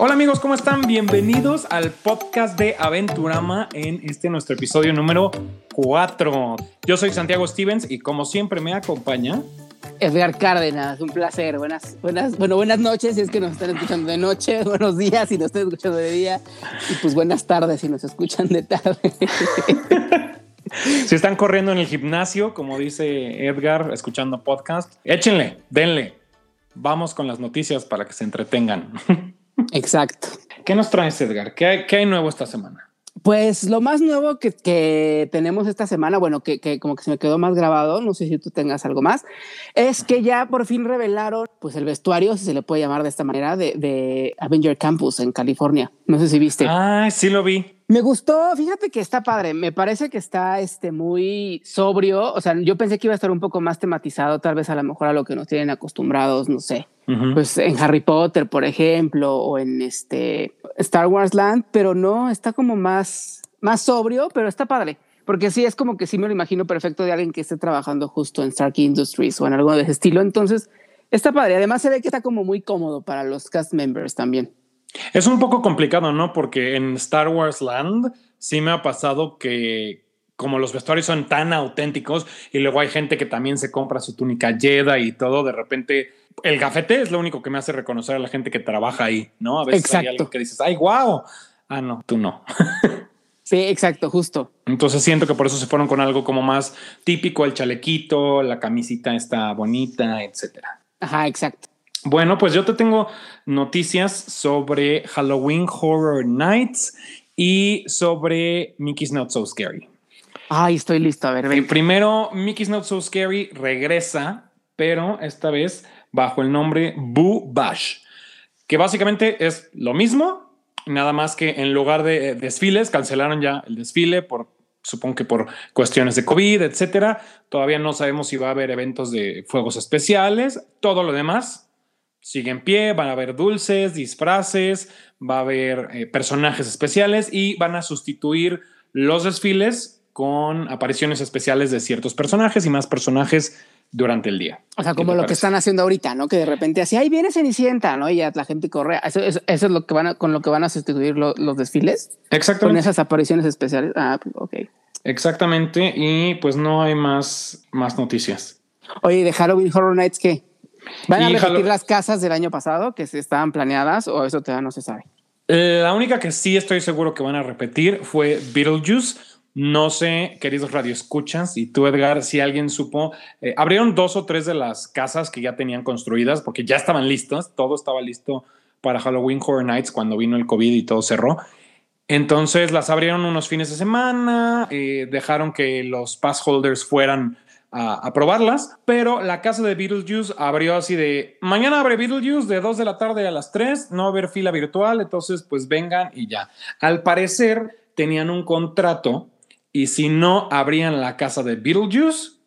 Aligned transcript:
Hola 0.00 0.14
amigos, 0.14 0.38
¿cómo 0.38 0.54
están? 0.54 0.82
Bienvenidos 0.82 1.66
al 1.70 1.90
podcast 1.90 2.56
de 2.56 2.76
Aventurama 2.78 3.68
en 3.72 4.00
este 4.04 4.30
nuestro 4.30 4.54
episodio 4.54 4.92
número 4.92 5.32
4. 5.74 6.54
Yo 6.86 6.96
soy 6.96 7.10
Santiago 7.10 7.44
Stevens 7.48 7.90
y 7.90 7.98
como 7.98 8.24
siempre 8.24 8.60
me 8.60 8.74
acompaña 8.74 9.42
Edgar 9.98 10.38
Cárdenas, 10.38 11.00
un 11.00 11.08
placer. 11.08 11.58
Buenas, 11.58 12.00
buenas, 12.00 12.38
bueno, 12.38 12.54
buenas 12.54 12.78
noches 12.78 13.16
si 13.16 13.22
es 13.22 13.28
que 13.28 13.40
nos 13.40 13.50
están 13.50 13.70
escuchando 13.70 14.08
de 14.08 14.18
noche, 14.18 14.62
buenos 14.64 14.96
días 14.96 15.30
si 15.30 15.36
nos 15.36 15.46
están 15.46 15.62
escuchando 15.62 15.98
de 15.98 16.12
día 16.12 16.40
y 16.90 16.94
pues 17.02 17.16
buenas 17.16 17.48
tardes 17.48 17.80
si 17.80 17.88
nos 17.88 18.04
escuchan 18.04 18.46
de 18.46 18.62
tarde. 18.62 19.00
si 21.06 21.12
están 21.12 21.34
corriendo 21.34 21.72
en 21.72 21.78
el 21.78 21.88
gimnasio, 21.88 22.54
como 22.54 22.78
dice 22.78 23.48
Edgar, 23.48 23.90
escuchando 23.92 24.44
podcast, 24.44 24.94
échenle, 25.02 25.58
denle. 25.70 26.14
Vamos 26.76 27.14
con 27.14 27.26
las 27.26 27.40
noticias 27.40 27.84
para 27.84 28.04
que 28.04 28.12
se 28.12 28.22
entretengan. 28.22 28.92
Exacto. 29.72 30.28
¿Qué 30.64 30.74
nos 30.74 30.90
traes, 30.90 31.20
Edgar? 31.20 31.54
¿Qué 31.54 31.66
hay, 31.66 31.86
qué 31.86 31.96
hay 31.96 32.06
nuevo 32.06 32.28
esta 32.28 32.46
semana? 32.46 32.84
Pues 33.22 33.64
lo 33.64 33.80
más 33.80 34.00
nuevo 34.00 34.38
que, 34.38 34.52
que 34.52 35.28
tenemos 35.32 35.66
esta 35.66 35.86
semana, 35.86 36.18
bueno, 36.18 36.40
que, 36.40 36.60
que, 36.60 36.78
como 36.78 36.94
que 36.94 37.02
se 37.02 37.10
me 37.10 37.18
quedó 37.18 37.36
más 37.36 37.54
grabado, 37.54 38.00
no 38.00 38.14
sé 38.14 38.28
si 38.28 38.38
tú 38.38 38.50
tengas 38.50 38.84
algo 38.84 39.02
más, 39.02 39.24
es 39.74 40.04
que 40.04 40.22
ya 40.22 40.46
por 40.46 40.66
fin 40.66 40.84
revelaron 40.84 41.46
pues 41.60 41.74
el 41.74 41.84
vestuario, 41.84 42.36
si 42.36 42.44
se 42.44 42.54
le 42.54 42.62
puede 42.62 42.82
llamar 42.82 43.02
de 43.02 43.08
esta 43.08 43.24
manera, 43.24 43.56
de, 43.56 43.74
de 43.76 44.34
Avenger 44.38 44.78
Campus 44.78 45.20
en 45.20 45.32
California. 45.32 45.90
No 46.06 46.18
sé 46.18 46.28
si 46.28 46.38
viste. 46.38 46.66
Ah, 46.68 47.08
sí 47.10 47.28
lo 47.28 47.42
vi. 47.42 47.77
Me 47.90 48.02
gustó, 48.02 48.54
fíjate 48.54 48.90
que 48.90 49.00
está 49.00 49.22
padre, 49.22 49.54
me 49.54 49.72
parece 49.72 50.10
que 50.10 50.18
está 50.18 50.60
este, 50.60 50.92
muy 50.92 51.62
sobrio, 51.64 52.34
o 52.34 52.40
sea, 52.42 52.54
yo 52.60 52.76
pensé 52.76 52.98
que 52.98 53.06
iba 53.06 53.14
a 53.14 53.16
estar 53.16 53.30
un 53.30 53.40
poco 53.40 53.62
más 53.62 53.78
tematizado, 53.78 54.40
tal 54.40 54.56
vez 54.56 54.68
a 54.68 54.74
lo 54.74 54.82
mejor 54.82 55.08
a 55.08 55.14
lo 55.14 55.24
que 55.24 55.34
nos 55.34 55.46
tienen 55.46 55.70
acostumbrados, 55.70 56.50
no 56.50 56.60
sé, 56.60 56.86
uh 57.06 57.12
-huh. 57.12 57.32
pues 57.32 57.56
en 57.56 57.78
Harry 57.78 58.00
Potter, 58.00 58.46
por 58.46 58.66
ejemplo, 58.66 59.38
o 59.38 59.58
en 59.58 59.80
este 59.80 60.52
Star 60.76 61.06
Wars 61.06 61.32
Land, 61.32 61.64
pero 61.70 61.94
no, 61.94 62.28
está 62.28 62.52
como 62.52 62.76
más, 62.76 63.40
más 63.62 63.80
sobrio, 63.80 64.28
pero 64.34 64.48
está 64.48 64.66
padre, 64.66 64.98
porque 65.24 65.50
sí, 65.50 65.64
es 65.64 65.74
como 65.74 65.96
que 65.96 66.06
sí 66.06 66.18
me 66.18 66.26
lo 66.26 66.34
imagino 66.34 66.66
perfecto 66.66 67.04
de 67.04 67.12
alguien 67.12 67.32
que 67.32 67.40
esté 67.40 67.56
trabajando 67.56 68.06
justo 68.06 68.42
en 68.42 68.50
Stark 68.50 68.74
Industries 68.76 69.40
o 69.40 69.46
en 69.46 69.54
algo 69.54 69.72
de 69.72 69.84
ese 69.84 69.92
estilo, 69.92 70.20
entonces 70.20 70.68
está 71.10 71.32
padre, 71.32 71.56
además 71.56 71.80
se 71.80 71.88
ve 71.88 72.02
que 72.02 72.08
está 72.08 72.20
como 72.20 72.44
muy 72.44 72.60
cómodo 72.60 73.00
para 73.00 73.24
los 73.24 73.48
cast 73.48 73.72
members 73.72 74.14
también. 74.14 74.57
Es 75.12 75.26
un 75.26 75.38
poco 75.38 75.62
complicado, 75.62 76.12
¿no? 76.12 76.32
Porque 76.32 76.76
en 76.76 76.94
Star 76.96 77.28
Wars 77.28 77.60
Land 77.60 78.12
sí 78.38 78.60
me 78.60 78.70
ha 78.70 78.82
pasado 78.82 79.38
que 79.38 80.06
como 80.36 80.60
los 80.60 80.72
vestuarios 80.72 81.06
son 81.06 81.26
tan 81.26 81.52
auténticos 81.52 82.24
y 82.52 82.60
luego 82.60 82.78
hay 82.78 82.88
gente 82.88 83.18
que 83.18 83.26
también 83.26 83.58
se 83.58 83.72
compra 83.72 83.98
su 83.98 84.14
túnica 84.14 84.56
Jedi 84.56 85.08
y 85.08 85.12
todo, 85.12 85.42
de 85.42 85.50
repente 85.50 86.12
el 86.44 86.60
gafete 86.60 87.00
es 87.00 87.10
lo 87.10 87.18
único 87.18 87.42
que 87.42 87.50
me 87.50 87.58
hace 87.58 87.72
reconocer 87.72 88.14
a 88.14 88.18
la 88.20 88.28
gente 88.28 88.50
que 88.50 88.60
trabaja 88.60 89.04
ahí, 89.04 89.30
¿no? 89.40 89.58
A 89.60 89.64
veces 89.64 89.80
exacto. 89.80 90.08
hay 90.08 90.16
algo 90.16 90.30
que 90.30 90.38
dices, 90.38 90.60
ay, 90.60 90.76
wow. 90.76 91.22
Ah, 91.68 91.82
no, 91.82 92.02
tú 92.06 92.16
no. 92.16 92.44
sí, 93.42 93.56
exacto, 93.62 94.10
justo. 94.10 94.52
Entonces 94.66 95.02
siento 95.02 95.26
que 95.26 95.34
por 95.34 95.46
eso 95.46 95.56
se 95.56 95.66
fueron 95.66 95.88
con 95.88 96.00
algo 96.00 96.22
como 96.22 96.40
más 96.40 96.74
típico, 97.02 97.44
el 97.44 97.54
chalequito, 97.54 98.42
la 98.44 98.60
camisita 98.60 99.16
está 99.16 99.52
bonita, 99.52 100.22
etcétera. 100.22 100.80
Ajá, 101.00 101.26
exacto. 101.26 101.68
Bueno, 102.10 102.38
pues 102.38 102.54
yo 102.54 102.64
te 102.64 102.72
tengo 102.72 103.08
noticias 103.44 104.12
sobre 104.14 105.06
Halloween 105.08 105.66
Horror 105.68 106.24
Nights 106.24 106.96
y 107.36 107.84
sobre 107.86 108.74
Mickey's 108.78 109.12
Not 109.12 109.28
So 109.28 109.44
Scary. 109.44 109.86
Ay, 110.48 110.76
estoy 110.76 111.00
listo. 111.00 111.28
A 111.28 111.32
ver, 111.32 111.48
ven. 111.48 111.66
Primero, 111.66 112.30
Mickey's 112.32 112.70
Not 112.70 112.84
So 112.84 113.02
Scary 113.02 113.50
regresa, 113.52 114.50
pero 114.74 115.20
esta 115.20 115.50
vez 115.50 115.86
bajo 116.10 116.40
el 116.40 116.50
nombre 116.50 116.94
Boo 116.96 117.42
Bash, 117.52 117.98
que 118.66 118.78
básicamente 118.78 119.44
es 119.46 119.68
lo 119.74 119.92
mismo, 119.92 120.50
nada 120.86 121.12
más 121.12 121.36
que 121.36 121.60
en 121.60 121.74
lugar 121.74 122.04
de 122.04 122.34
desfiles, 122.34 122.88
cancelaron 122.88 123.42
ya 123.42 123.62
el 123.66 123.74
desfile 123.74 124.22
por 124.22 124.48
supongo 124.82 125.16
que 125.16 125.24
por 125.26 125.48
cuestiones 125.74 126.14
de 126.14 126.24
COVID, 126.24 126.62
etcétera. 126.62 127.20
Todavía 127.50 127.78
no 127.78 127.92
sabemos 127.92 128.28
si 128.28 128.38
va 128.38 128.48
a 128.48 128.52
haber 128.52 128.70
eventos 128.70 129.10
de 129.10 129.44
fuegos 129.46 129.76
especiales. 129.76 130.64
Todo 130.80 131.02
lo 131.02 131.12
demás 131.12 131.67
sigue 132.28 132.50
en 132.50 132.60
pie, 132.62 132.92
van 132.92 133.08
a 133.08 133.12
haber 133.12 133.34
dulces, 133.34 133.94
disfraces, 133.94 134.90
va 135.18 135.38
a 135.38 135.40
haber 135.40 135.88
eh, 135.94 136.06
personajes 136.06 136.68
especiales 136.68 137.30
y 137.32 137.56
van 137.56 137.74
a 137.74 137.80
sustituir 137.80 138.60
los 138.92 139.24
desfiles 139.24 140.02
con 140.12 140.70
apariciones 140.70 141.22
especiales 141.22 141.70
de 141.70 141.80
ciertos 141.80 142.12
personajes 142.12 142.66
y 142.66 142.70
más 142.70 142.86
personajes 142.86 143.64
durante 143.92 144.28
el 144.28 144.38
día. 144.38 144.60
O 144.76 144.82
sea, 144.82 144.92
como 144.92 145.12
lo 145.12 145.20
parece? 145.20 145.28
que 145.28 145.32
están 145.32 145.54
haciendo 145.54 145.84
ahorita, 145.84 146.14
¿no? 146.14 146.28
Que 146.28 146.36
de 146.36 146.44
repente 146.44 146.82
así, 146.82 146.96
ahí 146.96 147.08
viene 147.08 147.32
Cenicienta, 147.32 147.96
¿no? 147.96 148.10
Y 148.10 148.16
ya 148.16 148.30
la 148.34 148.44
gente 148.44 148.68
corre. 148.68 149.00
Eso, 149.02 149.20
eso, 149.20 149.40
eso 149.46 149.66
es 149.66 149.72
lo 149.72 149.86
que 149.86 149.94
van 149.94 150.08
a, 150.08 150.14
con 150.16 150.34
lo 150.34 150.42
que 150.42 150.50
van 150.50 150.64
a 150.64 150.68
sustituir 150.68 151.16
lo, 151.16 151.32
los 151.38 151.56
desfiles. 151.56 152.18
Exactamente. 152.28 152.74
Con 152.74 152.76
esas 152.76 152.98
apariciones 152.98 153.46
especiales. 153.46 153.94
Ah, 153.96 154.20
ok. 154.34 154.52
Exactamente. 155.04 155.94
Y 155.96 156.34
pues 156.34 156.56
no 156.56 156.82
hay 156.82 156.94
más, 156.94 157.66
más 157.72 157.96
noticias. 157.96 158.60
Oye, 159.00 159.24
¿de 159.24 159.32
Halloween 159.32 159.70
Horror 159.72 159.96
Nights 159.96 160.18
qué? 160.18 160.42
¿Van 161.06 161.22
a 161.22 161.28
repetir 161.28 161.64
las 161.64 161.84
casas 161.84 162.20
del 162.20 162.32
año 162.32 162.50
pasado 162.50 162.94
que 162.94 163.06
se 163.06 163.18
estaban 163.18 163.52
planeadas 163.52 164.08
o 164.08 164.24
eso 164.24 164.42
todavía 164.42 164.62
no 164.62 164.70
se 164.70 164.82
sabe? 164.82 165.04
La 165.48 165.94
única 165.94 166.18
que 166.18 166.30
sí 166.30 166.56
estoy 166.56 166.80
seguro 166.82 167.14
que 167.14 167.22
van 167.22 167.34
a 167.34 167.42
repetir 167.42 168.00
fue 168.02 168.38
Beetlejuice. 168.52 169.18
No 169.54 169.90
sé, 169.90 170.38
queridos 170.40 170.70
radioescuchas, 170.70 171.56
y 171.56 171.66
tú, 171.66 171.88
Edgar, 171.88 172.22
si 172.22 172.38
alguien 172.38 172.70
supo, 172.70 173.12
eh, 173.40 173.54
abrieron 173.56 173.96
dos 173.96 174.14
o 174.14 174.24
tres 174.24 174.46
de 174.46 174.54
las 174.54 174.86
casas 174.86 175.30
que 175.30 175.40
ya 175.40 175.56
tenían 175.56 175.82
construidas 175.82 176.42
porque 176.42 176.64
ya 176.64 176.76
estaban 176.76 177.08
listas, 177.08 177.56
todo 177.56 177.74
estaba 177.74 178.00
listo 178.00 178.44
para 178.80 179.00
Halloween 179.00 179.40
Horror 179.44 179.64
Nights 179.64 179.90
cuando 179.90 180.16
vino 180.16 180.36
el 180.36 180.46
COVID 180.46 180.72
y 180.72 180.82
todo 180.84 181.02
cerró. 181.02 181.38
Entonces 182.06 182.70
las 182.70 182.88
abrieron 182.88 183.24
unos 183.24 183.48
fines 183.48 183.68
de 183.70 183.76
semana, 183.76 184.68
eh, 184.70 185.08
dejaron 185.10 185.52
que 185.52 185.82
los 185.82 186.16
pass 186.16 186.40
holders 186.46 186.84
fueran 186.84 187.36
a, 187.70 187.94
a, 187.94 188.12
probarlas, 188.12 188.78
pero 188.84 189.22
la 189.22 189.40
casa 189.40 189.62
de 189.62 189.74
Beetlejuice 189.74 190.34
abrió 190.38 190.76
así 190.76 190.96
de 190.96 191.36
mañana 191.40 191.80
abre 191.80 191.96
Beetlejuice 191.96 192.48
de 192.48 192.60
2 192.60 192.78
de 192.78 192.84
la 192.84 192.98
tarde 192.98 193.26
a 193.26 193.30
las 193.30 193.52
3, 193.52 193.90
no 193.90 194.04
va 194.04 194.08
a 194.08 194.12
haber 194.12 194.28
fila 194.28 194.50
virtual, 194.50 195.00
entonces 195.00 195.42
pues 195.42 195.68
vengan 195.68 196.10
y 196.14 196.28
ya. 196.28 196.48
Al 196.80 197.02
parecer 197.02 197.88
tenían 197.94 198.30
un 198.30 198.44
contrato 198.44 199.28
y 199.72 199.88
si 199.88 200.08
no 200.08 200.48
abrían 200.50 201.00
la 201.00 201.16
casa 201.16 201.42
de 201.42 201.56
Beetlejuice, 201.56 202.38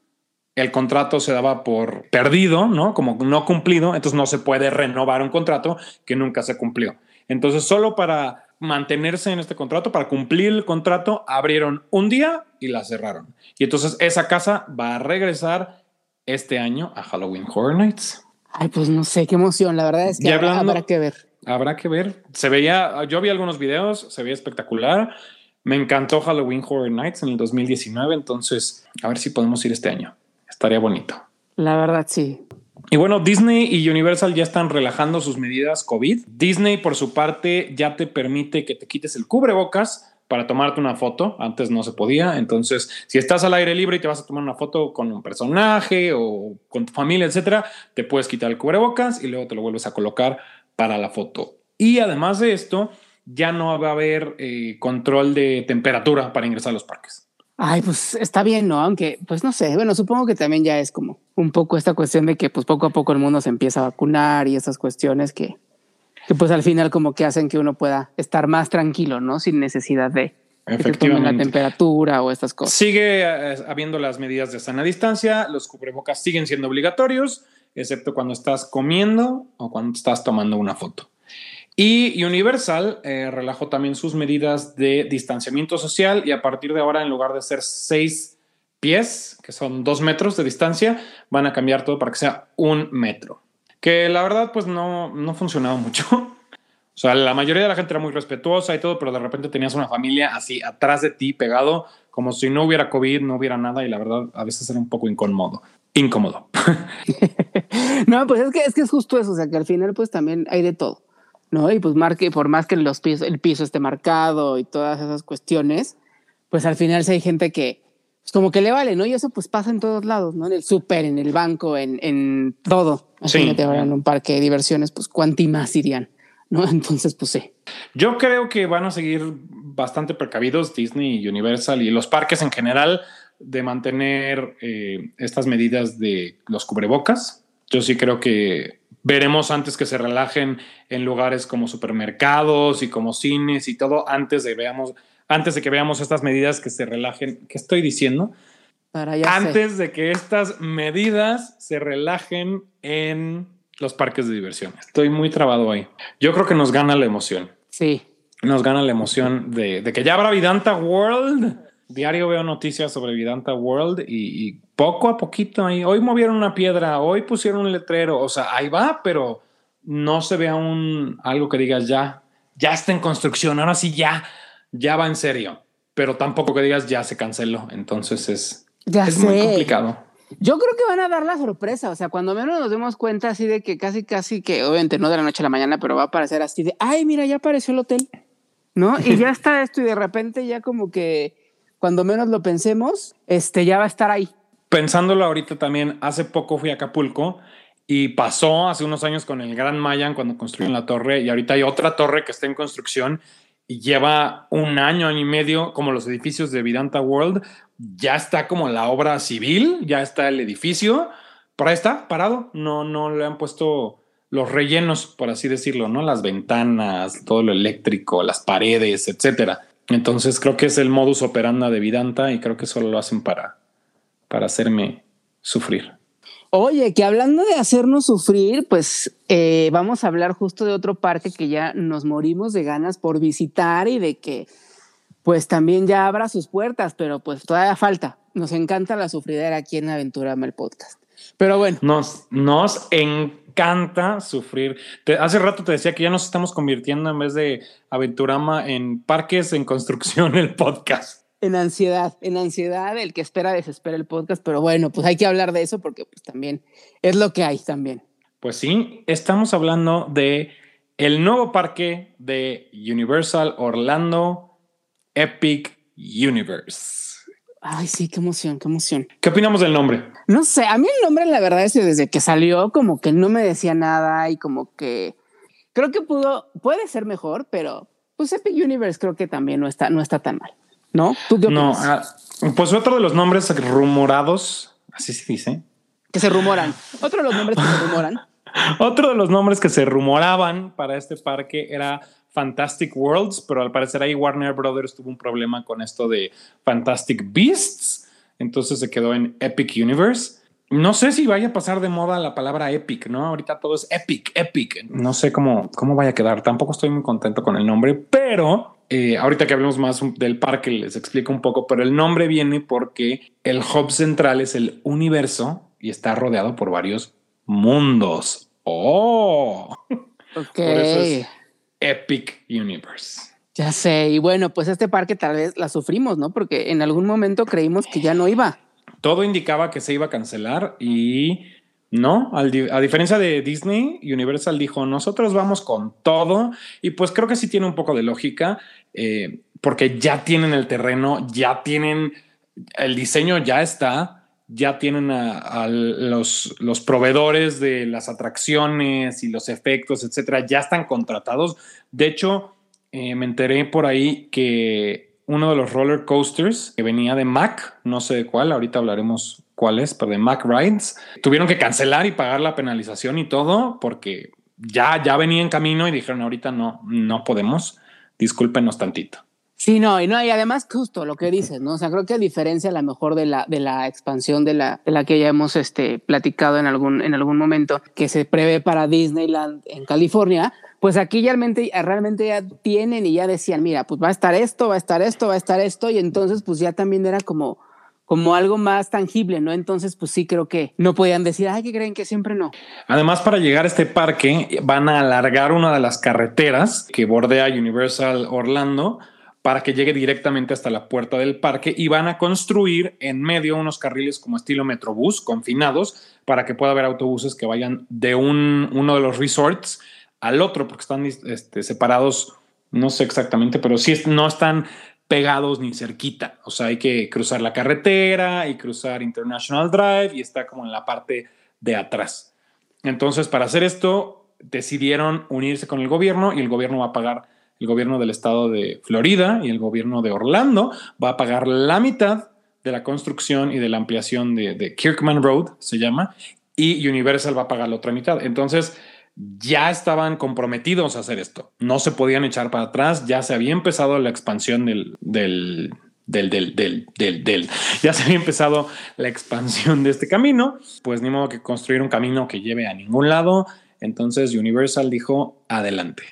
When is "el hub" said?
313.46-313.90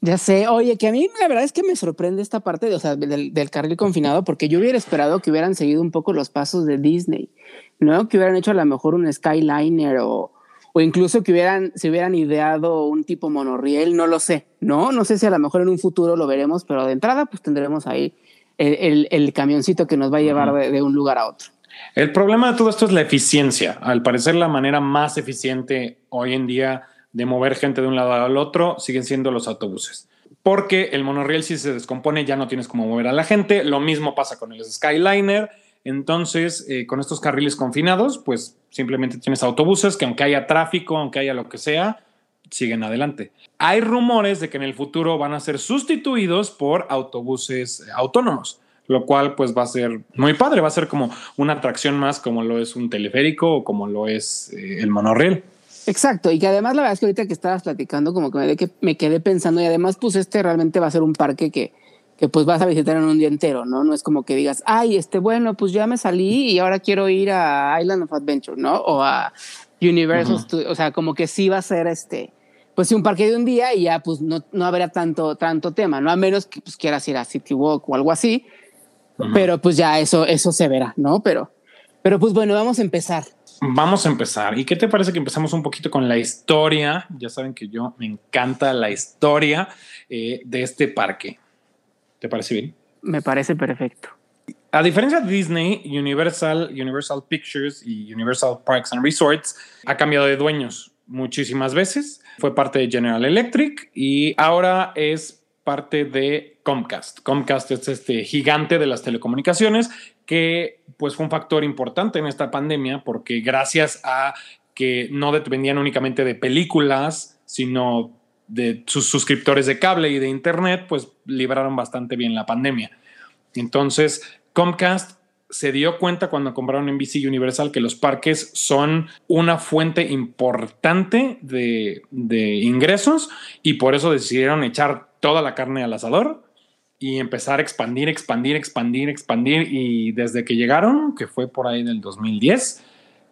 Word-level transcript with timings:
Ya 0.00 0.18
sé, 0.18 0.48
oye, 0.48 0.76
que 0.76 0.88
a 0.88 0.92
mí 0.92 1.08
la 1.20 1.28
verdad 1.28 1.44
es 1.44 1.52
que 1.52 1.62
me 1.62 1.76
sorprende 1.76 2.20
esta 2.20 2.40
parte 2.40 2.66
de, 2.66 3.06
del, 3.06 3.32
del, 3.32 3.50
carril 3.50 3.76
confinado, 3.76 4.22
porque 4.22 4.48
yo 4.48 4.58
hubiera 4.58 4.76
esperado 4.76 5.20
que 5.20 5.30
hubieran 5.30 5.54
seguido 5.54 5.80
un 5.80 5.90
poco 5.90 6.12
los 6.12 6.28
pasos 6.28 6.66
de 6.66 6.76
Disney, 6.76 7.30
¿no? 7.78 8.08
Que 8.08 8.18
hubieran 8.18 8.36
hecho 8.36 8.50
a 8.50 8.54
lo 8.54 8.64
mejor 8.66 8.94
un 8.94 9.10
Skyliner 9.10 9.98
o, 10.00 10.31
o 10.72 10.80
incluso 10.80 11.22
que 11.22 11.32
hubieran, 11.32 11.72
se 11.74 11.90
hubieran 11.90 12.14
ideado 12.14 12.86
un 12.86 13.04
tipo 13.04 13.30
monorriel, 13.30 13.94
no 13.96 14.06
lo 14.06 14.18
sé, 14.18 14.46
¿no? 14.60 14.92
No 14.92 15.04
sé 15.04 15.18
si 15.18 15.26
a 15.26 15.30
lo 15.30 15.38
mejor 15.38 15.62
en 15.62 15.68
un 15.68 15.78
futuro 15.78 16.16
lo 16.16 16.26
veremos, 16.26 16.64
pero 16.64 16.86
de 16.86 16.92
entrada 16.92 17.26
pues 17.26 17.42
tendremos 17.42 17.86
ahí 17.86 18.14
el, 18.58 19.08
el, 19.10 19.32
camioncito 19.32 19.86
que 19.86 19.96
nos 19.96 20.12
va 20.12 20.18
a 20.18 20.22
llevar 20.22 20.52
de, 20.52 20.82
un 20.82 20.94
lugar 20.94 21.18
a 21.18 21.26
otro. 21.26 21.48
El 21.94 22.12
problema 22.12 22.52
de 22.52 22.58
todo 22.58 22.70
esto 22.70 22.86
es 22.86 22.92
la 22.92 23.00
eficiencia. 23.00 23.78
Al 23.80 24.02
parecer 24.02 24.34
la 24.34 24.48
manera 24.48 24.80
más 24.80 25.18
eficiente 25.18 25.98
hoy 26.10 26.34
en 26.34 26.46
día 26.46 26.82
de 27.12 27.26
mover 27.26 27.56
gente 27.56 27.80
de 27.80 27.88
un 27.88 27.96
lado 27.96 28.12
al 28.12 28.36
otro 28.36 28.76
siguen 28.78 29.04
siendo 29.04 29.30
los 29.30 29.48
autobuses. 29.48 30.08
Porque 30.42 30.90
el 30.92 31.04
monorriel 31.04 31.42
si 31.42 31.58
se 31.58 31.72
descompone 31.72 32.24
ya 32.24 32.36
no 32.36 32.48
tienes 32.48 32.68
cómo 32.68 32.86
mover 32.86 33.08
a 33.08 33.12
la 33.12 33.24
gente. 33.24 33.64
Lo 33.64 33.80
mismo 33.80 34.14
pasa 34.14 34.38
con 34.38 34.52
el 34.52 34.64
Skyliner 34.64 35.50
entonces, 35.84 36.66
eh, 36.68 36.86
con 36.86 37.00
estos 37.00 37.20
carriles 37.20 37.56
confinados, 37.56 38.18
pues 38.18 38.56
simplemente 38.70 39.18
tienes 39.18 39.42
autobuses 39.42 39.96
que 39.96 40.04
aunque 40.04 40.24
haya 40.24 40.46
tráfico, 40.46 40.96
aunque 40.96 41.18
haya 41.18 41.34
lo 41.34 41.48
que 41.48 41.58
sea, 41.58 42.04
siguen 42.50 42.84
adelante. 42.84 43.32
Hay 43.58 43.80
rumores 43.80 44.40
de 44.40 44.48
que 44.48 44.58
en 44.58 44.62
el 44.62 44.74
futuro 44.74 45.18
van 45.18 45.34
a 45.34 45.40
ser 45.40 45.58
sustituidos 45.58 46.50
por 46.50 46.86
autobuses 46.88 47.88
autónomos, 47.94 48.60
lo 48.86 49.06
cual 49.06 49.34
pues 49.34 49.56
va 49.56 49.62
a 49.62 49.66
ser 49.66 50.00
muy 50.14 50.34
padre, 50.34 50.60
va 50.60 50.68
a 50.68 50.72
ser 50.72 50.86
como 50.86 51.10
una 51.36 51.54
atracción 51.54 51.98
más 51.98 52.20
como 52.20 52.44
lo 52.44 52.60
es 52.60 52.76
un 52.76 52.90
teleférico 52.90 53.56
o 53.56 53.64
como 53.64 53.88
lo 53.88 54.06
es 54.06 54.52
eh, 54.52 54.80
el 54.80 54.90
monorriel. 54.90 55.42
Exacto, 55.86 56.30
y 56.30 56.38
que 56.38 56.46
además 56.46 56.76
la 56.76 56.82
verdad 56.82 56.92
es 56.92 57.00
que 57.00 57.06
ahorita 57.06 57.26
que 57.26 57.32
estabas 57.32 57.64
platicando 57.64 58.14
como 58.14 58.30
que 58.30 58.38
me, 58.38 58.56
que 58.56 58.70
me 58.80 58.96
quedé 58.96 59.18
pensando 59.18 59.60
y 59.60 59.66
además 59.66 59.96
pues 59.96 60.14
este 60.14 60.40
realmente 60.40 60.78
va 60.78 60.86
a 60.86 60.92
ser 60.92 61.02
un 61.02 61.12
parque 61.12 61.50
que 61.50 61.72
que 62.22 62.28
pues 62.28 62.46
vas 62.46 62.62
a 62.62 62.66
visitar 62.66 62.96
en 62.96 63.02
un 63.02 63.18
día 63.18 63.26
entero, 63.26 63.64
¿no? 63.64 63.82
No 63.82 63.92
es 63.92 64.04
como 64.04 64.22
que 64.22 64.36
digas, 64.36 64.62
ay, 64.64 64.94
este, 64.94 65.18
bueno, 65.18 65.54
pues 65.54 65.72
ya 65.72 65.88
me 65.88 65.98
salí 65.98 66.52
y 66.52 66.60
ahora 66.60 66.78
quiero 66.78 67.08
ir 67.08 67.32
a 67.32 67.76
Island 67.82 68.04
of 68.04 68.12
Adventure, 68.12 68.56
¿no? 68.56 68.76
O 68.76 69.02
a 69.02 69.32
Universal, 69.80 70.36
o 70.68 70.74
sea, 70.76 70.92
como 70.92 71.14
que 71.14 71.26
sí 71.26 71.48
va 71.48 71.58
a 71.58 71.62
ser 71.62 71.88
este, 71.88 72.32
pues 72.76 72.86
sí, 72.86 72.94
un 72.94 73.02
parque 73.02 73.28
de 73.28 73.34
un 73.34 73.44
día 73.44 73.74
y 73.74 73.82
ya 73.82 73.98
pues 73.98 74.20
no, 74.20 74.44
no 74.52 74.64
habrá 74.64 74.86
tanto, 74.86 75.34
tanto 75.34 75.72
tema, 75.72 76.00
¿no? 76.00 76.12
A 76.12 76.14
menos 76.14 76.46
que 76.46 76.60
pues 76.60 76.76
quieras 76.76 77.08
ir 77.08 77.16
a 77.16 77.24
City 77.24 77.54
Walk 77.54 77.88
o 77.88 77.96
algo 77.96 78.12
así, 78.12 78.46
pero 79.34 79.60
pues 79.60 79.76
ya 79.76 79.98
eso, 79.98 80.24
eso 80.24 80.52
se 80.52 80.68
verá, 80.68 80.94
¿no? 80.96 81.24
Pero, 81.24 81.50
pero 82.02 82.20
pues 82.20 82.32
bueno, 82.32 82.54
vamos 82.54 82.78
a 82.78 82.82
empezar. 82.82 83.24
Vamos 83.60 84.06
a 84.06 84.10
empezar. 84.10 84.56
¿Y 84.56 84.64
qué 84.64 84.76
te 84.76 84.86
parece 84.86 85.12
que 85.12 85.18
empezamos 85.18 85.52
un 85.52 85.62
poquito 85.64 85.90
con 85.90 86.08
la 86.08 86.16
historia? 86.16 87.04
Ya 87.18 87.28
saben 87.28 87.52
que 87.52 87.68
yo 87.68 87.96
me 87.98 88.06
encanta 88.06 88.72
la 88.72 88.90
historia 88.90 89.68
eh, 90.08 90.40
de 90.44 90.62
este 90.62 90.86
parque. 90.86 91.40
¿Te 92.22 92.28
parece 92.28 92.54
bien? 92.54 92.74
Me 93.02 93.20
parece 93.20 93.56
perfecto. 93.56 94.08
A 94.70 94.80
diferencia 94.80 95.18
de 95.18 95.28
Disney, 95.28 95.82
Universal, 95.84 96.68
Universal 96.70 97.24
Pictures 97.26 97.82
y 97.84 98.14
Universal 98.14 98.60
Parks 98.64 98.92
and 98.92 99.02
Resorts 99.02 99.56
ha 99.86 99.96
cambiado 99.96 100.26
de 100.26 100.36
dueños 100.36 100.92
muchísimas 101.08 101.74
veces. 101.74 102.22
Fue 102.38 102.54
parte 102.54 102.78
de 102.78 102.88
General 102.88 103.24
Electric 103.24 103.90
y 103.92 104.40
ahora 104.40 104.92
es 104.94 105.44
parte 105.64 106.04
de 106.04 106.60
Comcast. 106.62 107.24
Comcast 107.24 107.72
es 107.72 107.88
este 107.88 108.22
gigante 108.22 108.78
de 108.78 108.86
las 108.86 109.02
telecomunicaciones 109.02 109.90
que 110.24 110.84
pues 110.98 111.16
fue 111.16 111.24
un 111.24 111.30
factor 111.30 111.64
importante 111.64 112.20
en 112.20 112.28
esta 112.28 112.52
pandemia 112.52 113.02
porque 113.02 113.40
gracias 113.40 114.00
a 114.04 114.32
que 114.76 115.08
no 115.10 115.32
dependían 115.32 115.76
únicamente 115.76 116.24
de 116.24 116.36
películas, 116.36 117.40
sino 117.46 118.21
de 118.48 118.84
sus 118.86 119.06
suscriptores 119.06 119.66
de 119.66 119.78
cable 119.78 120.10
y 120.10 120.18
de 120.18 120.28
internet, 120.28 120.86
pues 120.88 121.08
libraron 121.26 121.76
bastante 121.76 122.16
bien 122.16 122.34
la 122.34 122.46
pandemia. 122.46 122.90
Entonces, 123.54 124.22
Comcast 124.52 125.22
se 125.52 125.70
dio 125.70 125.98
cuenta 125.98 126.30
cuando 126.30 126.54
compraron 126.54 126.86
NBC 126.86 127.26
Universal 127.26 127.72
que 127.72 127.80
los 127.80 127.94
parques 127.94 128.50
son 128.54 129.08
una 129.28 129.58
fuente 129.58 130.10
importante 130.10 131.38
de, 131.42 132.02
de, 132.10 132.54
ingresos 132.56 133.28
y 133.62 133.74
por 133.74 133.94
eso 133.94 134.10
decidieron 134.10 134.64
echar 134.64 135.10
toda 135.20 135.42
la 135.42 135.54
carne 135.54 135.84
al 135.84 135.92
asador 135.92 136.42
y 136.98 137.18
empezar 137.18 137.58
a 137.58 137.62
expandir, 137.62 138.08
expandir, 138.08 138.56
expandir, 138.56 139.10
expandir 139.10 139.68
y 139.70 140.12
desde 140.12 140.44
que 140.44 140.56
llegaron, 140.56 141.14
que 141.14 141.26
fue 141.26 141.48
por 141.48 141.66
ahí 141.66 141.82
del 141.82 142.00
2010, 142.00 142.82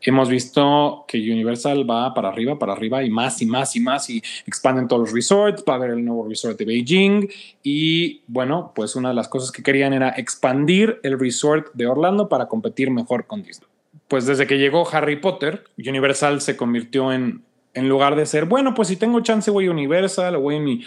hemos 0.08 0.28
visto 0.28 1.04
que 1.06 1.18
Universal 1.18 1.88
va 1.88 2.14
para 2.14 2.28
arriba, 2.28 2.58
para 2.58 2.72
arriba 2.72 3.02
y 3.04 3.10
más 3.10 3.42
y 3.42 3.46
más 3.46 3.76
y 3.76 3.80
más 3.80 4.08
y 4.08 4.22
expanden 4.46 4.88
todos 4.88 5.02
los 5.02 5.12
resorts, 5.12 5.62
va 5.68 5.76
a 5.76 5.86
el 5.86 6.04
nuevo 6.04 6.26
resort 6.28 6.58
de 6.58 6.64
Beijing 6.64 7.28
y 7.62 8.22
bueno, 8.26 8.72
pues 8.74 8.96
una 8.96 9.10
de 9.10 9.14
las 9.14 9.28
cosas 9.28 9.52
que 9.52 9.62
querían 9.62 9.92
era 9.92 10.10
expandir 10.10 11.00
el 11.02 11.18
resort 11.18 11.72
de 11.74 11.86
Orlando 11.86 12.28
para 12.28 12.48
competir 12.48 12.90
mejor 12.90 13.26
con 13.26 13.42
Disney. 13.42 13.68
Pues 14.08 14.26
desde 14.26 14.46
que 14.46 14.58
llegó 14.58 14.88
Harry 14.90 15.16
Potter, 15.16 15.64
Universal 15.78 16.40
se 16.40 16.56
convirtió 16.56 17.12
en, 17.12 17.42
en 17.74 17.88
lugar 17.88 18.16
de 18.16 18.26
ser, 18.26 18.46
bueno, 18.46 18.74
pues 18.74 18.88
si 18.88 18.96
tengo 18.96 19.20
chance 19.20 19.50
voy 19.50 19.66
a 19.66 19.70
Universal 19.70 20.36
voy 20.36 20.56
en 20.56 20.64
mi 20.64 20.84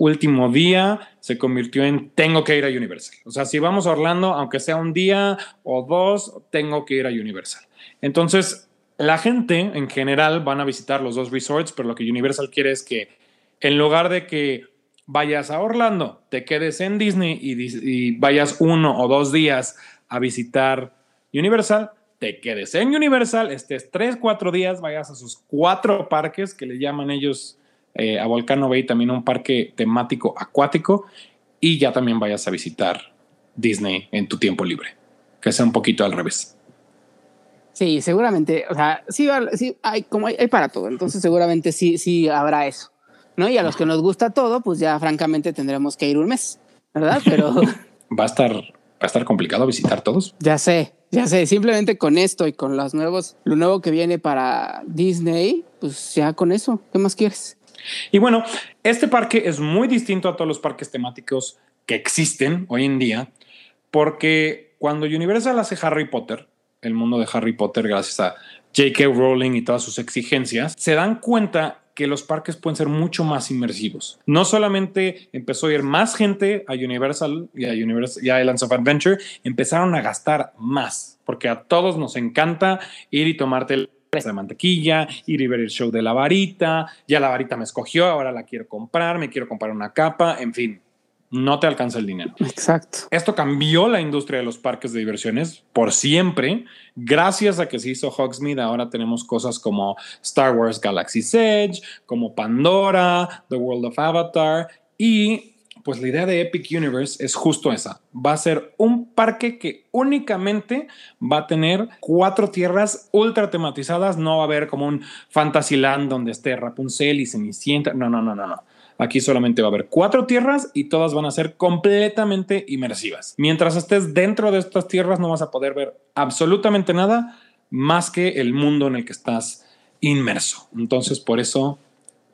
último 0.00 0.48
día, 0.48 1.10
se 1.20 1.36
convirtió 1.36 1.84
en 1.84 2.10
tengo 2.10 2.42
que 2.42 2.56
ir 2.56 2.64
a 2.64 2.68
Universal. 2.68 3.18
O 3.26 3.30
sea, 3.30 3.44
si 3.44 3.58
vamos 3.58 3.86
a 3.86 3.90
Orlando, 3.90 4.32
aunque 4.32 4.58
sea 4.58 4.76
un 4.76 4.94
día 4.94 5.36
o 5.62 5.82
dos, 5.82 6.38
tengo 6.50 6.86
que 6.86 6.94
ir 6.94 7.06
a 7.06 7.10
Universal. 7.10 7.62
Entonces, 8.02 8.68
la 8.98 9.18
gente 9.18 9.58
en 9.58 9.88
general 9.88 10.40
van 10.40 10.60
a 10.60 10.64
visitar 10.64 11.00
los 11.00 11.14
dos 11.14 11.30
resorts, 11.30 11.72
pero 11.72 11.88
lo 11.88 11.94
que 11.94 12.08
Universal 12.08 12.50
quiere 12.50 12.70
es 12.70 12.82
que 12.82 13.08
en 13.60 13.78
lugar 13.78 14.08
de 14.08 14.26
que 14.26 14.64
vayas 15.06 15.50
a 15.50 15.60
Orlando, 15.60 16.22
te 16.28 16.44
quedes 16.44 16.80
en 16.80 16.98
Disney 16.98 17.38
y, 17.40 18.16
vayas 18.18 18.56
uno 18.60 18.98
o 18.98 19.08
dos 19.08 19.32
días 19.32 19.76
a 20.08 20.18
visitar 20.18 20.94
Universal, 21.32 21.90
te 22.18 22.40
quedes 22.40 22.74
en 22.74 22.94
Universal, 22.94 23.50
estés 23.50 23.90
tres, 23.90 24.16
cuatro 24.16 24.52
días, 24.52 24.80
vayas 24.80 25.10
a 25.10 25.14
sus 25.14 25.38
cuatro 25.48 26.08
parques 26.08 26.54
que 26.54 26.66
le 26.66 26.78
llaman 26.78 27.10
ellos 27.10 27.58
eh, 27.94 28.20
a 28.20 28.26
Volcano 28.26 28.68
Bay, 28.68 28.84
también 28.84 29.10
un 29.10 29.24
parque 29.24 29.72
temático 29.74 30.34
acuático, 30.38 31.06
y 31.58 31.78
ya 31.78 31.92
también 31.92 32.20
vayas 32.20 32.46
a 32.46 32.50
visitar 32.50 33.14
Disney 33.56 34.08
en 34.12 34.28
tu 34.28 34.38
tiempo 34.38 34.64
libre, 34.64 34.90
que 35.40 35.52
sea 35.52 35.64
un 35.64 35.72
poquito 35.72 36.04
al 36.04 36.12
revés. 36.12 36.56
Sí, 37.72 38.02
seguramente, 38.02 38.64
o 38.68 38.74
sea, 38.74 39.04
sí, 39.08 39.28
sí 39.54 39.76
hay 39.82 40.02
como 40.02 40.26
hay, 40.26 40.48
para 40.48 40.68
todo, 40.68 40.88
entonces 40.88 41.22
seguramente 41.22 41.72
sí, 41.72 41.98
sí 41.98 42.28
habrá 42.28 42.66
eso, 42.66 42.90
¿no? 43.36 43.48
Y 43.48 43.58
a 43.58 43.62
los 43.62 43.76
que 43.76 43.86
nos 43.86 44.02
gusta 44.02 44.30
todo, 44.30 44.60
pues 44.60 44.78
ya 44.78 44.98
francamente 44.98 45.52
tendremos 45.52 45.96
que 45.96 46.08
ir 46.08 46.18
un 46.18 46.26
mes, 46.26 46.60
¿verdad? 46.92 47.22
Pero 47.24 47.54
va 48.18 48.24
a 48.24 48.26
estar 48.26 48.52
va 48.52 49.04
a 49.04 49.06
estar 49.06 49.24
complicado 49.24 49.66
visitar 49.66 50.02
todos. 50.02 50.34
Ya 50.40 50.58
sé, 50.58 50.92
ya 51.10 51.26
sé, 51.26 51.46
simplemente 51.46 51.96
con 51.96 52.18
esto 52.18 52.46
y 52.46 52.52
con 52.52 52.76
los 52.76 52.92
nuevos, 52.92 53.36
lo 53.44 53.56
nuevo 53.56 53.80
que 53.80 53.90
viene 53.90 54.18
para 54.18 54.82
Disney, 54.86 55.64
pues 55.80 56.14
ya 56.14 56.34
con 56.34 56.52
eso, 56.52 56.82
¿qué 56.92 56.98
más 56.98 57.16
quieres? 57.16 57.56
Y 58.10 58.18
bueno, 58.18 58.44
este 58.82 59.08
parque 59.08 59.44
es 59.46 59.58
muy 59.58 59.88
distinto 59.88 60.28
a 60.28 60.36
todos 60.36 60.48
los 60.48 60.58
parques 60.58 60.90
temáticos 60.90 61.56
que 61.86 61.94
existen 61.94 62.66
hoy 62.68 62.84
en 62.84 62.98
día, 62.98 63.32
porque 63.90 64.74
cuando 64.78 65.06
Universal 65.06 65.58
hace 65.58 65.78
Harry 65.80 66.08
Potter, 66.08 66.49
el 66.82 66.94
mundo 66.94 67.18
de 67.18 67.28
Harry 67.32 67.52
Potter 67.52 67.86
gracias 67.88 68.20
a 68.20 68.34
J.K. 68.76 69.04
Rowling 69.04 69.52
y 69.52 69.62
todas 69.62 69.82
sus 69.82 69.98
exigencias, 69.98 70.74
se 70.78 70.94
dan 70.94 71.16
cuenta 71.16 71.80
que 71.94 72.06
los 72.06 72.22
parques 72.22 72.56
pueden 72.56 72.76
ser 72.76 72.88
mucho 72.88 73.24
más 73.24 73.50
inmersivos. 73.50 74.20
No 74.24 74.44
solamente 74.44 75.28
empezó 75.32 75.66
a 75.66 75.74
ir 75.74 75.82
más 75.82 76.14
gente 76.14 76.64
a 76.68 76.74
Universal 76.74 77.48
y 77.54 77.66
a, 77.66 77.72
Universal, 77.72 78.24
y 78.24 78.30
a 78.30 78.40
Islands 78.40 78.62
of 78.62 78.72
Adventure, 78.72 79.18
empezaron 79.44 79.94
a 79.94 80.00
gastar 80.00 80.52
más, 80.56 81.18
porque 81.24 81.48
a 81.48 81.62
todos 81.64 81.98
nos 81.98 82.16
encanta 82.16 82.80
ir 83.10 83.26
y 83.26 83.36
tomarte 83.36 83.74
el 83.74 83.90
de 84.12 84.32
mantequilla, 84.32 85.06
ir 85.26 85.40
y 85.40 85.46
ver 85.46 85.60
el 85.60 85.70
show 85.70 85.92
de 85.92 86.02
la 86.02 86.12
varita, 86.12 86.86
ya 87.06 87.20
la 87.20 87.28
varita 87.28 87.56
me 87.56 87.62
escogió, 87.62 88.06
ahora 88.06 88.32
la 88.32 88.42
quiero 88.42 88.66
comprar, 88.66 89.18
me 89.18 89.30
quiero 89.30 89.46
comprar 89.46 89.70
una 89.70 89.92
capa, 89.92 90.38
en 90.40 90.52
fin, 90.52 90.80
no 91.30 91.60
te 91.60 91.66
alcanza 91.66 91.98
el 91.98 92.06
dinero. 92.06 92.34
Exacto. 92.38 92.98
Esto 93.10 93.34
cambió 93.34 93.88
la 93.88 94.00
industria 94.00 94.40
de 94.40 94.44
los 94.44 94.58
parques 94.58 94.92
de 94.92 94.98
diversiones 94.98 95.62
por 95.72 95.92
siempre. 95.92 96.64
Gracias 96.96 97.60
a 97.60 97.68
que 97.68 97.78
se 97.78 97.90
hizo 97.90 98.10
Hogsmeade, 98.10 98.60
ahora 98.60 98.90
tenemos 98.90 99.24
cosas 99.24 99.58
como 99.58 99.96
Star 100.22 100.56
Wars 100.56 100.80
Galaxy's 100.80 101.32
Edge, 101.34 101.80
como 102.04 102.34
Pandora, 102.34 103.44
The 103.48 103.56
World 103.56 103.86
of 103.86 103.98
Avatar 103.98 104.68
y 104.98 105.50
pues 105.82 106.00
la 106.00 106.08
idea 106.08 106.26
de 106.26 106.40
Epic 106.42 106.66
Universe 106.76 107.24
es 107.24 107.34
justo 107.34 107.72
esa. 107.72 108.00
Va 108.14 108.32
a 108.32 108.36
ser 108.36 108.74
un 108.76 109.12
parque 109.14 109.58
que 109.58 109.86
únicamente 109.92 110.88
va 111.20 111.38
a 111.38 111.46
tener 111.46 111.88
cuatro 112.00 112.50
tierras 112.50 113.08
ultra 113.12 113.50
tematizadas. 113.50 114.16
No 114.16 114.36
va 114.36 114.42
a 114.42 114.46
haber 114.46 114.68
como 114.68 114.86
un 114.86 115.02
Fantasyland 115.30 116.10
donde 116.10 116.32
esté 116.32 116.54
Rapunzel 116.56 117.20
y 117.20 117.26
Cenicienta. 117.26 117.94
No, 117.94 118.10
no, 118.10 118.20
no, 118.20 118.34
no, 118.34 118.46
no. 118.46 118.62
Aquí 119.00 119.22
solamente 119.22 119.62
va 119.62 119.68
a 119.68 119.70
haber 119.70 119.86
cuatro 119.88 120.26
tierras 120.26 120.70
y 120.74 120.84
todas 120.84 121.14
van 121.14 121.24
a 121.24 121.30
ser 121.30 121.56
completamente 121.56 122.66
inmersivas. 122.68 123.34
Mientras 123.38 123.74
estés 123.74 124.12
dentro 124.12 124.52
de 124.52 124.58
estas 124.58 124.88
tierras 124.88 125.18
no 125.18 125.30
vas 125.30 125.40
a 125.40 125.50
poder 125.50 125.72
ver 125.72 125.98
absolutamente 126.14 126.92
nada 126.92 127.40
más 127.70 128.10
que 128.10 128.40
el 128.40 128.52
mundo 128.52 128.88
en 128.88 128.96
el 128.96 129.06
que 129.06 129.12
estás 129.12 129.64
inmerso. 130.00 130.68
Entonces, 130.76 131.18
por 131.18 131.40
eso, 131.40 131.78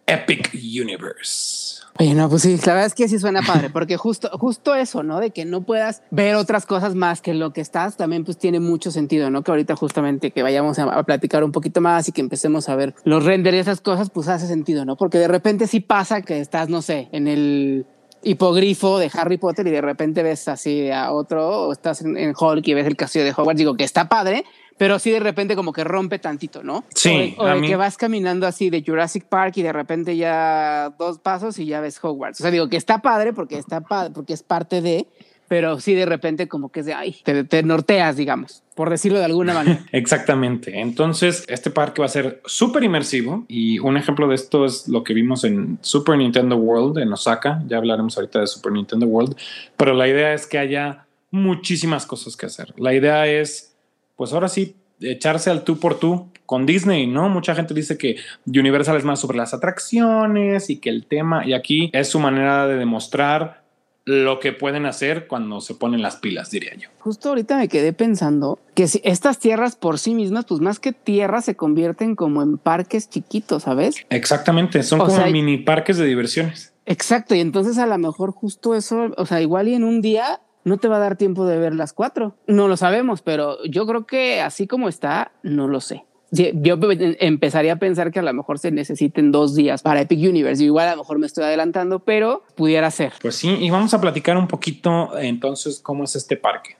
Epic 0.06 0.50
Universe. 0.54 1.82
Oye, 1.98 2.14
no, 2.14 2.28
pues 2.28 2.42
sí, 2.42 2.56
la 2.58 2.74
verdad 2.74 2.86
es 2.86 2.94
que 2.94 3.08
sí 3.08 3.18
suena 3.18 3.40
padre, 3.40 3.70
porque 3.70 3.96
justo, 3.96 4.28
justo 4.38 4.74
eso, 4.74 5.02
¿no? 5.02 5.18
De 5.18 5.30
que 5.30 5.44
no 5.46 5.62
puedas 5.62 6.02
ver 6.10 6.34
otras 6.34 6.66
cosas 6.66 6.94
más 6.94 7.22
que 7.22 7.32
lo 7.32 7.52
que 7.52 7.62
estás, 7.62 7.96
también 7.96 8.24
pues 8.24 8.36
tiene 8.36 8.60
mucho 8.60 8.90
sentido, 8.90 9.30
¿no? 9.30 9.42
Que 9.42 9.50
ahorita 9.50 9.76
justamente 9.76 10.30
que 10.30 10.42
vayamos 10.42 10.78
a, 10.78 11.02
platicar 11.04 11.42
un 11.42 11.52
poquito 11.52 11.80
más 11.80 12.08
y 12.08 12.12
que 12.12 12.20
empecemos 12.20 12.68
a 12.68 12.76
ver 12.76 12.94
los 13.04 13.24
renders 13.24 13.56
y 13.56 13.60
esas 13.60 13.80
cosas, 13.80 14.10
pues 14.10 14.28
hace 14.28 14.46
sentido, 14.46 14.84
¿no? 14.84 14.96
Porque 14.96 15.18
de 15.18 15.28
repente 15.28 15.66
sí 15.66 15.80
pasa 15.80 16.20
que 16.20 16.40
estás, 16.40 16.68
no 16.68 16.82
sé, 16.82 17.08
en 17.12 17.28
el 17.28 17.86
hipogrifo 18.26 18.98
de 18.98 19.10
Harry 19.14 19.38
Potter 19.38 19.66
y 19.66 19.70
de 19.70 19.80
repente 19.80 20.22
ves 20.22 20.48
así 20.48 20.90
a 20.90 21.12
otro, 21.12 21.68
o 21.68 21.72
estás 21.72 22.02
en, 22.02 22.16
en 22.16 22.34
Hulk 22.38 22.66
y 22.66 22.74
ves 22.74 22.86
el 22.86 22.96
castillo 22.96 23.24
de 23.24 23.30
Hogwarts, 23.30 23.58
digo 23.58 23.76
que 23.76 23.84
está 23.84 24.08
padre, 24.08 24.44
pero 24.76 24.98
sí 24.98 25.10
de 25.10 25.20
repente 25.20 25.56
como 25.56 25.72
que 25.72 25.84
rompe 25.84 26.18
tantito, 26.18 26.62
¿no? 26.62 26.84
Sí. 26.94 27.34
O, 27.38 27.46
de, 27.46 27.62
que 27.62 27.76
vas 27.76 27.96
caminando 27.96 28.46
así 28.46 28.68
de 28.68 28.82
Jurassic 28.84 29.24
Park 29.24 29.56
y 29.56 29.62
de 29.62 29.72
repente 29.72 30.16
ya 30.16 30.92
dos 30.98 31.18
pasos 31.18 31.58
y 31.58 31.66
ya 31.66 31.80
ves 31.80 32.02
Hogwarts. 32.02 32.40
O 32.40 32.42
sea, 32.42 32.50
digo 32.50 32.68
que 32.68 32.76
está 32.76 32.98
padre 33.00 33.32
porque 33.32 33.58
está 33.58 33.80
padre, 33.80 34.12
porque 34.12 34.32
es 34.32 34.42
parte 34.42 34.82
de, 34.82 35.06
pero 35.48 35.80
sí 35.80 35.94
de 35.94 36.06
repente 36.06 36.48
como 36.48 36.70
que 36.70 36.80
es 36.80 36.86
de, 36.86 36.94
ay, 36.94 37.16
te, 37.24 37.44
te 37.44 37.62
norteas, 37.62 38.16
digamos, 38.16 38.62
por 38.74 38.90
decirlo 38.90 39.18
de 39.18 39.24
alguna 39.24 39.54
manera. 39.54 39.84
Exactamente. 39.92 40.80
Entonces, 40.80 41.44
este 41.48 41.70
parque 41.70 42.00
va 42.00 42.06
a 42.06 42.10
ser 42.10 42.40
súper 42.44 42.84
inmersivo 42.84 43.44
y 43.48 43.78
un 43.78 43.96
ejemplo 43.96 44.28
de 44.28 44.34
esto 44.34 44.64
es 44.64 44.88
lo 44.88 45.04
que 45.04 45.14
vimos 45.14 45.44
en 45.44 45.78
Super 45.80 46.18
Nintendo 46.18 46.56
World 46.56 46.98
en 46.98 47.12
Osaka. 47.12 47.62
Ya 47.66 47.76
hablaremos 47.76 48.16
ahorita 48.16 48.40
de 48.40 48.46
Super 48.46 48.72
Nintendo 48.72 49.06
World, 49.06 49.36
pero 49.76 49.94
la 49.94 50.08
idea 50.08 50.34
es 50.34 50.46
que 50.46 50.58
haya 50.58 51.06
muchísimas 51.30 52.06
cosas 52.06 52.36
que 52.36 52.46
hacer. 52.46 52.74
La 52.76 52.94
idea 52.94 53.26
es 53.26 53.76
pues 54.16 54.32
ahora 54.32 54.48
sí, 54.48 54.76
echarse 55.00 55.50
al 55.50 55.62
tú 55.62 55.78
por 55.78 55.98
tú 55.98 56.28
con 56.46 56.64
Disney, 56.64 57.06
¿no? 57.06 57.28
Mucha 57.28 57.54
gente 57.54 57.74
dice 57.74 57.98
que 57.98 58.16
Universal 58.46 58.96
es 58.96 59.04
más 59.04 59.20
sobre 59.20 59.36
las 59.36 59.52
atracciones 59.52 60.70
y 60.70 60.78
que 60.78 60.90
el 60.90 61.06
tema, 61.06 61.46
y 61.46 61.52
aquí 61.52 61.90
es 61.92 62.08
su 62.08 62.18
manera 62.18 62.66
de 62.66 62.76
demostrar 62.76 63.65
lo 64.06 64.38
que 64.38 64.52
pueden 64.52 64.86
hacer 64.86 65.26
cuando 65.26 65.60
se 65.60 65.74
ponen 65.74 66.00
las 66.00 66.16
pilas, 66.16 66.50
diría 66.50 66.74
yo. 66.76 66.88
Justo 67.00 67.28
ahorita 67.28 67.58
me 67.58 67.68
quedé 67.68 67.92
pensando 67.92 68.60
que 68.74 68.86
si 68.86 69.00
estas 69.04 69.40
tierras 69.40 69.74
por 69.74 69.98
sí 69.98 70.14
mismas, 70.14 70.44
pues 70.46 70.60
más 70.60 70.78
que 70.78 70.92
tierras 70.92 71.44
se 71.44 71.56
convierten 71.56 72.14
como 72.14 72.40
en 72.40 72.56
parques 72.56 73.10
chiquitos, 73.10 73.64
¿sabes? 73.64 73.96
Exactamente, 74.08 74.84
son 74.84 75.00
como 75.00 75.26
mini 75.26 75.58
parques 75.58 75.98
de 75.98 76.06
diversiones. 76.06 76.72
Exacto, 76.86 77.34
y 77.34 77.40
entonces 77.40 77.78
a 77.78 77.86
lo 77.86 77.98
mejor 77.98 78.30
justo 78.30 78.76
eso, 78.76 79.10
o 79.16 79.26
sea, 79.26 79.40
igual 79.42 79.66
y 79.66 79.74
en 79.74 79.82
un 79.82 80.00
día 80.00 80.40
no 80.62 80.78
te 80.78 80.86
va 80.86 80.96
a 80.96 81.00
dar 81.00 81.16
tiempo 81.16 81.44
de 81.44 81.58
ver 81.58 81.74
las 81.74 81.92
cuatro. 81.92 82.36
No 82.46 82.68
lo 82.68 82.76
sabemos, 82.76 83.22
pero 83.22 83.62
yo 83.64 83.86
creo 83.86 84.06
que 84.06 84.40
así 84.40 84.68
como 84.68 84.88
está, 84.88 85.32
no 85.42 85.66
lo 85.66 85.80
sé. 85.80 86.05
Yo 86.30 86.78
empezaría 87.20 87.74
a 87.74 87.76
pensar 87.76 88.10
que 88.10 88.18
a 88.18 88.22
lo 88.22 88.32
mejor 88.32 88.58
se 88.58 88.70
necesiten 88.70 89.30
dos 89.30 89.54
días 89.54 89.82
para 89.82 90.00
Epic 90.00 90.18
Universe. 90.18 90.62
igual 90.62 90.88
a 90.88 90.92
lo 90.92 90.98
mejor 90.98 91.18
me 91.18 91.26
estoy 91.26 91.44
adelantando, 91.44 92.00
pero 92.00 92.42
pudiera 92.56 92.90
ser. 92.90 93.12
Pues 93.22 93.36
sí, 93.36 93.56
y 93.60 93.70
vamos 93.70 93.94
a 93.94 94.00
platicar 94.00 94.36
un 94.36 94.48
poquito 94.48 95.16
entonces 95.18 95.80
cómo 95.80 96.04
es 96.04 96.16
este 96.16 96.36
parque. 96.36 96.76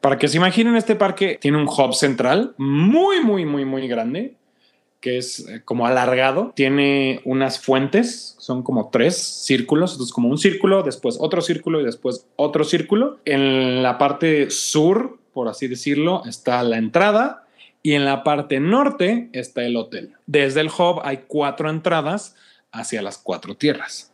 Para 0.00 0.18
que 0.18 0.28
se 0.28 0.36
imaginen, 0.36 0.76
este 0.76 0.94
parque 0.94 1.38
tiene 1.40 1.56
un 1.56 1.66
hub 1.66 1.94
central 1.94 2.54
muy, 2.58 3.24
muy, 3.24 3.46
muy, 3.46 3.64
muy 3.64 3.88
grande 3.88 4.34
que 5.00 5.18
es 5.18 5.46
eh, 5.46 5.62
como 5.64 5.86
alargado, 5.86 6.52
tiene 6.56 7.20
unas 7.24 7.60
fuentes, 7.60 8.34
son 8.38 8.62
como 8.62 8.88
tres 8.90 9.16
círculos, 9.16 9.92
entonces 9.92 10.12
como 10.12 10.28
un 10.28 10.38
círculo, 10.38 10.82
después 10.82 11.18
otro 11.20 11.42
círculo 11.42 11.80
y 11.80 11.84
después 11.84 12.26
otro 12.34 12.64
círculo. 12.64 13.18
En 13.24 13.82
la 13.82 13.98
parte 13.98 14.50
sur, 14.50 15.18
por 15.32 15.48
así 15.48 15.68
decirlo, 15.68 16.22
está 16.26 16.62
la 16.62 16.78
entrada 16.78 17.45
y 17.86 17.94
en 17.94 18.04
la 18.04 18.24
parte 18.24 18.58
norte 18.58 19.30
está 19.32 19.62
el 19.62 19.76
hotel. 19.76 20.14
Desde 20.26 20.60
el 20.60 20.66
hub 20.66 21.02
hay 21.04 21.20
cuatro 21.28 21.70
entradas 21.70 22.34
hacia 22.72 23.00
las 23.00 23.16
cuatro 23.16 23.56
tierras. 23.56 24.12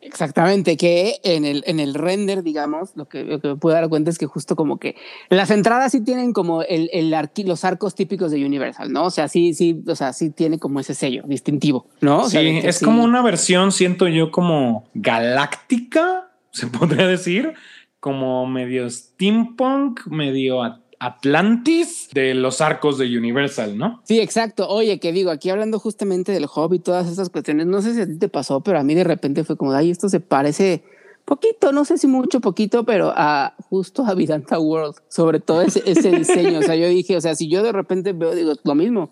Exactamente, 0.00 0.76
que 0.76 1.20
en 1.22 1.44
el, 1.44 1.62
en 1.68 1.78
el 1.78 1.94
render, 1.94 2.42
digamos, 2.42 2.96
lo 2.96 3.06
que, 3.06 3.22
lo 3.22 3.38
que 3.38 3.46
me 3.46 3.54
puedo 3.54 3.76
dar 3.76 3.88
cuenta 3.88 4.10
es 4.10 4.18
que 4.18 4.26
justo 4.26 4.56
como 4.56 4.80
que 4.80 4.96
las 5.28 5.52
entradas 5.52 5.92
sí 5.92 6.00
tienen 6.00 6.32
como 6.32 6.62
el, 6.64 6.90
el 6.92 7.14
los 7.46 7.64
arcos 7.64 7.94
típicos 7.94 8.32
de 8.32 8.44
Universal, 8.44 8.92
¿no? 8.92 9.04
O 9.04 9.10
sea, 9.10 9.28
sí, 9.28 9.54
sí, 9.54 9.80
o 9.86 9.94
sea, 9.94 10.12
sí 10.12 10.30
tiene 10.30 10.58
como 10.58 10.80
ese 10.80 10.92
sello 10.96 11.22
distintivo, 11.24 11.86
¿no? 12.00 12.28
sí, 12.28 12.38
es 12.64 12.80
como 12.80 13.04
una 13.04 13.22
versión, 13.22 13.70
siento 13.70 14.08
yo, 14.08 14.32
como 14.32 14.88
galáctica, 14.94 16.32
se 16.50 16.66
podría 16.66 17.06
decir, 17.06 17.52
como 18.00 18.48
medio 18.48 18.90
steampunk, 18.90 20.08
medio 20.08 20.81
Atlantis 21.02 22.10
de 22.14 22.32
los 22.34 22.60
arcos 22.60 22.96
de 22.96 23.18
Universal, 23.18 23.76
¿no? 23.76 24.00
Sí, 24.04 24.20
exacto. 24.20 24.68
Oye, 24.68 25.00
que 25.00 25.10
digo, 25.10 25.32
aquí 25.32 25.50
hablando 25.50 25.80
justamente 25.80 26.30
del 26.30 26.46
hobby 26.46 26.76
y 26.76 26.78
todas 26.80 27.08
estas 27.08 27.28
cuestiones, 27.28 27.66
no 27.66 27.82
sé 27.82 27.94
si 27.94 28.02
a 28.02 28.06
ti 28.06 28.18
te 28.18 28.28
pasó, 28.28 28.60
pero 28.60 28.78
a 28.78 28.84
mí 28.84 28.94
de 28.94 29.02
repente 29.02 29.42
fue 29.42 29.56
como, 29.56 29.72
ay, 29.72 29.90
esto 29.90 30.08
se 30.08 30.20
parece 30.20 30.84
poquito, 31.24 31.72
no 31.72 31.84
sé 31.84 31.98
si 31.98 32.06
mucho, 32.06 32.40
poquito, 32.40 32.84
pero 32.84 33.12
a 33.16 33.54
justo 33.68 34.04
a 34.06 34.14
Vidanta 34.14 34.60
World, 34.60 34.94
sobre 35.08 35.40
todo 35.40 35.62
ese, 35.62 35.82
ese 35.86 36.10
diseño. 36.16 36.60
o 36.60 36.62
sea, 36.62 36.76
yo 36.76 36.86
dije, 36.86 37.16
o 37.16 37.20
sea, 37.20 37.34
si 37.34 37.48
yo 37.48 37.64
de 37.64 37.72
repente 37.72 38.12
veo, 38.12 38.32
digo, 38.32 38.52
lo 38.62 38.74
mismo, 38.76 39.10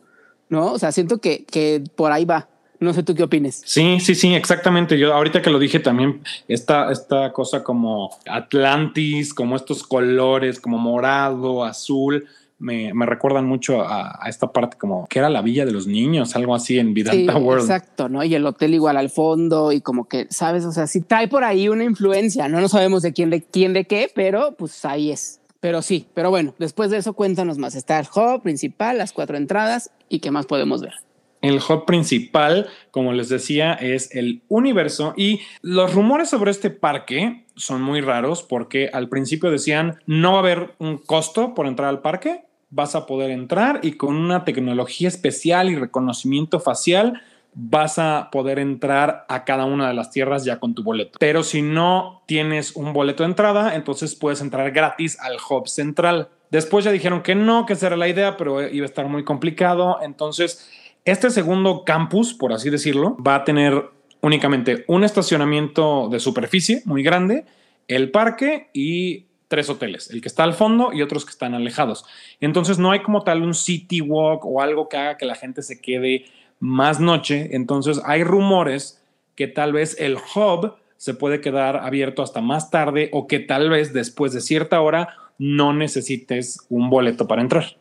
¿no? 0.48 0.72
O 0.72 0.79
sea, 0.79 0.92
siento 0.92 1.18
que, 1.18 1.44
que 1.44 1.83
por 1.96 2.12
ahí 2.12 2.24
va. 2.24 2.48
No 2.80 2.94
sé 2.94 3.02
tú 3.02 3.14
qué 3.14 3.22
opines. 3.22 3.62
Sí, 3.66 4.00
sí, 4.00 4.14
sí, 4.14 4.34
exactamente. 4.34 4.98
Yo 4.98 5.12
ahorita 5.12 5.42
que 5.42 5.50
lo 5.50 5.58
dije 5.58 5.80
también, 5.80 6.22
esta, 6.48 6.90
esta 6.90 7.30
cosa 7.32 7.62
como 7.62 8.10
Atlantis, 8.26 9.34
como 9.34 9.54
estos 9.54 9.82
colores, 9.82 10.58
como 10.58 10.78
morado, 10.78 11.62
azul, 11.62 12.26
me, 12.58 12.94
me 12.94 13.06
recuerdan 13.06 13.46
mucho 13.46 13.82
a, 13.82 14.20
esta 14.28 14.52
parte 14.52 14.76
como 14.78 15.06
que 15.08 15.18
era 15.18 15.28
la 15.28 15.42
villa 15.42 15.66
de 15.66 15.72
los 15.72 15.86
niños, 15.86 16.36
algo 16.36 16.54
así 16.54 16.78
en 16.78 16.94
Vidanta 16.94 17.36
World. 17.36 17.62
Exacto, 17.62 18.08
¿no? 18.08 18.22
Y 18.22 18.34
el 18.34 18.46
hotel 18.46 18.74
igual 18.74 18.96
al 18.96 19.10
fondo 19.10 19.72
y 19.72 19.80
como 19.80 20.08
que, 20.08 20.26
¿sabes? 20.30 20.64
O 20.64 20.72
sea, 20.72 20.86
si 20.86 21.00
trae 21.00 21.28
por 21.28 21.44
ahí 21.44 21.68
una 21.68 21.84
influencia, 21.84 22.48
no, 22.48 22.60
no 22.60 22.68
sabemos 22.68 23.02
de 23.02 23.12
quién 23.12 23.30
de 23.30 23.42
quién 23.42 23.72
de 23.72 23.86
qué, 23.86 24.10
pero 24.14 24.54
pues 24.56 24.84
ahí 24.84 25.10
es. 25.10 25.40
Pero 25.60 25.82
sí, 25.82 26.06
pero 26.14 26.30
bueno, 26.30 26.54
después 26.58 26.90
de 26.90 26.98
eso 26.98 27.12
cuéntanos 27.12 27.58
más. 27.58 27.74
Está 27.74 27.98
el 27.98 28.06
hub 28.14 28.42
principal, 28.42 28.96
las 28.96 29.12
cuatro 29.12 29.36
entradas 29.36 29.90
y 30.08 30.20
qué 30.20 30.30
más 30.30 30.46
podemos 30.46 30.80
ver. 30.80 30.94
El 31.42 31.57
hub 31.57 31.87
principal, 31.87 32.68
como 32.90 33.12
les 33.12 33.29
decía, 33.29 33.72
es 33.74 34.14
el 34.14 34.42
universo 34.48 35.14
y 35.16 35.40
los 35.62 35.94
rumores 35.94 36.29
sobre 36.29 36.50
este 36.50 36.70
parque 36.70 37.44
son 37.57 37.83
muy 37.83 38.00
raros 38.00 38.42
porque 38.42 38.90
al 38.92 39.09
principio 39.09 39.50
decían 39.50 39.98
no 40.07 40.33
va 40.33 40.38
a 40.38 40.40
haber 40.40 40.74
un 40.79 40.98
costo 40.98 41.55
por 41.55 41.66
entrar 41.66 41.88
al 41.88 42.00
parque, 42.00 42.44
vas 42.70 42.94
a 42.94 43.07
poder 43.07 43.31
entrar 43.31 43.81
y 43.83 43.92
con 43.92 44.16
una 44.16 44.44
tecnología 44.44 45.09
especial 45.09 45.70
y 45.70 45.76
reconocimiento 45.76 46.61
facial 46.61 47.22
vas 47.55 47.98
a 47.98 48.29
poder 48.31 48.59
entrar 48.59 49.24
a 49.29 49.44
cada 49.44 49.64
una 49.64 49.88
de 49.88 49.94
las 49.94 50.11
tierras 50.11 50.44
ya 50.44 50.61
con 50.61 50.74
tu 50.74 50.83
boleto. 50.83 51.18
Pero 51.18 51.42
si 51.42 51.62
no 51.62 52.22
tienes 52.26 52.76
un 52.76 52.92
boleto 52.92 53.22
de 53.22 53.31
entrada, 53.31 53.74
entonces 53.74 54.14
puedes 54.14 54.40
entrar 54.40 54.70
gratis 54.70 55.18
al 55.20 55.37
hub 55.37 55.68
central. 55.68 56.29
Después 56.50 56.85
ya 56.85 56.92
dijeron 56.92 57.22
que 57.22 57.35
no, 57.35 57.66
que 57.66 57.72
esa 57.72 57.88
era 57.88 57.96
la 57.96 58.09
idea, 58.09 58.37
pero 58.37 58.66
iba 58.68 58.85
a 58.85 58.88
estar 58.88 59.07
muy 59.07 59.24
complicado. 59.24 59.98
Entonces 60.03 60.68
este 61.04 61.30
segundo 61.30 61.84
campus, 61.84 62.34
por 62.34 62.52
así 62.52 62.70
decirlo, 62.70 63.16
va 63.16 63.36
a 63.36 63.44
tener 63.44 63.90
únicamente 64.20 64.84
un 64.86 65.04
estacionamiento 65.04 66.08
de 66.10 66.20
superficie 66.20 66.82
muy 66.84 67.02
grande, 67.02 67.46
el 67.88 68.10
parque 68.10 68.68
y 68.72 69.26
tres 69.48 69.68
hoteles, 69.68 70.10
el 70.10 70.20
que 70.20 70.28
está 70.28 70.44
al 70.44 70.54
fondo 70.54 70.92
y 70.92 71.02
otros 71.02 71.24
que 71.24 71.32
están 71.32 71.54
alejados. 71.54 72.04
Entonces 72.40 72.78
no 72.78 72.92
hay 72.92 73.00
como 73.00 73.24
tal 73.24 73.42
un 73.42 73.54
city 73.54 74.00
walk 74.00 74.44
o 74.44 74.60
algo 74.60 74.88
que 74.88 74.96
haga 74.96 75.16
que 75.16 75.26
la 75.26 75.34
gente 75.34 75.62
se 75.62 75.80
quede 75.80 76.26
más 76.60 77.00
noche. 77.00 77.48
Entonces 77.52 78.00
hay 78.04 78.22
rumores 78.22 79.02
que 79.34 79.48
tal 79.48 79.72
vez 79.72 79.96
el 79.98 80.16
hub 80.16 80.74
se 80.98 81.14
puede 81.14 81.40
quedar 81.40 81.78
abierto 81.78 82.22
hasta 82.22 82.40
más 82.40 82.70
tarde 82.70 83.08
o 83.12 83.26
que 83.26 83.40
tal 83.40 83.70
vez 83.70 83.92
después 83.92 84.32
de 84.32 84.40
cierta 84.40 84.80
hora 84.80 85.16
no 85.38 85.72
necesites 85.72 86.66
un 86.68 86.90
boleto 86.90 87.26
para 87.26 87.42
entrar. 87.42 87.79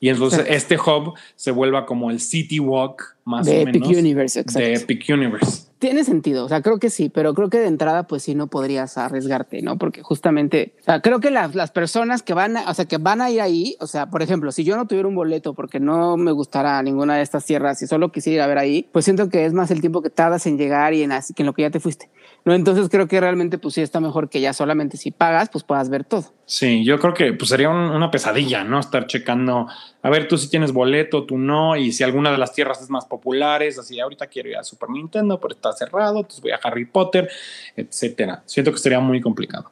Y 0.00 0.08
entonces 0.08 0.44
este 0.48 0.76
hub 0.76 1.14
se 1.34 1.50
vuelva 1.50 1.86
como 1.86 2.10
el 2.10 2.20
City 2.20 2.60
Walk 2.60 3.16
más 3.24 3.46
de 3.46 3.62
o 3.62 3.64
menos 3.64 3.88
Epic 3.88 3.98
Universe, 3.98 4.40
exacto. 4.40 4.60
de 4.60 4.74
Epic 4.74 5.04
Universe. 5.08 5.62
Tiene 5.86 6.02
sentido, 6.02 6.44
o 6.46 6.48
sea, 6.48 6.62
creo 6.62 6.80
que 6.80 6.90
sí, 6.90 7.10
pero 7.10 7.32
creo 7.32 7.48
que 7.48 7.58
de 7.60 7.68
entrada, 7.68 8.08
pues 8.08 8.24
sí, 8.24 8.34
no 8.34 8.48
podrías 8.48 8.98
arriesgarte, 8.98 9.62
¿no? 9.62 9.78
Porque 9.78 10.02
justamente, 10.02 10.74
o 10.80 10.82
sea, 10.82 11.00
creo 11.00 11.20
que 11.20 11.30
las, 11.30 11.54
las 11.54 11.70
personas 11.70 12.24
que 12.24 12.34
van, 12.34 12.56
a, 12.56 12.68
o 12.68 12.74
sea, 12.74 12.86
que 12.86 12.98
van 12.98 13.20
a 13.20 13.30
ir 13.30 13.40
ahí, 13.40 13.76
o 13.78 13.86
sea, 13.86 14.06
por 14.10 14.20
ejemplo, 14.20 14.50
si 14.50 14.64
yo 14.64 14.76
no 14.76 14.88
tuviera 14.88 15.06
un 15.06 15.14
boleto 15.14 15.54
porque 15.54 15.78
no 15.78 16.16
me 16.16 16.32
gustara 16.32 16.82
ninguna 16.82 17.14
de 17.14 17.22
estas 17.22 17.44
tierras 17.44 17.80
y 17.82 17.86
solo 17.86 18.10
quisiera 18.10 18.34
ir 18.34 18.40
a 18.42 18.46
ver 18.48 18.58
ahí, 18.58 18.88
pues 18.90 19.04
siento 19.04 19.28
que 19.28 19.44
es 19.46 19.52
más 19.52 19.70
el 19.70 19.80
tiempo 19.80 20.02
que 20.02 20.10
tardas 20.10 20.44
en 20.48 20.58
llegar 20.58 20.92
y 20.92 21.04
en, 21.04 21.10
que 21.36 21.42
en 21.44 21.46
lo 21.46 21.52
que 21.54 21.62
ya 21.62 21.70
te 21.70 21.78
fuiste. 21.78 22.10
¿no? 22.44 22.52
Entonces 22.52 22.88
creo 22.88 23.06
que 23.06 23.20
realmente 23.20 23.56
pues 23.58 23.74
sí 23.74 23.80
está 23.80 24.00
mejor 24.00 24.28
que 24.28 24.40
ya 24.40 24.52
solamente 24.52 24.96
si 24.96 25.12
pagas 25.12 25.50
pues 25.50 25.62
puedas 25.62 25.88
ver 25.88 26.02
todo. 26.02 26.32
Sí, 26.46 26.84
yo 26.84 26.98
creo 26.98 27.14
que 27.14 27.32
pues 27.32 27.48
sería 27.48 27.70
un- 27.70 27.76
una 27.90 28.10
pesadilla, 28.10 28.64
¿no? 28.64 28.80
Estar 28.80 29.06
checando, 29.06 29.68
a 30.06 30.10
ver, 30.10 30.28
tú 30.28 30.38
si 30.38 30.48
tienes 30.48 30.72
boleto, 30.72 31.24
tú 31.24 31.36
no, 31.36 31.76
y 31.76 31.90
si 31.92 32.04
alguna 32.04 32.30
de 32.30 32.38
las 32.38 32.52
tierras 32.52 32.80
es 32.80 32.88
más 32.90 33.04
populares, 33.06 33.78
así, 33.78 33.98
ahorita 33.98 34.26
quiero 34.28 34.48
ir 34.48 34.56
a 34.56 34.62
Super 34.62 34.88
Nintendo, 34.90 35.40
pero 35.40 35.54
está 35.54 35.72
cerrado, 35.72 36.18
entonces 36.18 36.40
voy 36.40 36.52
a 36.52 36.60
Harry 36.62 36.84
Potter, 36.84 37.28
etcétera. 37.76 38.42
Siento 38.46 38.70
que 38.72 38.78
sería 38.78 39.00
muy 39.00 39.20
complicado. 39.20 39.70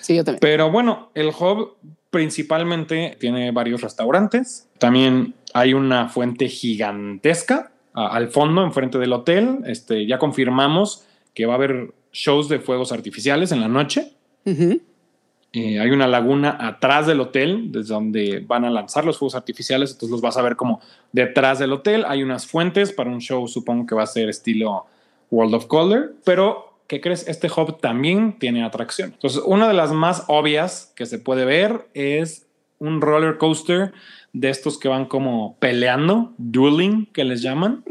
Sí, 0.00 0.16
yo 0.16 0.24
también. 0.24 0.40
Pero 0.40 0.70
bueno, 0.70 1.10
el 1.14 1.28
hub 1.28 1.76
principalmente 2.10 3.16
tiene 3.20 3.50
varios 3.52 3.80
restaurantes. 3.80 4.68
También 4.78 5.34
hay 5.54 5.74
una 5.74 6.08
fuente 6.08 6.48
gigantesca 6.48 7.70
a- 7.94 8.08
al 8.08 8.28
fondo, 8.28 8.62
enfrente 8.64 8.98
del 8.98 9.12
hotel. 9.12 9.58
Este, 9.66 10.06
ya 10.06 10.18
confirmamos 10.18 11.04
que 11.34 11.46
va 11.46 11.54
a 11.54 11.56
haber 11.56 11.92
shows 12.12 12.48
de 12.48 12.58
fuegos 12.58 12.92
artificiales 12.92 13.52
en 13.52 13.60
la 13.60 13.68
noche. 13.68 14.12
Ujú. 14.44 14.80
Eh, 15.52 15.80
hay 15.80 15.90
una 15.90 16.06
laguna 16.06 16.56
atrás 16.60 17.06
del 17.06 17.20
hotel, 17.20 17.72
desde 17.72 17.94
donde 17.94 18.44
van 18.46 18.64
a 18.66 18.70
lanzar 18.70 19.04
los 19.06 19.18
fuegos 19.18 19.34
artificiales, 19.34 19.92
entonces 19.92 20.10
los 20.10 20.20
vas 20.20 20.36
a 20.36 20.42
ver 20.42 20.56
como 20.56 20.80
detrás 21.12 21.58
del 21.58 21.72
hotel. 21.72 22.04
Hay 22.06 22.22
unas 22.22 22.46
fuentes 22.46 22.92
para 22.92 23.10
un 23.10 23.20
show, 23.20 23.48
supongo 23.48 23.86
que 23.86 23.94
va 23.94 24.02
a 24.02 24.06
ser 24.06 24.28
estilo 24.28 24.84
World 25.30 25.54
of 25.54 25.66
Color, 25.66 26.14
pero 26.24 26.74
¿qué 26.88 27.00
crees? 27.00 27.26
Este 27.26 27.48
hub 27.48 27.78
también 27.80 28.38
tiene 28.38 28.64
atracción. 28.64 29.12
Entonces, 29.14 29.40
una 29.46 29.66
de 29.66 29.74
las 29.74 29.92
más 29.92 30.24
obvias 30.28 30.92
que 30.94 31.06
se 31.06 31.18
puede 31.18 31.44
ver 31.46 31.88
es 31.94 32.46
un 32.78 33.00
roller 33.00 33.38
coaster 33.38 33.92
de 34.34 34.50
estos 34.50 34.78
que 34.78 34.88
van 34.88 35.06
como 35.06 35.56
peleando, 35.58 36.34
dueling, 36.36 37.06
que 37.06 37.24
les 37.24 37.40
llaman. 37.40 37.82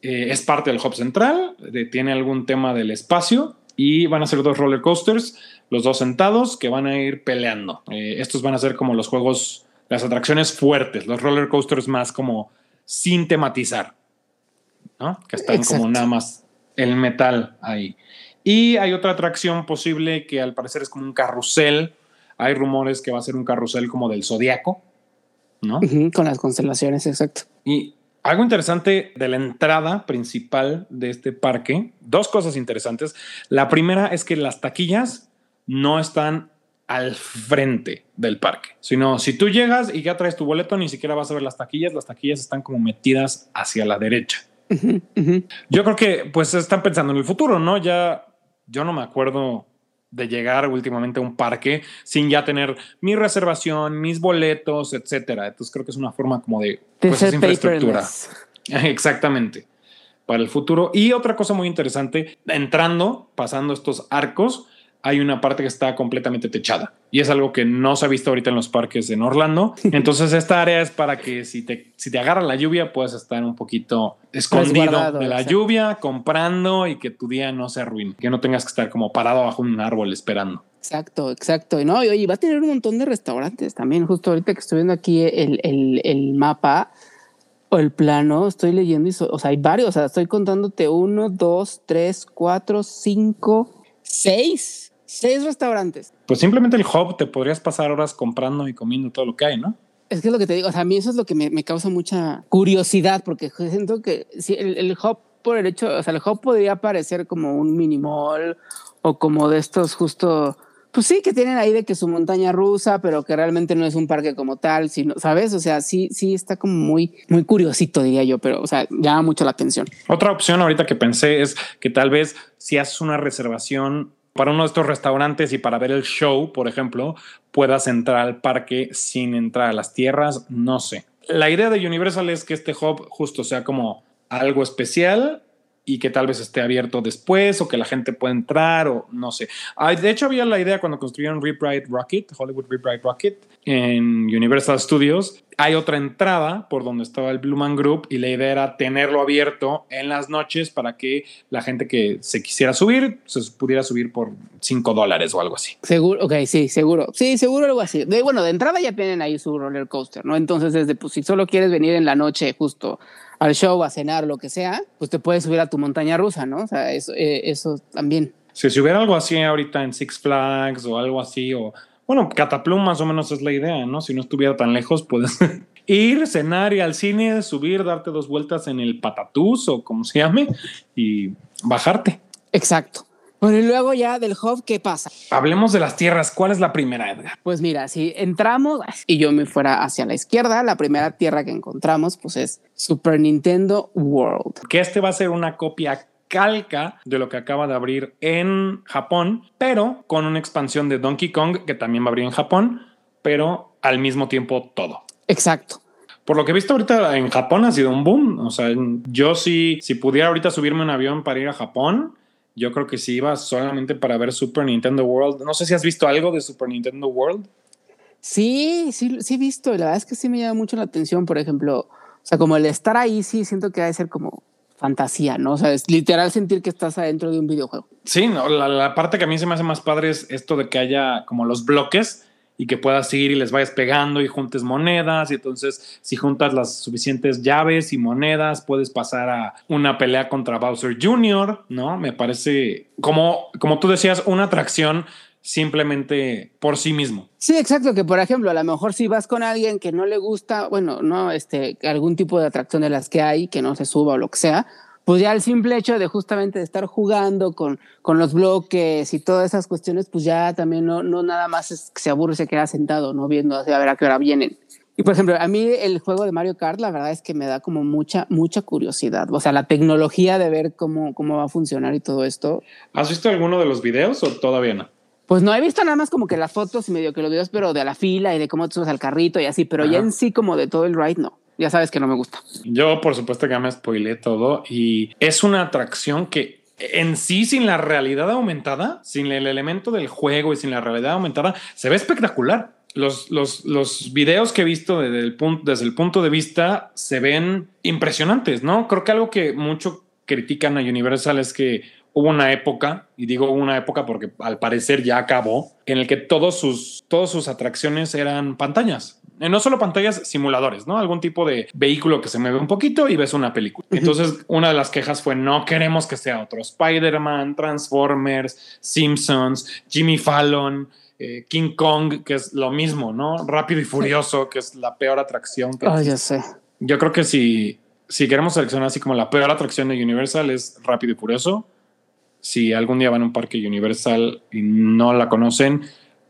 Eh, 0.00 0.28
es 0.30 0.40
parte 0.40 0.70
del 0.72 0.80
hub 0.82 0.94
central, 0.94 1.54
de- 1.58 1.84
tiene 1.84 2.12
algún 2.12 2.46
tema 2.46 2.72
del 2.72 2.90
espacio 2.90 3.56
y 3.76 4.06
van 4.06 4.22
a 4.22 4.26
ser 4.26 4.42
dos 4.42 4.56
roller 4.56 4.80
coasters, 4.80 5.36
los 5.70 5.82
dos 5.82 5.98
sentados 5.98 6.56
que 6.56 6.68
van 6.68 6.86
a 6.86 6.98
ir 6.98 7.24
peleando. 7.24 7.82
Eh, 7.90 8.16
estos 8.18 8.42
van 8.42 8.54
a 8.54 8.58
ser 8.58 8.76
como 8.76 8.94
los 8.94 9.08
juegos, 9.08 9.66
las 9.88 10.04
atracciones 10.04 10.52
fuertes, 10.52 11.06
los 11.06 11.20
roller 11.20 11.48
coasters 11.48 11.88
más 11.88 12.12
como 12.12 12.50
sin 12.84 13.28
tematizar, 13.28 13.94
¿no? 14.98 15.18
Que 15.28 15.36
están 15.36 15.56
Exacto. 15.56 15.82
como 15.82 15.90
nada 15.90 16.06
más 16.06 16.44
el 16.76 16.96
metal 16.96 17.56
ahí. 17.60 17.96
Y 18.42 18.76
hay 18.76 18.92
otra 18.92 19.12
atracción 19.12 19.64
posible 19.64 20.26
que 20.26 20.42
al 20.42 20.54
parecer 20.54 20.82
es 20.82 20.90
como 20.90 21.04
un 21.04 21.14
carrusel. 21.14 21.94
Hay 22.36 22.54
rumores 22.54 23.00
que 23.00 23.10
va 23.10 23.18
a 23.18 23.22
ser 23.22 23.36
un 23.36 23.44
carrusel 23.44 23.88
como 23.88 24.08
del 24.08 24.22
zodiaco, 24.22 24.82
¿no? 25.62 25.80
Con 26.12 26.26
las 26.26 26.38
constelaciones, 26.38 27.06
exacto. 27.06 27.42
Y 27.64 27.94
algo 28.22 28.42
interesante 28.42 29.12
de 29.16 29.28
la 29.28 29.36
entrada 29.36 30.06
principal 30.06 30.86
de 30.90 31.10
este 31.10 31.32
parque, 31.32 31.92
dos 32.00 32.28
cosas 32.28 32.56
interesantes. 32.56 33.14
La 33.48 33.68
primera 33.68 34.08
es 34.08 34.24
que 34.24 34.36
las 34.36 34.60
taquillas 34.60 35.30
no 35.66 35.98
están 35.98 36.50
al 36.86 37.14
frente 37.14 38.04
del 38.16 38.38
parque, 38.38 38.70
sino 38.80 39.18
si 39.18 39.36
tú 39.36 39.48
llegas 39.48 39.92
y 39.92 40.02
ya 40.02 40.16
traes 40.16 40.36
tu 40.36 40.44
boleto, 40.44 40.76
ni 40.76 40.88
siquiera 40.88 41.14
vas 41.14 41.30
a 41.30 41.34
ver 41.34 41.42
las 41.42 41.56
taquillas, 41.56 41.94
las 41.94 42.06
taquillas 42.06 42.40
están 42.40 42.62
como 42.62 42.78
metidas 42.78 43.50
hacia 43.54 43.84
la 43.86 43.98
derecha. 43.98 44.44
Yo 45.68 45.84
creo 45.84 45.96
que 45.96 46.30
pues 46.32 46.52
están 46.54 46.82
pensando 46.82 47.12
en 47.12 47.18
el 47.18 47.24
futuro, 47.24 47.58
¿no? 47.58 47.78
Ya 47.78 48.26
yo 48.66 48.84
no 48.84 48.92
me 48.92 49.02
acuerdo 49.02 49.66
de 50.10 50.28
llegar 50.28 50.68
últimamente 50.68 51.18
a 51.18 51.22
un 51.22 51.36
parque 51.36 51.82
sin 52.04 52.30
ya 52.30 52.44
tener 52.44 52.76
mi 53.00 53.16
reservación, 53.16 54.00
mis 54.00 54.20
boletos, 54.20 54.94
etcétera. 54.94 55.48
Entonces 55.48 55.72
creo 55.72 55.84
que 55.84 55.90
es 55.90 55.96
una 55.96 56.12
forma 56.12 56.40
como 56.40 56.60
de 56.60 56.68
De 57.00 57.08
pues, 57.08 57.22
esa 57.22 57.34
infraestructura. 57.34 58.04
Exactamente. 58.68 59.66
Para 60.24 60.42
el 60.42 60.48
futuro. 60.48 60.90
Y 60.94 61.12
otra 61.12 61.36
cosa 61.36 61.52
muy 61.52 61.66
interesante, 61.66 62.38
entrando, 62.46 63.30
pasando 63.34 63.74
estos 63.74 64.06
arcos, 64.08 64.68
hay 65.06 65.20
una 65.20 65.40
parte 65.40 65.62
que 65.62 65.66
está 65.68 65.94
completamente 65.94 66.48
techada. 66.48 66.94
Y 67.10 67.20
es 67.20 67.28
algo 67.28 67.52
que 67.52 67.66
no 67.66 67.94
se 67.94 68.06
ha 68.06 68.08
visto 68.08 68.30
ahorita 68.30 68.48
en 68.48 68.56
los 68.56 68.70
parques 68.70 69.10
en 69.10 69.20
Orlando. 69.20 69.74
Entonces 69.84 70.32
esta 70.32 70.62
área 70.62 70.80
es 70.80 70.90
para 70.90 71.18
que 71.18 71.44
si 71.44 71.62
te, 71.62 71.92
si 71.96 72.10
te 72.10 72.18
agarra 72.18 72.40
la 72.40 72.56
lluvia 72.56 72.92
puedas 72.92 73.12
estar 73.12 73.44
un 73.44 73.54
poquito 73.54 74.16
escondido 74.32 75.12
de 75.12 75.28
la 75.28 75.42
lluvia, 75.42 75.96
comprando 76.00 76.86
y 76.86 76.98
que 76.98 77.10
tu 77.10 77.28
día 77.28 77.52
no 77.52 77.68
se 77.68 77.82
arruine. 77.82 78.14
Que 78.18 78.30
no 78.30 78.40
tengas 78.40 78.64
que 78.64 78.70
estar 78.70 78.88
como 78.88 79.12
parado 79.12 79.44
bajo 79.44 79.60
un 79.62 79.78
árbol 79.78 80.10
esperando. 80.12 80.64
Exacto, 80.78 81.30
exacto. 81.30 81.78
Y 81.80 81.84
no, 81.84 82.02
y 82.02 82.08
oye, 82.08 82.26
va 82.26 82.34
a 82.34 82.38
tener 82.38 82.60
un 82.60 82.68
montón 82.68 82.98
de 82.98 83.04
restaurantes 83.04 83.74
también. 83.74 84.06
Justo 84.06 84.30
ahorita 84.30 84.54
que 84.54 84.60
estoy 84.60 84.76
viendo 84.78 84.94
aquí 84.94 85.20
el, 85.20 85.60
el, 85.62 86.00
el 86.02 86.32
mapa 86.34 86.92
o 87.68 87.78
el 87.78 87.90
plano, 87.92 88.46
estoy 88.48 88.72
leyendo 88.72 89.08
y, 89.08 89.12
so- 89.12 89.28
o 89.30 89.38
sea, 89.38 89.50
hay 89.50 89.56
varios. 89.58 89.88
O 89.90 89.92
sea, 89.92 90.06
estoy 90.06 90.26
contándote 90.26 90.88
uno, 90.88 91.28
dos, 91.28 91.82
tres, 91.86 92.24
cuatro, 92.26 92.82
cinco, 92.82 93.70
seis, 94.02 94.92
seis 95.14 95.44
restaurantes. 95.44 96.12
Pues 96.26 96.40
simplemente 96.40 96.76
el 96.76 96.84
hub 96.84 97.16
te 97.16 97.26
podrías 97.26 97.60
pasar 97.60 97.90
horas 97.90 98.14
comprando 98.14 98.68
y 98.68 98.74
comiendo 98.74 99.10
todo 99.10 99.26
lo 99.26 99.36
que 99.36 99.46
hay, 99.46 99.60
¿no? 99.60 99.74
Es 100.10 100.20
que 100.20 100.28
es 100.28 100.32
lo 100.32 100.38
que 100.38 100.46
te 100.46 100.54
digo, 100.54 100.68
o 100.68 100.72
sea, 100.72 100.82
a 100.82 100.84
mí 100.84 100.96
eso 100.96 101.10
es 101.10 101.16
lo 101.16 101.24
que 101.24 101.34
me, 101.34 101.50
me 101.50 101.64
causa 101.64 101.88
mucha 101.88 102.44
curiosidad, 102.48 103.22
porque 103.24 103.50
siento 103.50 104.02
que 104.02 104.26
si 104.38 104.54
el, 104.54 104.76
el 104.76 104.92
hub 104.92 105.18
por 105.44 105.58
el 105.58 105.66
hecho, 105.66 105.88
o 105.88 106.02
sea, 106.02 106.12
el 106.12 106.22
hub 106.24 106.40
podría 106.40 106.76
parecer 106.76 107.26
como 107.26 107.54
un 107.54 107.76
mini 107.76 107.98
mall 107.98 108.56
o 109.02 109.18
como 109.18 109.48
de 109.48 109.58
estos 109.58 109.94
justo, 109.94 110.56
pues 110.90 111.06
sí, 111.06 111.20
que 111.22 111.34
tienen 111.34 111.58
ahí 111.58 111.72
de 111.72 111.84
que 111.84 111.94
su 111.94 112.08
montaña 112.08 112.50
rusa, 112.50 113.00
pero 113.00 113.22
que 113.22 113.36
realmente 113.36 113.74
no 113.74 113.84
es 113.84 113.94
un 113.94 114.06
parque 114.06 114.34
como 114.34 114.56
tal, 114.56 114.88
sino, 114.88 115.14
¿sabes? 115.18 115.52
O 115.52 115.60
sea, 115.60 115.82
sí, 115.82 116.08
sí 116.10 116.34
está 116.34 116.56
como 116.56 116.74
muy, 116.74 117.14
muy 117.28 117.44
curiosito, 117.44 118.02
diría 118.02 118.24
yo, 118.24 118.38
pero, 118.38 118.62
o 118.62 118.66
sea, 118.66 118.88
llama 118.90 119.22
mucho 119.22 119.44
la 119.44 119.50
atención. 119.50 119.86
Otra 120.08 120.32
opción 120.32 120.62
ahorita 120.62 120.86
que 120.86 120.94
pensé 120.94 121.42
es 121.42 121.56
que 121.78 121.90
tal 121.90 122.10
vez 122.10 122.34
si 122.56 122.78
haces 122.78 123.00
una 123.02 123.18
reservación 123.18 124.12
para 124.34 124.50
uno 124.50 124.64
de 124.64 124.66
estos 124.66 124.86
restaurantes 124.86 125.52
y 125.52 125.58
para 125.58 125.78
ver 125.78 125.92
el 125.92 126.02
show, 126.02 126.52
por 126.52 126.68
ejemplo, 126.68 127.14
puedas 127.52 127.86
entrar 127.86 128.18
al 128.18 128.40
parque 128.40 128.90
sin 128.92 129.34
entrar 129.34 129.70
a 129.70 129.72
las 129.72 129.94
tierras, 129.94 130.46
no 130.50 130.80
sé. 130.80 131.06
La 131.28 131.48
idea 131.48 131.70
de 131.70 131.86
Universal 131.86 132.28
es 132.28 132.44
que 132.44 132.52
este 132.52 132.72
hub 132.72 133.06
justo 133.08 133.44
sea 133.44 133.64
como 133.64 134.02
algo 134.28 134.62
especial 134.62 135.42
y 135.84 135.98
que 135.98 136.10
tal 136.10 136.26
vez 136.26 136.40
esté 136.40 136.60
abierto 136.60 137.02
después 137.02 137.60
o 137.60 137.68
que 137.68 137.76
la 137.76 137.84
gente 137.84 138.12
pueda 138.12 138.32
entrar 138.32 138.88
o 138.88 139.06
no 139.12 139.30
sé. 139.32 139.48
De 140.00 140.10
hecho, 140.10 140.26
había 140.26 140.44
la 140.44 140.58
idea 140.58 140.80
cuando 140.80 140.98
construyeron 140.98 141.42
Rip 141.42 141.62
Ride 141.62 141.84
Rocket, 141.88 142.32
Hollywood 142.36 142.66
Rip 142.68 142.84
Ride 142.84 143.00
Rocket, 143.02 143.46
en 143.66 144.24
Universal 144.24 144.80
Studios. 144.80 145.42
Hay 145.56 145.74
otra 145.74 145.96
entrada 145.96 146.68
por 146.68 146.82
donde 146.82 147.04
estaba 147.04 147.30
el 147.30 147.38
Blue 147.38 147.56
Man 147.56 147.76
Group 147.76 148.08
y 148.10 148.18
la 148.18 148.28
idea 148.28 148.50
era 148.50 148.76
tenerlo 148.76 149.20
abierto 149.20 149.84
en 149.88 150.08
las 150.08 150.28
noches 150.28 150.70
para 150.70 150.96
que 150.96 151.26
la 151.50 151.62
gente 151.62 151.86
que 151.86 152.18
se 152.20 152.42
quisiera 152.42 152.72
subir 152.72 153.20
se 153.26 153.40
pudiera 153.52 153.84
subir 153.84 154.12
por 154.12 154.32
5 154.60 154.94
dólares 154.94 155.32
o 155.32 155.40
algo 155.40 155.54
así. 155.54 155.76
Seguro, 155.82 156.24
ok, 156.24 156.32
sí, 156.46 156.68
seguro. 156.68 157.06
Sí, 157.12 157.38
seguro 157.38 157.66
algo 157.66 157.80
así. 157.80 158.04
Bueno, 158.24 158.42
de 158.42 158.50
entrada 158.50 158.80
ya 158.80 158.92
tienen 158.92 159.22
ahí 159.22 159.38
su 159.38 159.56
roller 159.56 159.86
coaster, 159.86 160.24
¿no? 160.24 160.34
Entonces, 160.34 160.72
desde, 160.72 160.96
pues, 160.96 161.12
si 161.12 161.22
solo 161.22 161.46
quieres 161.46 161.70
venir 161.70 161.94
en 161.94 162.04
la 162.04 162.16
noche 162.16 162.54
justo 162.58 162.98
al 163.38 163.54
show, 163.54 163.82
a 163.82 163.90
cenar, 163.90 164.26
lo 164.26 164.38
que 164.38 164.48
sea, 164.48 164.82
pues 164.98 165.10
te 165.10 165.18
puedes 165.18 165.44
subir 165.44 165.60
a 165.60 165.68
tu 165.68 165.78
montaña 165.78 166.16
rusa, 166.16 166.46
¿no? 166.46 166.62
O 166.62 166.66
sea, 166.66 166.92
eso, 166.92 167.12
eh, 167.14 167.50
eso 167.50 167.78
también. 167.92 168.32
Si, 168.52 168.70
si 168.70 168.80
hubiera 168.80 169.00
algo 169.00 169.16
así 169.16 169.40
ahorita 169.40 169.82
en 169.82 169.92
Six 169.92 170.18
Flags 170.18 170.86
o 170.86 170.98
algo 170.98 171.20
así, 171.20 171.52
o 171.54 171.74
bueno, 172.06 172.28
Cataplum 172.28 172.84
más 172.84 173.00
o 173.00 173.06
menos 173.06 173.32
es 173.32 173.42
la 173.42 173.52
idea, 173.52 173.86
¿no? 173.86 174.00
Si 174.00 174.14
no 174.14 174.20
estuviera 174.20 174.56
tan 174.56 174.72
lejos, 174.72 175.02
puedes 175.02 175.38
ir, 175.86 176.26
cenar, 176.26 176.72
ir 176.72 176.82
al 176.82 176.94
cine, 176.94 177.42
subir, 177.42 177.84
darte 177.84 178.10
dos 178.10 178.28
vueltas 178.28 178.66
en 178.68 178.80
el 178.80 179.00
patatús 179.00 179.68
o 179.68 179.82
como 179.82 180.04
se 180.04 180.18
llame 180.18 180.48
y 180.94 181.30
bajarte. 181.62 182.20
Exacto. 182.52 183.06
Bueno, 183.44 183.58
y 183.58 183.62
luego 183.62 183.92
ya 183.92 184.18
del 184.18 184.32
hub, 184.32 184.64
¿qué 184.64 184.80
pasa? 184.80 185.10
Hablemos 185.30 185.70
de 185.72 185.78
las 185.78 185.96
tierras. 185.96 186.30
¿Cuál 186.30 186.50
es 186.50 186.60
la 186.60 186.72
primera, 186.72 187.12
Edgar? 187.12 187.38
Pues 187.42 187.60
mira, 187.60 187.88
si 187.88 188.14
entramos 188.16 188.80
y 189.06 189.18
yo 189.18 189.32
me 189.32 189.44
fuera 189.44 189.84
hacia 189.84 190.06
la 190.06 190.14
izquierda, 190.14 190.62
la 190.62 190.76
primera 190.76 191.18
tierra 191.18 191.44
que 191.44 191.50
encontramos, 191.50 192.16
pues 192.16 192.38
es 192.38 192.62
Super 192.72 193.20
Nintendo 193.20 193.90
World. 193.92 194.66
Que 194.70 194.80
este 194.80 195.00
va 195.00 195.10
a 195.10 195.12
ser 195.12 195.28
una 195.28 195.58
copia 195.58 196.08
calca 196.28 197.00
de 197.04 197.18
lo 197.18 197.28
que 197.28 197.36
acaba 197.36 197.66
de 197.66 197.74
abrir 197.74 198.14
en 198.22 198.82
Japón, 198.86 199.42
pero 199.58 200.04
con 200.06 200.24
una 200.24 200.38
expansión 200.38 200.88
de 200.88 200.98
Donkey 200.98 201.30
Kong 201.30 201.66
que 201.66 201.74
también 201.74 202.02
va 202.02 202.06
a 202.06 202.12
abrir 202.12 202.24
en 202.24 202.30
Japón, 202.30 202.80
pero 203.20 203.76
al 203.82 203.98
mismo 203.98 204.26
tiempo 204.26 204.72
todo. 204.74 205.02
Exacto. 205.28 205.82
Por 206.24 206.38
lo 206.38 206.46
que 206.46 206.52
he 206.52 206.54
visto 206.54 206.72
ahorita 206.72 207.18
en 207.18 207.28
Japón 207.28 207.66
ha 207.66 207.72
sido 207.72 207.90
un 207.90 208.04
boom. 208.04 208.38
O 208.38 208.50
sea, 208.50 208.70
yo 209.06 209.34
sí, 209.34 209.80
si 209.82 209.96
pudiera 209.96 210.28
ahorita 210.28 210.50
subirme 210.50 210.80
un 210.80 210.88
avión 210.88 211.22
para 211.22 211.40
ir 211.40 211.48
a 211.50 211.52
Japón, 211.52 212.14
yo 212.54 212.72
creo 212.72 212.86
que 212.86 212.98
si 212.98 213.14
iba 213.14 213.36
solamente 213.36 213.94
para 213.94 214.16
ver 214.16 214.32
Super 214.32 214.64
Nintendo 214.64 215.04
World. 215.04 215.42
No 215.44 215.54
sé 215.54 215.66
si 215.66 215.74
has 215.74 215.82
visto 215.82 216.06
algo 216.06 216.30
de 216.30 216.40
Super 216.40 216.68
Nintendo 216.68 217.08
World. 217.08 217.46
Sí, 218.20 218.90
sí, 218.92 219.18
sí 219.20 219.34
he 219.34 219.38
visto. 219.38 219.70
La 219.72 219.78
verdad 219.78 219.96
es 219.96 220.06
que 220.06 220.14
sí 220.14 220.28
me 220.28 220.38
llama 220.38 220.54
mucho 220.54 220.76
la 220.76 220.82
atención. 220.82 221.26
Por 221.26 221.38
ejemplo, 221.38 221.80
o 221.80 221.88
sea, 222.22 222.38
como 222.38 222.56
el 222.56 222.66
estar 222.66 222.96
ahí, 222.96 223.22
sí 223.22 223.44
siento 223.44 223.70
que 223.70 223.80
debe 223.80 223.92
ser 223.92 224.08
como 224.08 224.42
fantasía, 224.76 225.38
¿no? 225.38 225.52
O 225.52 225.56
sea, 225.56 225.72
es 225.72 225.88
literal 225.90 226.30
sentir 226.30 226.62
que 226.62 226.70
estás 226.70 226.96
adentro 226.98 227.30
de 227.30 227.38
un 227.38 227.46
videojuego. 227.46 227.86
Sí, 228.04 228.28
no, 228.28 228.48
la, 228.48 228.68
la 228.68 228.94
parte 228.94 229.18
que 229.18 229.24
a 229.24 229.26
mí 229.26 229.38
se 229.38 229.46
me 229.46 229.54
hace 229.54 229.62
más 229.62 229.80
padre 229.80 230.10
es 230.10 230.26
esto 230.30 230.56
de 230.56 230.68
que 230.68 230.78
haya 230.78 231.24
como 231.26 231.44
los 231.44 231.64
bloques 231.64 232.26
y 232.56 232.66
que 232.66 232.78
puedas 232.78 233.12
ir 233.12 233.30
y 233.30 233.34
les 233.34 233.50
vayas 233.50 233.70
pegando 233.70 234.20
y 234.20 234.28
juntes 234.28 234.62
monedas 234.62 235.30
y 235.30 235.34
entonces 235.34 235.98
si 236.02 236.16
juntas 236.16 236.54
las 236.54 236.78
suficientes 236.78 237.42
llaves 237.42 237.92
y 237.92 237.98
monedas 237.98 238.62
puedes 238.62 238.90
pasar 238.90 239.28
a 239.28 239.54
una 239.68 239.98
pelea 239.98 240.28
contra 240.28 240.58
Bowser 240.58 240.96
Jr., 241.00 241.64
¿no? 241.68 241.96
Me 241.98 242.12
parece 242.12 242.88
como, 243.00 243.46
como 243.58 243.78
tú 243.80 243.88
decías, 243.88 244.22
una 244.26 244.44
atracción 244.44 245.06
simplemente 245.44 246.52
por 246.58 246.78
sí 246.78 246.94
mismo. 246.94 247.28
Sí, 247.36 247.58
exacto, 247.58 247.92
que 247.92 248.02
por 248.04 248.18
ejemplo, 248.18 248.50
a 248.50 248.54
lo 248.54 248.64
mejor 248.64 248.94
si 248.94 249.08
vas 249.08 249.26
con 249.26 249.42
alguien 249.42 249.78
que 249.78 249.92
no 249.92 250.06
le 250.06 250.16
gusta, 250.16 250.68
bueno, 250.68 251.02
no, 251.02 251.30
este, 251.32 251.76
algún 251.82 252.16
tipo 252.16 252.40
de 252.40 252.46
atracción 252.46 252.80
de 252.80 252.88
las 252.88 253.10
que 253.10 253.20
hay, 253.20 253.48
que 253.48 253.60
no 253.60 253.74
se 253.74 253.84
suba 253.84 254.14
o 254.14 254.18
lo 254.18 254.28
que 254.28 254.38
sea, 254.38 254.66
pues 255.04 255.20
ya 255.20 255.32
el 255.32 255.42
simple 255.42 255.76
hecho 255.76 255.98
de 255.98 256.06
justamente 256.06 256.58
de 256.58 256.64
estar 256.64 256.86
jugando 256.86 257.52
con, 257.52 257.78
con 258.00 258.18
los 258.18 258.32
bloques 258.32 259.12
y 259.12 259.20
todas 259.20 259.46
esas 259.46 259.66
cuestiones, 259.66 260.08
pues 260.08 260.24
ya 260.24 260.54
también 260.54 260.86
no, 260.86 261.02
no 261.02 261.22
nada 261.22 261.46
más 261.48 261.70
es 261.70 261.90
que 261.94 262.00
se 262.00 262.10
aburre 262.10 262.34
se 262.36 262.46
queda 262.46 262.66
sentado, 262.66 263.12
¿no? 263.12 263.28
Viendo 263.28 263.56
a 263.56 263.62
ver 263.62 263.88
a 263.88 263.96
qué 263.96 264.06
hora 264.06 264.18
vienen. 264.18 264.58
Y 264.96 265.02
por 265.02 265.12
ejemplo, 265.12 265.36
a 265.38 265.48
mí 265.48 265.60
el 265.60 265.98
juego 265.98 266.24
de 266.24 266.32
Mario 266.32 266.56
Kart, 266.56 266.80
la 266.80 266.90
verdad 266.90 267.10
es 267.10 267.20
que 267.20 267.34
me 267.34 267.46
da 267.46 267.60
como 267.60 267.82
mucha, 267.82 268.26
mucha 268.30 268.62
curiosidad. 268.62 269.28
O 269.32 269.40
sea, 269.40 269.52
la 269.52 269.64
tecnología 269.64 270.38
de 270.38 270.48
ver 270.50 270.74
cómo, 270.74 271.14
cómo 271.14 271.36
va 271.36 271.44
a 271.44 271.48
funcionar 271.48 271.94
y 271.94 272.00
todo 272.00 272.24
esto. 272.24 272.62
¿Has 272.92 273.08
visto 273.08 273.28
alguno 273.28 273.58
de 273.58 273.66
los 273.66 273.82
videos 273.82 274.22
o 274.22 274.28
todavía 274.28 274.74
no? 274.74 274.88
Pues 275.26 275.42
no 275.42 275.54
he 275.54 275.60
visto 275.60 275.82
nada 275.82 275.96
más 275.96 276.10
como 276.10 276.26
que 276.26 276.36
las 276.36 276.52
fotos 276.52 276.88
y 276.88 276.92
medio 276.92 277.12
que 277.12 277.22
los 277.22 277.30
videos, 277.30 277.48
pero 277.48 277.72
de 277.72 277.84
la 277.84 277.94
fila 277.94 278.36
y 278.36 278.38
de 278.38 278.46
cómo 278.46 278.68
te 278.68 278.74
subes 278.74 278.88
al 278.88 278.98
carrito 278.98 279.40
y 279.40 279.46
así, 279.46 279.64
pero 279.64 279.84
ya 279.84 279.98
en 279.98 280.12
sí 280.12 280.32
como 280.32 280.56
de 280.56 280.66
todo 280.68 280.84
el 280.84 280.94
ride, 280.94 281.20
no 281.20 281.38
ya 281.58 281.70
sabes 281.70 281.90
que 281.90 282.00
no 282.00 282.06
me 282.06 282.14
gusta. 282.14 282.38
Yo, 282.64 283.00
por 283.00 283.14
supuesto, 283.14 283.46
que 283.46 283.52
ya 283.52 283.60
me 283.60 283.70
spoilé 283.70 284.16
todo 284.16 284.64
y 284.68 285.14
es 285.20 285.42
una 285.42 285.62
atracción 285.62 286.26
que 286.26 286.64
en 286.78 287.16
sí, 287.16 287.44
sin 287.44 287.66
la 287.66 287.76
realidad 287.76 288.30
aumentada, 288.30 289.00
sin 289.04 289.30
el 289.30 289.46
elemento 289.46 289.90
del 289.90 290.08
juego 290.08 290.52
y 290.52 290.56
sin 290.56 290.70
la 290.70 290.80
realidad 290.80 291.12
aumentada, 291.12 291.54
se 291.74 291.88
ve 291.88 291.96
espectacular. 291.96 292.72
Los, 292.94 293.30
los, 293.30 293.64
los 293.64 294.12
videos 294.12 294.52
que 294.52 294.62
he 294.62 294.64
visto 294.64 295.00
desde 295.00 295.18
el, 295.18 295.34
punto, 295.34 295.62
desde 295.70 295.84
el 295.84 295.94
punto 295.94 296.22
de 296.22 296.30
vista 296.30 296.92
se 296.94 297.18
ven 297.18 297.68
impresionantes, 297.82 298.62
¿no? 298.62 298.86
Creo 298.86 299.02
que 299.02 299.12
algo 299.12 299.30
que 299.30 299.52
mucho 299.52 300.04
critican 300.26 300.78
a 300.78 300.80
Universal 300.80 301.38
es 301.38 301.52
que 301.52 301.82
hubo 302.12 302.28
una 302.28 302.52
época, 302.52 303.08
y 303.16 303.26
digo 303.26 303.50
una 303.50 303.76
época 303.76 304.06
porque 304.06 304.30
al 304.38 304.58
parecer 304.58 305.02
ya 305.02 305.18
acabó, 305.18 305.72
en 305.86 305.98
el 305.98 306.06
que 306.06 306.16
todos 306.16 306.60
sus, 306.60 307.04
todas 307.08 307.30
sus 307.30 307.48
atracciones 307.48 308.14
eran 308.14 308.56
pantallas. 308.56 309.20
Eh, 309.40 309.48
no 309.48 309.58
solo 309.58 309.78
pantallas, 309.78 310.22
simuladores, 310.24 310.86
¿no? 310.86 310.98
Algún 310.98 311.20
tipo 311.20 311.44
de 311.46 311.68
vehículo 311.74 312.20
que 312.20 312.28
se 312.28 312.38
mueve 312.38 312.58
un 312.58 312.66
poquito 312.66 313.08
y 313.08 313.16
ves 313.16 313.34
una 313.34 313.52
película. 313.52 313.86
Entonces, 313.90 314.44
una 314.46 314.68
de 314.68 314.74
las 314.74 314.90
quejas 314.90 315.22
fue, 315.22 315.34
no 315.34 315.64
queremos 315.64 316.06
que 316.06 316.16
sea 316.16 316.42
otro 316.42 316.60
Spider-Man, 316.60 317.56
Transformers, 317.56 318.78
Simpsons, 318.80 319.82
Jimmy 319.88 320.18
Fallon. 320.18 320.88
Eh, 321.16 321.46
King 321.48 321.76
Kong, 321.76 322.24
que 322.24 322.34
es 322.34 322.52
lo 322.54 322.72
mismo, 322.72 323.12
¿no? 323.12 323.46
Rápido 323.46 323.80
y 323.80 323.84
Furioso, 323.84 324.50
que 324.50 324.58
es 324.58 324.74
la 324.74 324.98
peor 324.98 325.20
atracción. 325.20 325.78
Que 325.78 325.86
oh, 325.86 326.00
ya 326.00 326.16
sé. 326.16 326.42
Yo 326.80 326.98
creo 326.98 327.12
que 327.12 327.22
si, 327.22 327.78
si 328.08 328.26
queremos 328.26 328.54
seleccionar 328.54 328.88
así 328.88 328.98
como 328.98 329.14
la 329.14 329.30
peor 329.30 329.48
atracción 329.48 329.88
de 329.88 330.02
Universal 330.02 330.50
es 330.50 330.76
Rápido 330.82 331.12
y 331.12 331.16
Furioso. 331.16 331.68
Si 332.40 332.72
algún 332.72 332.98
día 332.98 333.10
van 333.10 333.22
a 333.22 333.26
un 333.26 333.32
parque 333.32 333.64
Universal 333.64 334.42
y 334.50 334.62
no 334.62 335.14
la 335.14 335.28
conocen, 335.28 335.82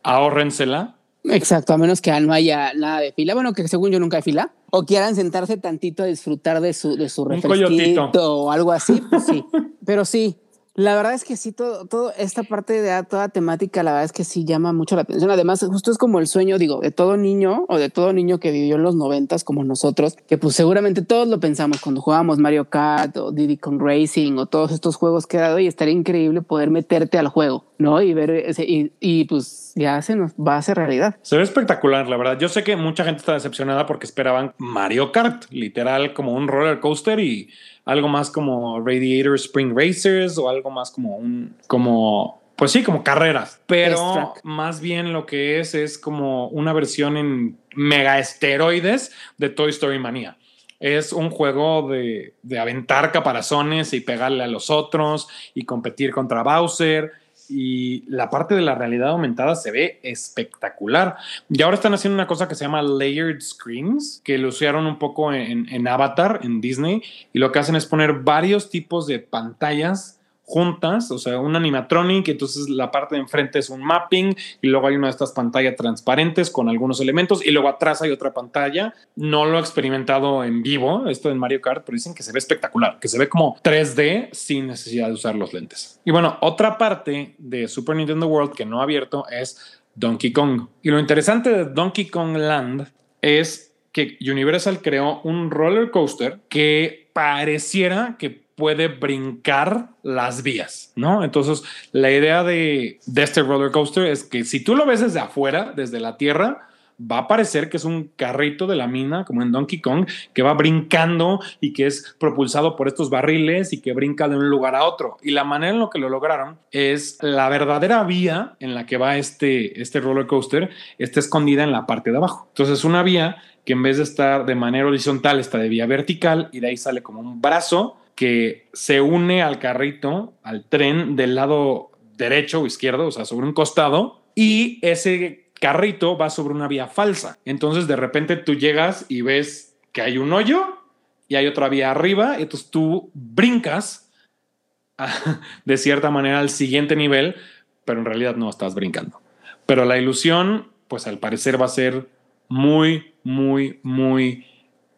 ahórrensela 0.02 0.96
Exacto, 1.24 1.72
a 1.72 1.78
menos 1.78 2.00
que 2.00 2.10
no 2.20 2.32
haya 2.32 2.74
nada 2.74 3.00
de 3.00 3.12
fila. 3.12 3.34
Bueno, 3.34 3.52
que 3.52 3.66
según 3.66 3.90
yo 3.90 3.98
nunca 3.98 4.18
hay 4.18 4.22
fila. 4.22 4.52
O 4.70 4.84
quieran 4.84 5.14
sentarse 5.14 5.56
tantito 5.56 6.02
a 6.02 6.06
disfrutar 6.06 6.60
de 6.60 6.72
su, 6.72 6.96
de 6.96 7.08
su 7.08 7.24
refresquito 7.24 8.36
o 8.36 8.50
algo 8.50 8.72
así, 8.72 9.02
pues 9.08 9.24
sí. 9.24 9.44
Pero 9.86 10.04
sí, 10.04 10.36
la 10.76 10.96
verdad 10.96 11.14
es 11.14 11.22
que 11.22 11.36
sí, 11.36 11.52
todo, 11.52 11.86
todo 11.86 12.12
esta 12.18 12.42
parte 12.42 12.82
de 12.82 13.04
toda 13.04 13.28
temática, 13.28 13.84
la 13.84 13.92
verdad 13.92 14.06
es 14.06 14.12
que 14.12 14.24
sí 14.24 14.44
llama 14.44 14.72
mucho 14.72 14.96
la 14.96 15.02
atención. 15.02 15.30
Además, 15.30 15.64
justo 15.64 15.92
es 15.92 15.98
como 15.98 16.18
el 16.18 16.26
sueño, 16.26 16.58
digo, 16.58 16.80
de 16.80 16.90
todo 16.90 17.16
niño 17.16 17.64
o 17.68 17.78
de 17.78 17.90
todo 17.90 18.12
niño 18.12 18.40
que 18.40 18.50
vivió 18.50 18.74
en 18.74 18.82
los 18.82 18.96
noventas 18.96 19.44
como 19.44 19.62
nosotros, 19.62 20.16
que 20.26 20.36
pues 20.36 20.56
seguramente 20.56 21.02
todos 21.02 21.28
lo 21.28 21.38
pensamos 21.38 21.80
cuando 21.80 22.00
jugábamos 22.00 22.38
Mario 22.38 22.68
Kart 22.70 23.16
o 23.18 23.30
Diddy 23.30 23.56
Kong 23.58 23.80
Racing 23.80 24.36
o 24.38 24.46
todos 24.46 24.72
estos 24.72 24.96
juegos 24.96 25.28
que 25.28 25.38
ha 25.38 25.42
dado 25.42 25.60
y 25.60 25.68
estaría 25.68 25.94
increíble 25.94 26.42
poder 26.42 26.70
meterte 26.70 27.18
al 27.18 27.28
juego, 27.28 27.66
¿no? 27.78 28.00
Y 28.00 28.14
ver 28.14 28.30
ese, 28.30 28.64
y, 28.64 28.92
y 29.00 29.24
pues 29.24 29.72
ya 29.74 30.00
se 30.02 30.16
nos 30.16 30.32
va 30.32 30.54
a 30.54 30.58
hacer 30.58 30.76
realidad. 30.76 31.16
Se 31.22 31.36
ve 31.36 31.42
espectacular, 31.42 32.08
la 32.08 32.16
verdad. 32.16 32.38
Yo 32.38 32.48
sé 32.48 32.62
que 32.62 32.76
mucha 32.76 33.04
gente 33.04 33.18
está 33.20 33.34
decepcionada 33.34 33.86
porque 33.86 34.06
esperaban 34.06 34.54
Mario 34.58 35.12
Kart, 35.12 35.44
literal 35.50 36.12
como 36.14 36.32
un 36.32 36.48
roller 36.48 36.80
coaster 36.80 37.18
y 37.20 37.50
algo 37.84 38.08
más 38.08 38.30
como 38.30 38.80
Radiator 38.80 39.34
Spring 39.34 39.76
Racers 39.76 40.38
o 40.38 40.48
algo 40.48 40.70
más 40.70 40.90
como 40.90 41.16
un, 41.16 41.54
como, 41.66 42.40
pues 42.56 42.70
sí, 42.72 42.82
como 42.82 43.02
carreras, 43.02 43.60
pero 43.66 44.34
más 44.42 44.80
bien 44.80 45.12
lo 45.12 45.26
que 45.26 45.60
es 45.60 45.74
es 45.74 45.98
como 45.98 46.48
una 46.48 46.72
versión 46.72 47.16
en 47.16 47.58
mega 47.74 48.18
esteroides 48.18 49.12
de 49.38 49.50
Toy 49.50 49.70
Story 49.70 49.98
Mania. 49.98 50.36
Es 50.80 51.12
un 51.12 51.30
juego 51.30 51.88
de, 51.88 52.34
de 52.42 52.58
aventar 52.58 53.10
caparazones 53.10 53.92
y 53.94 54.00
pegarle 54.00 54.44
a 54.44 54.48
los 54.48 54.70
otros 54.70 55.28
y 55.54 55.64
competir 55.64 56.10
contra 56.10 56.42
Bowser 56.42 57.12
y 57.48 58.04
la 58.08 58.30
parte 58.30 58.54
de 58.54 58.62
la 58.62 58.74
realidad 58.74 59.10
aumentada 59.10 59.54
se 59.54 59.70
ve 59.70 60.00
espectacular. 60.02 61.16
Y 61.48 61.62
ahora 61.62 61.76
están 61.76 61.94
haciendo 61.94 62.14
una 62.14 62.26
cosa 62.26 62.48
que 62.48 62.54
se 62.54 62.64
llama 62.64 62.82
layered 62.82 63.40
screens, 63.40 64.20
que 64.24 64.38
lo 64.38 64.48
usaron 64.48 64.86
un 64.86 64.98
poco 64.98 65.32
en, 65.32 65.68
en 65.68 65.88
Avatar, 65.88 66.40
en 66.42 66.60
Disney, 66.60 67.02
y 67.32 67.38
lo 67.38 67.52
que 67.52 67.58
hacen 67.58 67.76
es 67.76 67.86
poner 67.86 68.12
varios 68.14 68.70
tipos 68.70 69.06
de 69.06 69.18
pantallas 69.18 70.20
juntas, 70.44 71.10
o 71.10 71.18
sea, 71.18 71.38
un 71.40 71.56
animatronic, 71.56 72.28
entonces 72.28 72.68
la 72.68 72.90
parte 72.90 73.14
de 73.14 73.22
enfrente 73.22 73.58
es 73.58 73.70
un 73.70 73.82
mapping 73.82 74.36
y 74.60 74.68
luego 74.68 74.86
hay 74.86 74.96
una 74.96 75.06
de 75.06 75.12
estas 75.12 75.32
pantallas 75.32 75.74
transparentes 75.76 76.50
con 76.50 76.68
algunos 76.68 77.00
elementos 77.00 77.44
y 77.44 77.50
luego 77.50 77.68
atrás 77.68 78.02
hay 78.02 78.10
otra 78.10 78.32
pantalla. 78.32 78.94
No 79.16 79.46
lo 79.46 79.56
he 79.56 79.60
experimentado 79.60 80.44
en 80.44 80.62
vivo, 80.62 81.08
esto 81.08 81.30
en 81.30 81.38
Mario 81.38 81.60
Kart, 81.60 81.84
pero 81.84 81.96
dicen 81.96 82.14
que 82.14 82.22
se 82.22 82.32
ve 82.32 82.38
espectacular, 82.38 82.98
que 83.00 83.08
se 83.08 83.18
ve 83.18 83.28
como 83.28 83.56
3D 83.62 84.28
sin 84.32 84.66
necesidad 84.66 85.08
de 85.08 85.14
usar 85.14 85.34
los 85.34 85.52
lentes. 85.52 86.00
Y 86.04 86.10
bueno, 86.10 86.36
otra 86.40 86.76
parte 86.76 87.34
de 87.38 87.66
Super 87.66 87.96
Nintendo 87.96 88.26
World 88.26 88.52
que 88.52 88.66
no 88.66 88.80
ha 88.80 88.84
abierto 88.84 89.26
es 89.30 89.80
Donkey 89.94 90.32
Kong. 90.32 90.68
Y 90.82 90.90
lo 90.90 90.98
interesante 90.98 91.50
de 91.50 91.64
Donkey 91.64 92.06
Kong 92.06 92.36
Land 92.36 92.92
es 93.22 93.74
que 93.92 94.18
Universal 94.20 94.82
creó 94.82 95.20
un 95.22 95.50
roller 95.50 95.90
coaster 95.90 96.40
que 96.48 97.10
pareciera 97.12 98.16
que 98.18 98.43
puede 98.54 98.88
brincar 98.88 99.88
las 100.02 100.42
vías, 100.42 100.92
¿no? 100.96 101.24
Entonces, 101.24 101.62
la 101.92 102.10
idea 102.10 102.44
de, 102.44 103.00
este 103.16 103.42
roller 103.42 103.70
coaster 103.70 104.06
es 104.06 104.24
que 104.24 104.44
si 104.44 104.62
tú 104.62 104.76
lo 104.76 104.86
ves 104.86 105.00
desde 105.00 105.20
afuera, 105.20 105.72
desde 105.74 106.00
la 106.00 106.16
tierra, 106.16 106.68
va 107.00 107.18
a 107.18 107.28
parecer 107.28 107.68
que 107.68 107.76
es 107.76 107.84
un 107.84 108.10
carrito 108.16 108.66
de 108.66 108.76
la 108.76 108.86
mina, 108.86 109.24
como 109.24 109.42
en 109.42 109.50
Donkey 109.50 109.80
Kong, 109.80 110.06
que 110.32 110.42
va 110.42 110.54
brincando 110.54 111.40
y 111.60 111.72
que 111.72 111.86
es 111.86 112.14
propulsado 112.20 112.76
por 112.76 112.86
estos 112.86 113.10
barriles 113.10 113.72
y 113.72 113.80
que 113.80 113.92
brinca 113.92 114.28
de 114.28 114.36
un 114.36 114.48
lugar 114.48 114.76
a 114.76 114.84
otro. 114.84 115.16
Y 115.22 115.32
la 115.32 115.42
manera 115.42 115.72
en 115.72 115.80
la 115.80 115.88
que 115.92 115.98
lo 115.98 116.08
lograron 116.08 116.58
es 116.70 117.18
la 117.20 117.48
verdadera 117.48 118.04
vía 118.04 118.54
en 118.60 118.74
la 118.74 118.86
que 118.86 118.96
va 118.96 119.16
este, 119.16 119.80
este 119.80 120.00
roller 120.00 120.26
coaster 120.26 120.70
está 120.98 121.18
escondida 121.20 121.64
en 121.64 121.72
la 121.72 121.86
parte 121.86 122.12
de 122.12 122.18
abajo. 122.18 122.46
Entonces, 122.50 122.84
una 122.84 123.02
vía 123.02 123.38
que 123.64 123.72
en 123.72 123.82
vez 123.82 123.96
de 123.96 124.04
estar 124.04 124.44
de 124.46 124.54
manera 124.54 124.86
horizontal 124.86 125.40
está 125.40 125.58
de 125.58 125.68
vía 125.68 125.86
vertical 125.86 126.48
y 126.52 126.60
de 126.60 126.68
ahí 126.68 126.76
sale 126.76 127.02
como 127.02 127.20
un 127.20 127.40
brazo 127.40 127.96
que 128.14 128.68
se 128.72 129.00
une 129.00 129.42
al 129.42 129.58
carrito, 129.58 130.34
al 130.42 130.64
tren 130.64 131.16
del 131.16 131.34
lado 131.34 131.90
derecho 132.16 132.60
o 132.60 132.66
izquierdo, 132.66 133.06
o 133.06 133.10
sea, 133.10 133.24
sobre 133.24 133.46
un 133.46 133.52
costado, 133.52 134.22
y 134.34 134.78
ese 134.82 135.50
carrito 135.60 136.16
va 136.16 136.30
sobre 136.30 136.54
una 136.54 136.68
vía 136.68 136.86
falsa. 136.86 137.38
Entonces 137.44 137.86
de 137.86 137.96
repente 137.96 138.36
tú 138.36 138.54
llegas 138.54 139.06
y 139.08 139.22
ves 139.22 139.76
que 139.92 140.02
hay 140.02 140.18
un 140.18 140.32
hoyo 140.32 140.78
y 141.28 141.36
hay 141.36 141.46
otra 141.46 141.68
vía 141.68 141.90
arriba, 141.90 142.38
y 142.38 142.42
entonces 142.42 142.70
tú 142.70 143.10
brincas 143.14 144.12
de 145.64 145.76
cierta 145.76 146.10
manera 146.10 146.40
al 146.40 146.50
siguiente 146.50 146.96
nivel, 146.96 147.36
pero 147.84 148.00
en 148.00 148.06
realidad 148.06 148.36
no 148.36 148.50
estás 148.50 148.74
brincando. 148.74 149.20
Pero 149.66 149.84
la 149.84 149.98
ilusión, 149.98 150.68
pues 150.88 151.06
al 151.06 151.18
parecer 151.18 151.60
va 151.60 151.66
a 151.66 151.68
ser 151.68 152.08
muy, 152.48 153.14
muy, 153.22 153.80
muy 153.82 154.46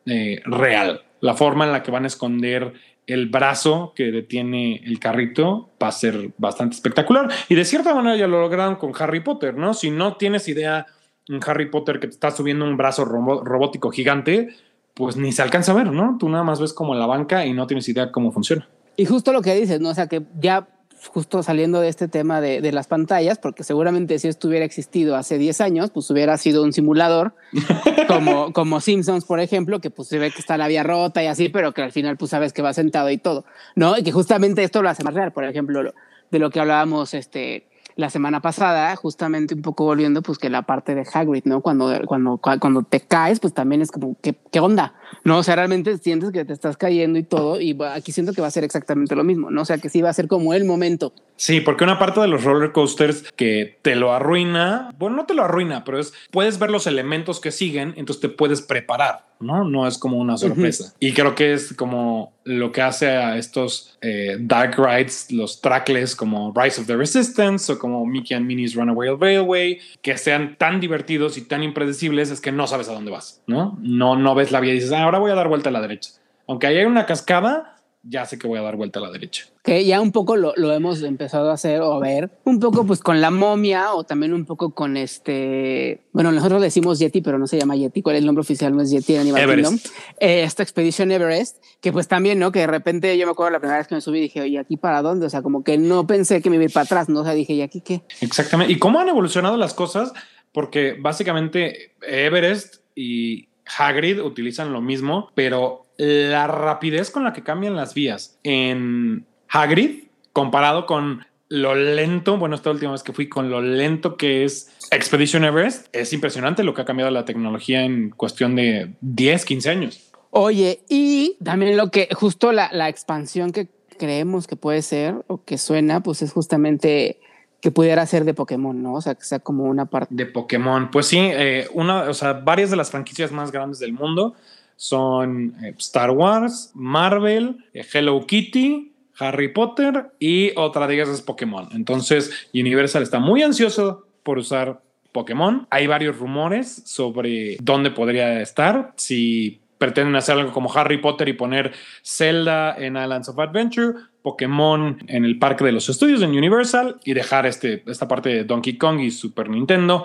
eh, 0.05 0.42
real. 0.44 1.05
La 1.20 1.35
forma 1.35 1.64
en 1.64 1.72
la 1.72 1.83
que 1.83 1.90
van 1.90 2.05
a 2.05 2.09
esconder 2.09 2.74
el 3.07 3.29
brazo 3.29 3.92
que 3.95 4.11
detiene 4.11 4.83
el 4.85 4.99
carrito 4.99 5.71
va 5.83 5.88
a 5.88 5.92
ser 5.92 6.33
bastante 6.38 6.75
espectacular. 6.75 7.29
Y 7.49 7.55
de 7.55 7.64
cierta 7.64 7.95
manera 7.95 8.16
ya 8.16 8.27
lo 8.27 8.40
lograron 8.40 8.77
con 8.77 8.92
Harry 8.99 9.21
Potter, 9.21 9.57
¿no? 9.57 9.75
Si 9.75 9.90
no 9.90 10.16
tienes 10.16 10.49
idea 10.49 10.87
en 11.29 11.40
Harry 11.47 11.71
Potter 11.71 12.01
que 12.01 12.09
te 12.09 12.14
está 12.14 12.31
subiendo 12.31 12.64
un 12.64 12.77
brazo 12.77 13.05
robótico 13.05 13.90
gigante, 13.90 14.49
pues 14.95 15.16
ni 15.16 15.33
se 15.33 15.42
alcanza 15.42 15.73
a 15.73 15.77
ver, 15.77 15.92
¿no? 15.92 16.16
Tú 16.19 16.29
nada 16.29 16.42
más 16.42 16.61
ves 16.61 16.73
como 16.73 16.95
la 16.95 17.07
banca 17.07 17.47
y 17.47 17.53
no 17.53 17.66
tienes 17.66 17.88
idea 17.88 18.11
cómo 18.11 18.33
funciona. 18.33 18.69
Y 18.97 19.05
justo 19.05 19.33
lo 19.33 19.42
que 19.42 19.55
dices, 19.55 19.81
¿no? 19.81 19.90
O 19.90 19.95
sea, 19.95 20.09
que 20.09 20.23
ya 20.40 20.69
justo 21.09 21.42
saliendo 21.42 21.81
de 21.81 21.88
este 21.88 22.09
tema 22.09 22.40
de, 22.40 22.61
de, 22.61 22.73
las 22.73 22.87
pantallas, 22.87 23.38
porque 23.38 23.64
seguramente 23.64 24.19
si 24.19 24.29
esto 24.29 24.49
hubiera 24.49 24.64
existido 24.64 25.16
hace 25.16 25.38
10 25.38 25.61
años, 25.61 25.90
pues 25.90 26.11
hubiera 26.11 26.37
sido 26.37 26.62
un 26.62 26.73
simulador, 26.73 27.35
como, 28.09 28.53
como 28.53 28.81
Simpsons, 28.81 29.25
por 29.25 29.40
ejemplo, 29.40 29.81
que 29.81 29.90
pues 29.90 30.09
se 30.09 30.19
ve 30.19 30.31
que 30.31 30.40
está 30.40 30.57
la 30.57 30.69
vía 30.69 30.83
rota 30.83 31.23
y 31.23 31.27
así, 31.27 31.49
pero 31.49 31.73
que 31.73 31.83
al 31.83 31.92
final 31.92 32.16
pues 32.16 32.31
sabes 32.31 32.53
que 32.53 32.62
va 32.62 32.73
sentado 32.73 33.11
y 33.11 33.19
todo, 33.19 33.45
¿no? 33.75 33.97
Y 33.99 34.03
que 34.03 34.12
justamente 34.12 34.62
esto 34.62 34.83
lo 34.83 34.88
hace 34.88 35.05
más 35.05 35.14
real, 35.14 35.33
por 35.33 35.45
ejemplo, 35.45 35.92
de 36.31 36.38
lo 36.38 36.51
que 36.51 36.61
hablábamos, 36.61 37.14
este, 37.14 37.66
la 37.97 38.11
semana 38.11 38.40
pasada, 38.40 38.95
justamente 38.95 39.55
un 39.55 39.62
poco 39.62 39.85
volviendo, 39.85 40.23
pues 40.23 40.38
que 40.38 40.51
la 40.51 40.62
parte 40.62 40.95
de 40.95 41.07
Hagrid, 41.11 41.45
¿no? 41.47 41.62
Cuando, 41.62 41.90
cuando, 42.07 42.38
cuando 42.38 42.83
te 42.83 43.01
caes, 43.01 43.40
pues 43.40 43.55
también 43.55 43.81
es 43.81 43.90
como, 43.90 44.16
¿qué, 44.21 44.37
qué 44.53 44.61
onda? 44.61 44.95
¿No? 45.25 45.38
O 45.38 45.42
sea, 45.42 45.57
realmente 45.57 45.99
sientes 45.99 46.31
que 46.31 46.45
te 46.45 46.53
estás 46.53 46.77
cayendo 46.77 47.19
y 47.19 47.23
todo, 47.23 47.61
y 47.61 47.77
aquí 47.92 48.12
siento 48.12 48.33
que 48.33 48.40
va 48.40 48.47
a 48.47 48.51
ser 48.51 48.64
exactamente 48.64 49.16
lo 49.16 49.25
mismo, 49.25 49.51
¿no? 49.51 49.62
O 49.62 49.64
sea, 49.64 49.79
que 49.79 49.88
sí 49.88 50.03
va 50.03 50.11
a 50.11 50.14
ser 50.14 50.29
como 50.29 50.55
el 50.55 50.64
momento. 50.64 51.12
Sí, 51.37 51.61
porque 51.61 51.85
una 51.85 51.99
parte 51.99 52.21
de 52.21 52.29
los 52.29 52.45
roller 52.45 52.73
coasters 52.73 53.25
que 53.37 53.79
te 53.83 53.95
lo 53.95 54.12
arruina, 54.12 54.95
bueno, 54.99 55.16
no 55.16 55.27
te 55.27 55.35
lo 55.35 55.45
arruina, 55.45 55.85
pero 55.85 55.99
es, 55.99 56.12
puedes 56.31 56.59
ver 56.59 56.71
los 56.71 56.87
elementos 56.87 57.40
que 57.40 57.51
siguen, 57.51 57.95
entonces 57.97 58.21
te 58.21 58.29
puedes 58.29 58.62
preparar. 58.62 59.27
¿no? 59.40 59.64
No 59.64 59.87
es 59.87 59.99
como 59.99 60.19
una 60.19 60.37
sorpresa. 60.37 60.95
Y 61.01 61.12
creo 61.12 61.35
que 61.35 61.53
es 61.53 61.75
como 61.75 62.33
lo 62.45 62.73
que 62.73 62.81
hace 62.81 63.09
a 63.09 63.37
estos 63.37 63.97
eh, 64.01 64.37
dark 64.38 64.77
rides, 64.79 65.31
los 65.31 65.61
trackless 65.61 66.14
como 66.14 66.53
Rise 66.55 66.81
of 66.81 66.87
the 66.87 66.97
Resistance 66.97 67.73
o 67.73 67.79
como 67.79 68.07
Mickey 68.07 68.37
and 68.37 68.47
Minnie's 68.47 68.75
Runaway 68.75 69.11
Railway, 69.19 69.79
que 70.01 70.16
sean 70.16 70.57
tan 70.57 70.81
divertidos 70.81 71.37
y 71.38 71.42
tan 71.42 71.62
impredecibles 71.62 72.31
es 72.31 72.40
que 72.40 72.53
no 72.53 72.66
sabes 72.66 72.88
a 72.88 72.92
dónde 72.92 73.11
vas, 73.11 73.42
¿no? 73.47 73.79
No, 73.83 74.16
no 74.16 74.35
ves 74.35 74.53
la 74.53 74.61
vía 74.61 74.73
y 74.73 74.77
dices, 74.77 74.92
ah, 74.97 75.05
ahora 75.05 75.19
voy 75.19 75.31
a 75.31 75.35
dar 75.35 75.49
vuelta 75.49 75.71
a 75.71 75.73
la 75.73 75.81
derecha. 75.81 76.11
Aunque 76.47 76.67
hay 76.67 76.85
una 76.85 77.07
cascada, 77.07 77.77
ya 78.09 78.25
sé 78.25 78.39
que 78.39 78.47
voy 78.47 78.59
a 78.59 78.63
dar 78.63 78.77
vuelta 78.77 79.01
a 79.01 79.03
la 79.03 79.11
derecha. 79.11 79.47
Que 79.63 79.85
ya 79.85 80.01
un 80.01 80.13
poco 80.13 80.37
lo, 80.37 80.53
lo, 80.57 80.73
hemos 80.73 81.03
empezado 81.03 81.51
a 81.51 81.55
hacer 81.55 81.81
o 81.81 81.93
a 81.95 81.99
ver, 81.99 82.31
un 82.45 82.61
poco 82.61 82.87
pues 82.87 83.01
con 83.01 83.21
la 83.21 83.31
momia 83.31 83.95
o 83.95 84.05
también 84.05 84.33
un 84.33 84.45
poco 84.45 84.75
con 84.75 84.97
este, 84.97 86.07
bueno, 86.13 86.31
nosotros 86.31 86.63
decimos 86.63 86.99
Yeti, 86.99 87.21
pero 87.21 87.39
no 87.39 87.47
se 87.47 87.59
llama 87.59 87.75
Yeti, 87.75 88.03
¿cuál 88.03 88.17
es 88.17 88.21
el 88.21 88.27
nombre 88.27 88.43
oficial? 88.43 88.75
No 88.75 88.83
es 88.83 88.91
Yeti 88.91 89.17
Animal 89.17 89.55
Kingdom. 89.55 89.79
Eh, 90.21 90.43
esta 90.45 90.63
expedición 90.63 91.11
Everest, 91.11 91.57
que 91.81 91.93
pues 91.93 92.07
también, 92.07 92.39
¿no? 92.39 92.53
Que 92.53 92.61
de 92.61 92.69
repente 92.69 93.19
yo 93.19 93.27
me 93.27 93.33
acuerdo 93.33 93.51
la 93.51 93.59
primera 93.59 93.79
vez 93.79 93.89
que 93.89 93.97
me 93.97 94.01
subí 94.01 94.19
y 94.19 94.23
dije, 94.23 94.41
oye, 94.41 94.59
¿aquí 94.59 94.77
para 94.77 95.03
dónde? 95.03 95.27
O 95.27 95.31
sea, 95.31 95.43
como 95.43 95.65
que 95.65 95.77
no 95.77 96.07
pensé 96.07 96.41
que 96.41 96.51
me 96.51 96.57
iba 96.57 96.63
a 96.63 96.67
ir 96.67 96.73
para 96.73 96.85
atrás, 96.85 97.09
¿no? 97.09 97.21
O 97.21 97.25
sea, 97.25 97.33
dije, 97.33 97.55
¿y 97.55 97.63
aquí 97.63 97.81
qué? 97.81 98.03
Exactamente. 98.21 98.73
¿Y 98.73 98.79
cómo 98.79 99.01
han 99.01 99.09
evolucionado 99.09 99.57
las 99.57 99.75
cosas? 99.75 100.13
Porque 100.53 100.97
básicamente 100.99 101.95
Everest 102.03 102.77
y 102.95 103.49
Hagrid 103.79 104.20
utilizan 104.22 104.72
lo 104.72 104.81
mismo, 104.81 105.31
pero 105.35 105.87
la 105.96 106.46
rapidez 106.46 107.11
con 107.11 107.24
la 107.24 107.33
que 107.33 107.42
cambian 107.42 107.74
las 107.74 107.94
vías 107.94 108.38
en 108.42 109.26
Hagrid 109.48 110.05
comparado 110.33 110.87
con 110.87 111.24
lo 111.48 111.74
lento, 111.74 112.37
bueno, 112.38 112.57
esta 112.57 112.70
última 112.70 112.92
vez 112.92 113.02
que 113.02 113.12
fui 113.12 113.29
con 113.29 113.50
lo 113.50 113.61
lento 113.61 114.16
que 114.16 114.44
es 114.44 114.72
Expedition 114.90 115.44
Everest, 115.44 115.87
es 115.94 116.12
impresionante 116.12 116.64
lo 116.64 116.74
que 116.74 116.83
ha 116.83 116.85
cambiado 116.85 117.11
la 117.11 117.24
tecnología 117.24 117.83
en 117.83 118.11
cuestión 118.11 118.57
de 118.57 118.92
10, 119.00 119.44
15 119.44 119.70
años. 119.70 120.12
Oye, 120.31 120.81
y 120.88 121.37
también 121.42 121.76
lo 121.76 121.90
que, 121.90 122.09
justo 122.12 122.52
la, 122.52 122.68
la 122.72 122.88
expansión 122.88 123.52
que 123.52 123.68
creemos 123.96 124.46
que 124.46 124.57
puede 124.57 124.83
ser 124.83 125.24
o 125.29 125.44
que 125.44 125.57
suena, 125.57 126.02
pues 126.02 126.20
es 126.20 126.33
justamente 126.33 127.20
que 127.66 127.72
pudiera 127.72 128.07
ser 128.07 128.24
de 128.24 128.33
Pokémon, 128.33 128.81
¿no? 128.81 128.94
O 128.94 129.00
sea, 129.00 129.16
que 129.16 129.24
sea 129.24 129.40
como 129.40 129.64
una 129.64 129.87
parte. 129.87 130.14
De 130.14 130.24
Pokémon. 130.24 130.88
Pues 130.88 131.07
sí, 131.07 131.18
eh, 131.18 131.66
una, 131.72 132.02
o 132.02 132.14
sea, 132.14 132.35
varias 132.35 132.70
de 132.70 132.76
las 132.76 132.92
franquicias 132.92 133.33
más 133.33 133.50
grandes 133.50 133.81
del 133.81 133.92
mundo 133.92 134.37
son 134.76 135.52
eh, 135.64 135.74
Star 135.76 136.12
Wars, 136.12 136.70
Marvel, 136.74 137.64
eh, 137.74 137.85
Hello 137.92 138.24
Kitty, 138.24 138.92
Harry 139.18 139.52
Potter 139.52 140.12
y 140.20 140.52
otra 140.57 140.87
de 140.87 140.94
ellas 140.94 141.09
es 141.09 141.22
Pokémon. 141.22 141.68
Entonces, 141.72 142.31
Universal 142.55 143.02
está 143.02 143.18
muy 143.18 143.42
ansioso 143.42 144.07
por 144.22 144.38
usar 144.38 144.81
Pokémon. 145.11 145.66
Hay 145.68 145.88
varios 145.88 146.20
rumores 146.20 146.85
sobre 146.85 147.57
dónde 147.61 147.90
podría 147.90 148.40
estar. 148.42 148.92
Si 148.94 149.61
pretenden 149.79 150.17
hacer 150.17 150.37
algo 150.37 150.53
como 150.53 150.73
Harry 150.75 150.99
Potter 150.99 151.29
y 151.29 151.33
poner 151.35 151.73
Zelda 152.03 152.77
en 152.77 152.97
Islands 152.97 153.29
of 153.29 153.39
Adventure, 153.39 153.95
Pokémon 154.23 154.99
en 155.07 155.25
el 155.25 155.39
Parque 155.39 155.65
de 155.65 155.73
los 155.73 155.89
Estudios 155.89 156.23
en 156.23 156.31
Universal 156.31 156.99
y 157.05 157.15
dejar 157.15 157.47
este, 157.47 157.83
esta 157.87 158.09
parte 158.09 158.29
de 158.31 158.45
Donkey 158.45 158.77
Kong 158.79 159.01
y 159.01 159.11
Super 159.11 159.49
Nintendo 159.49 160.05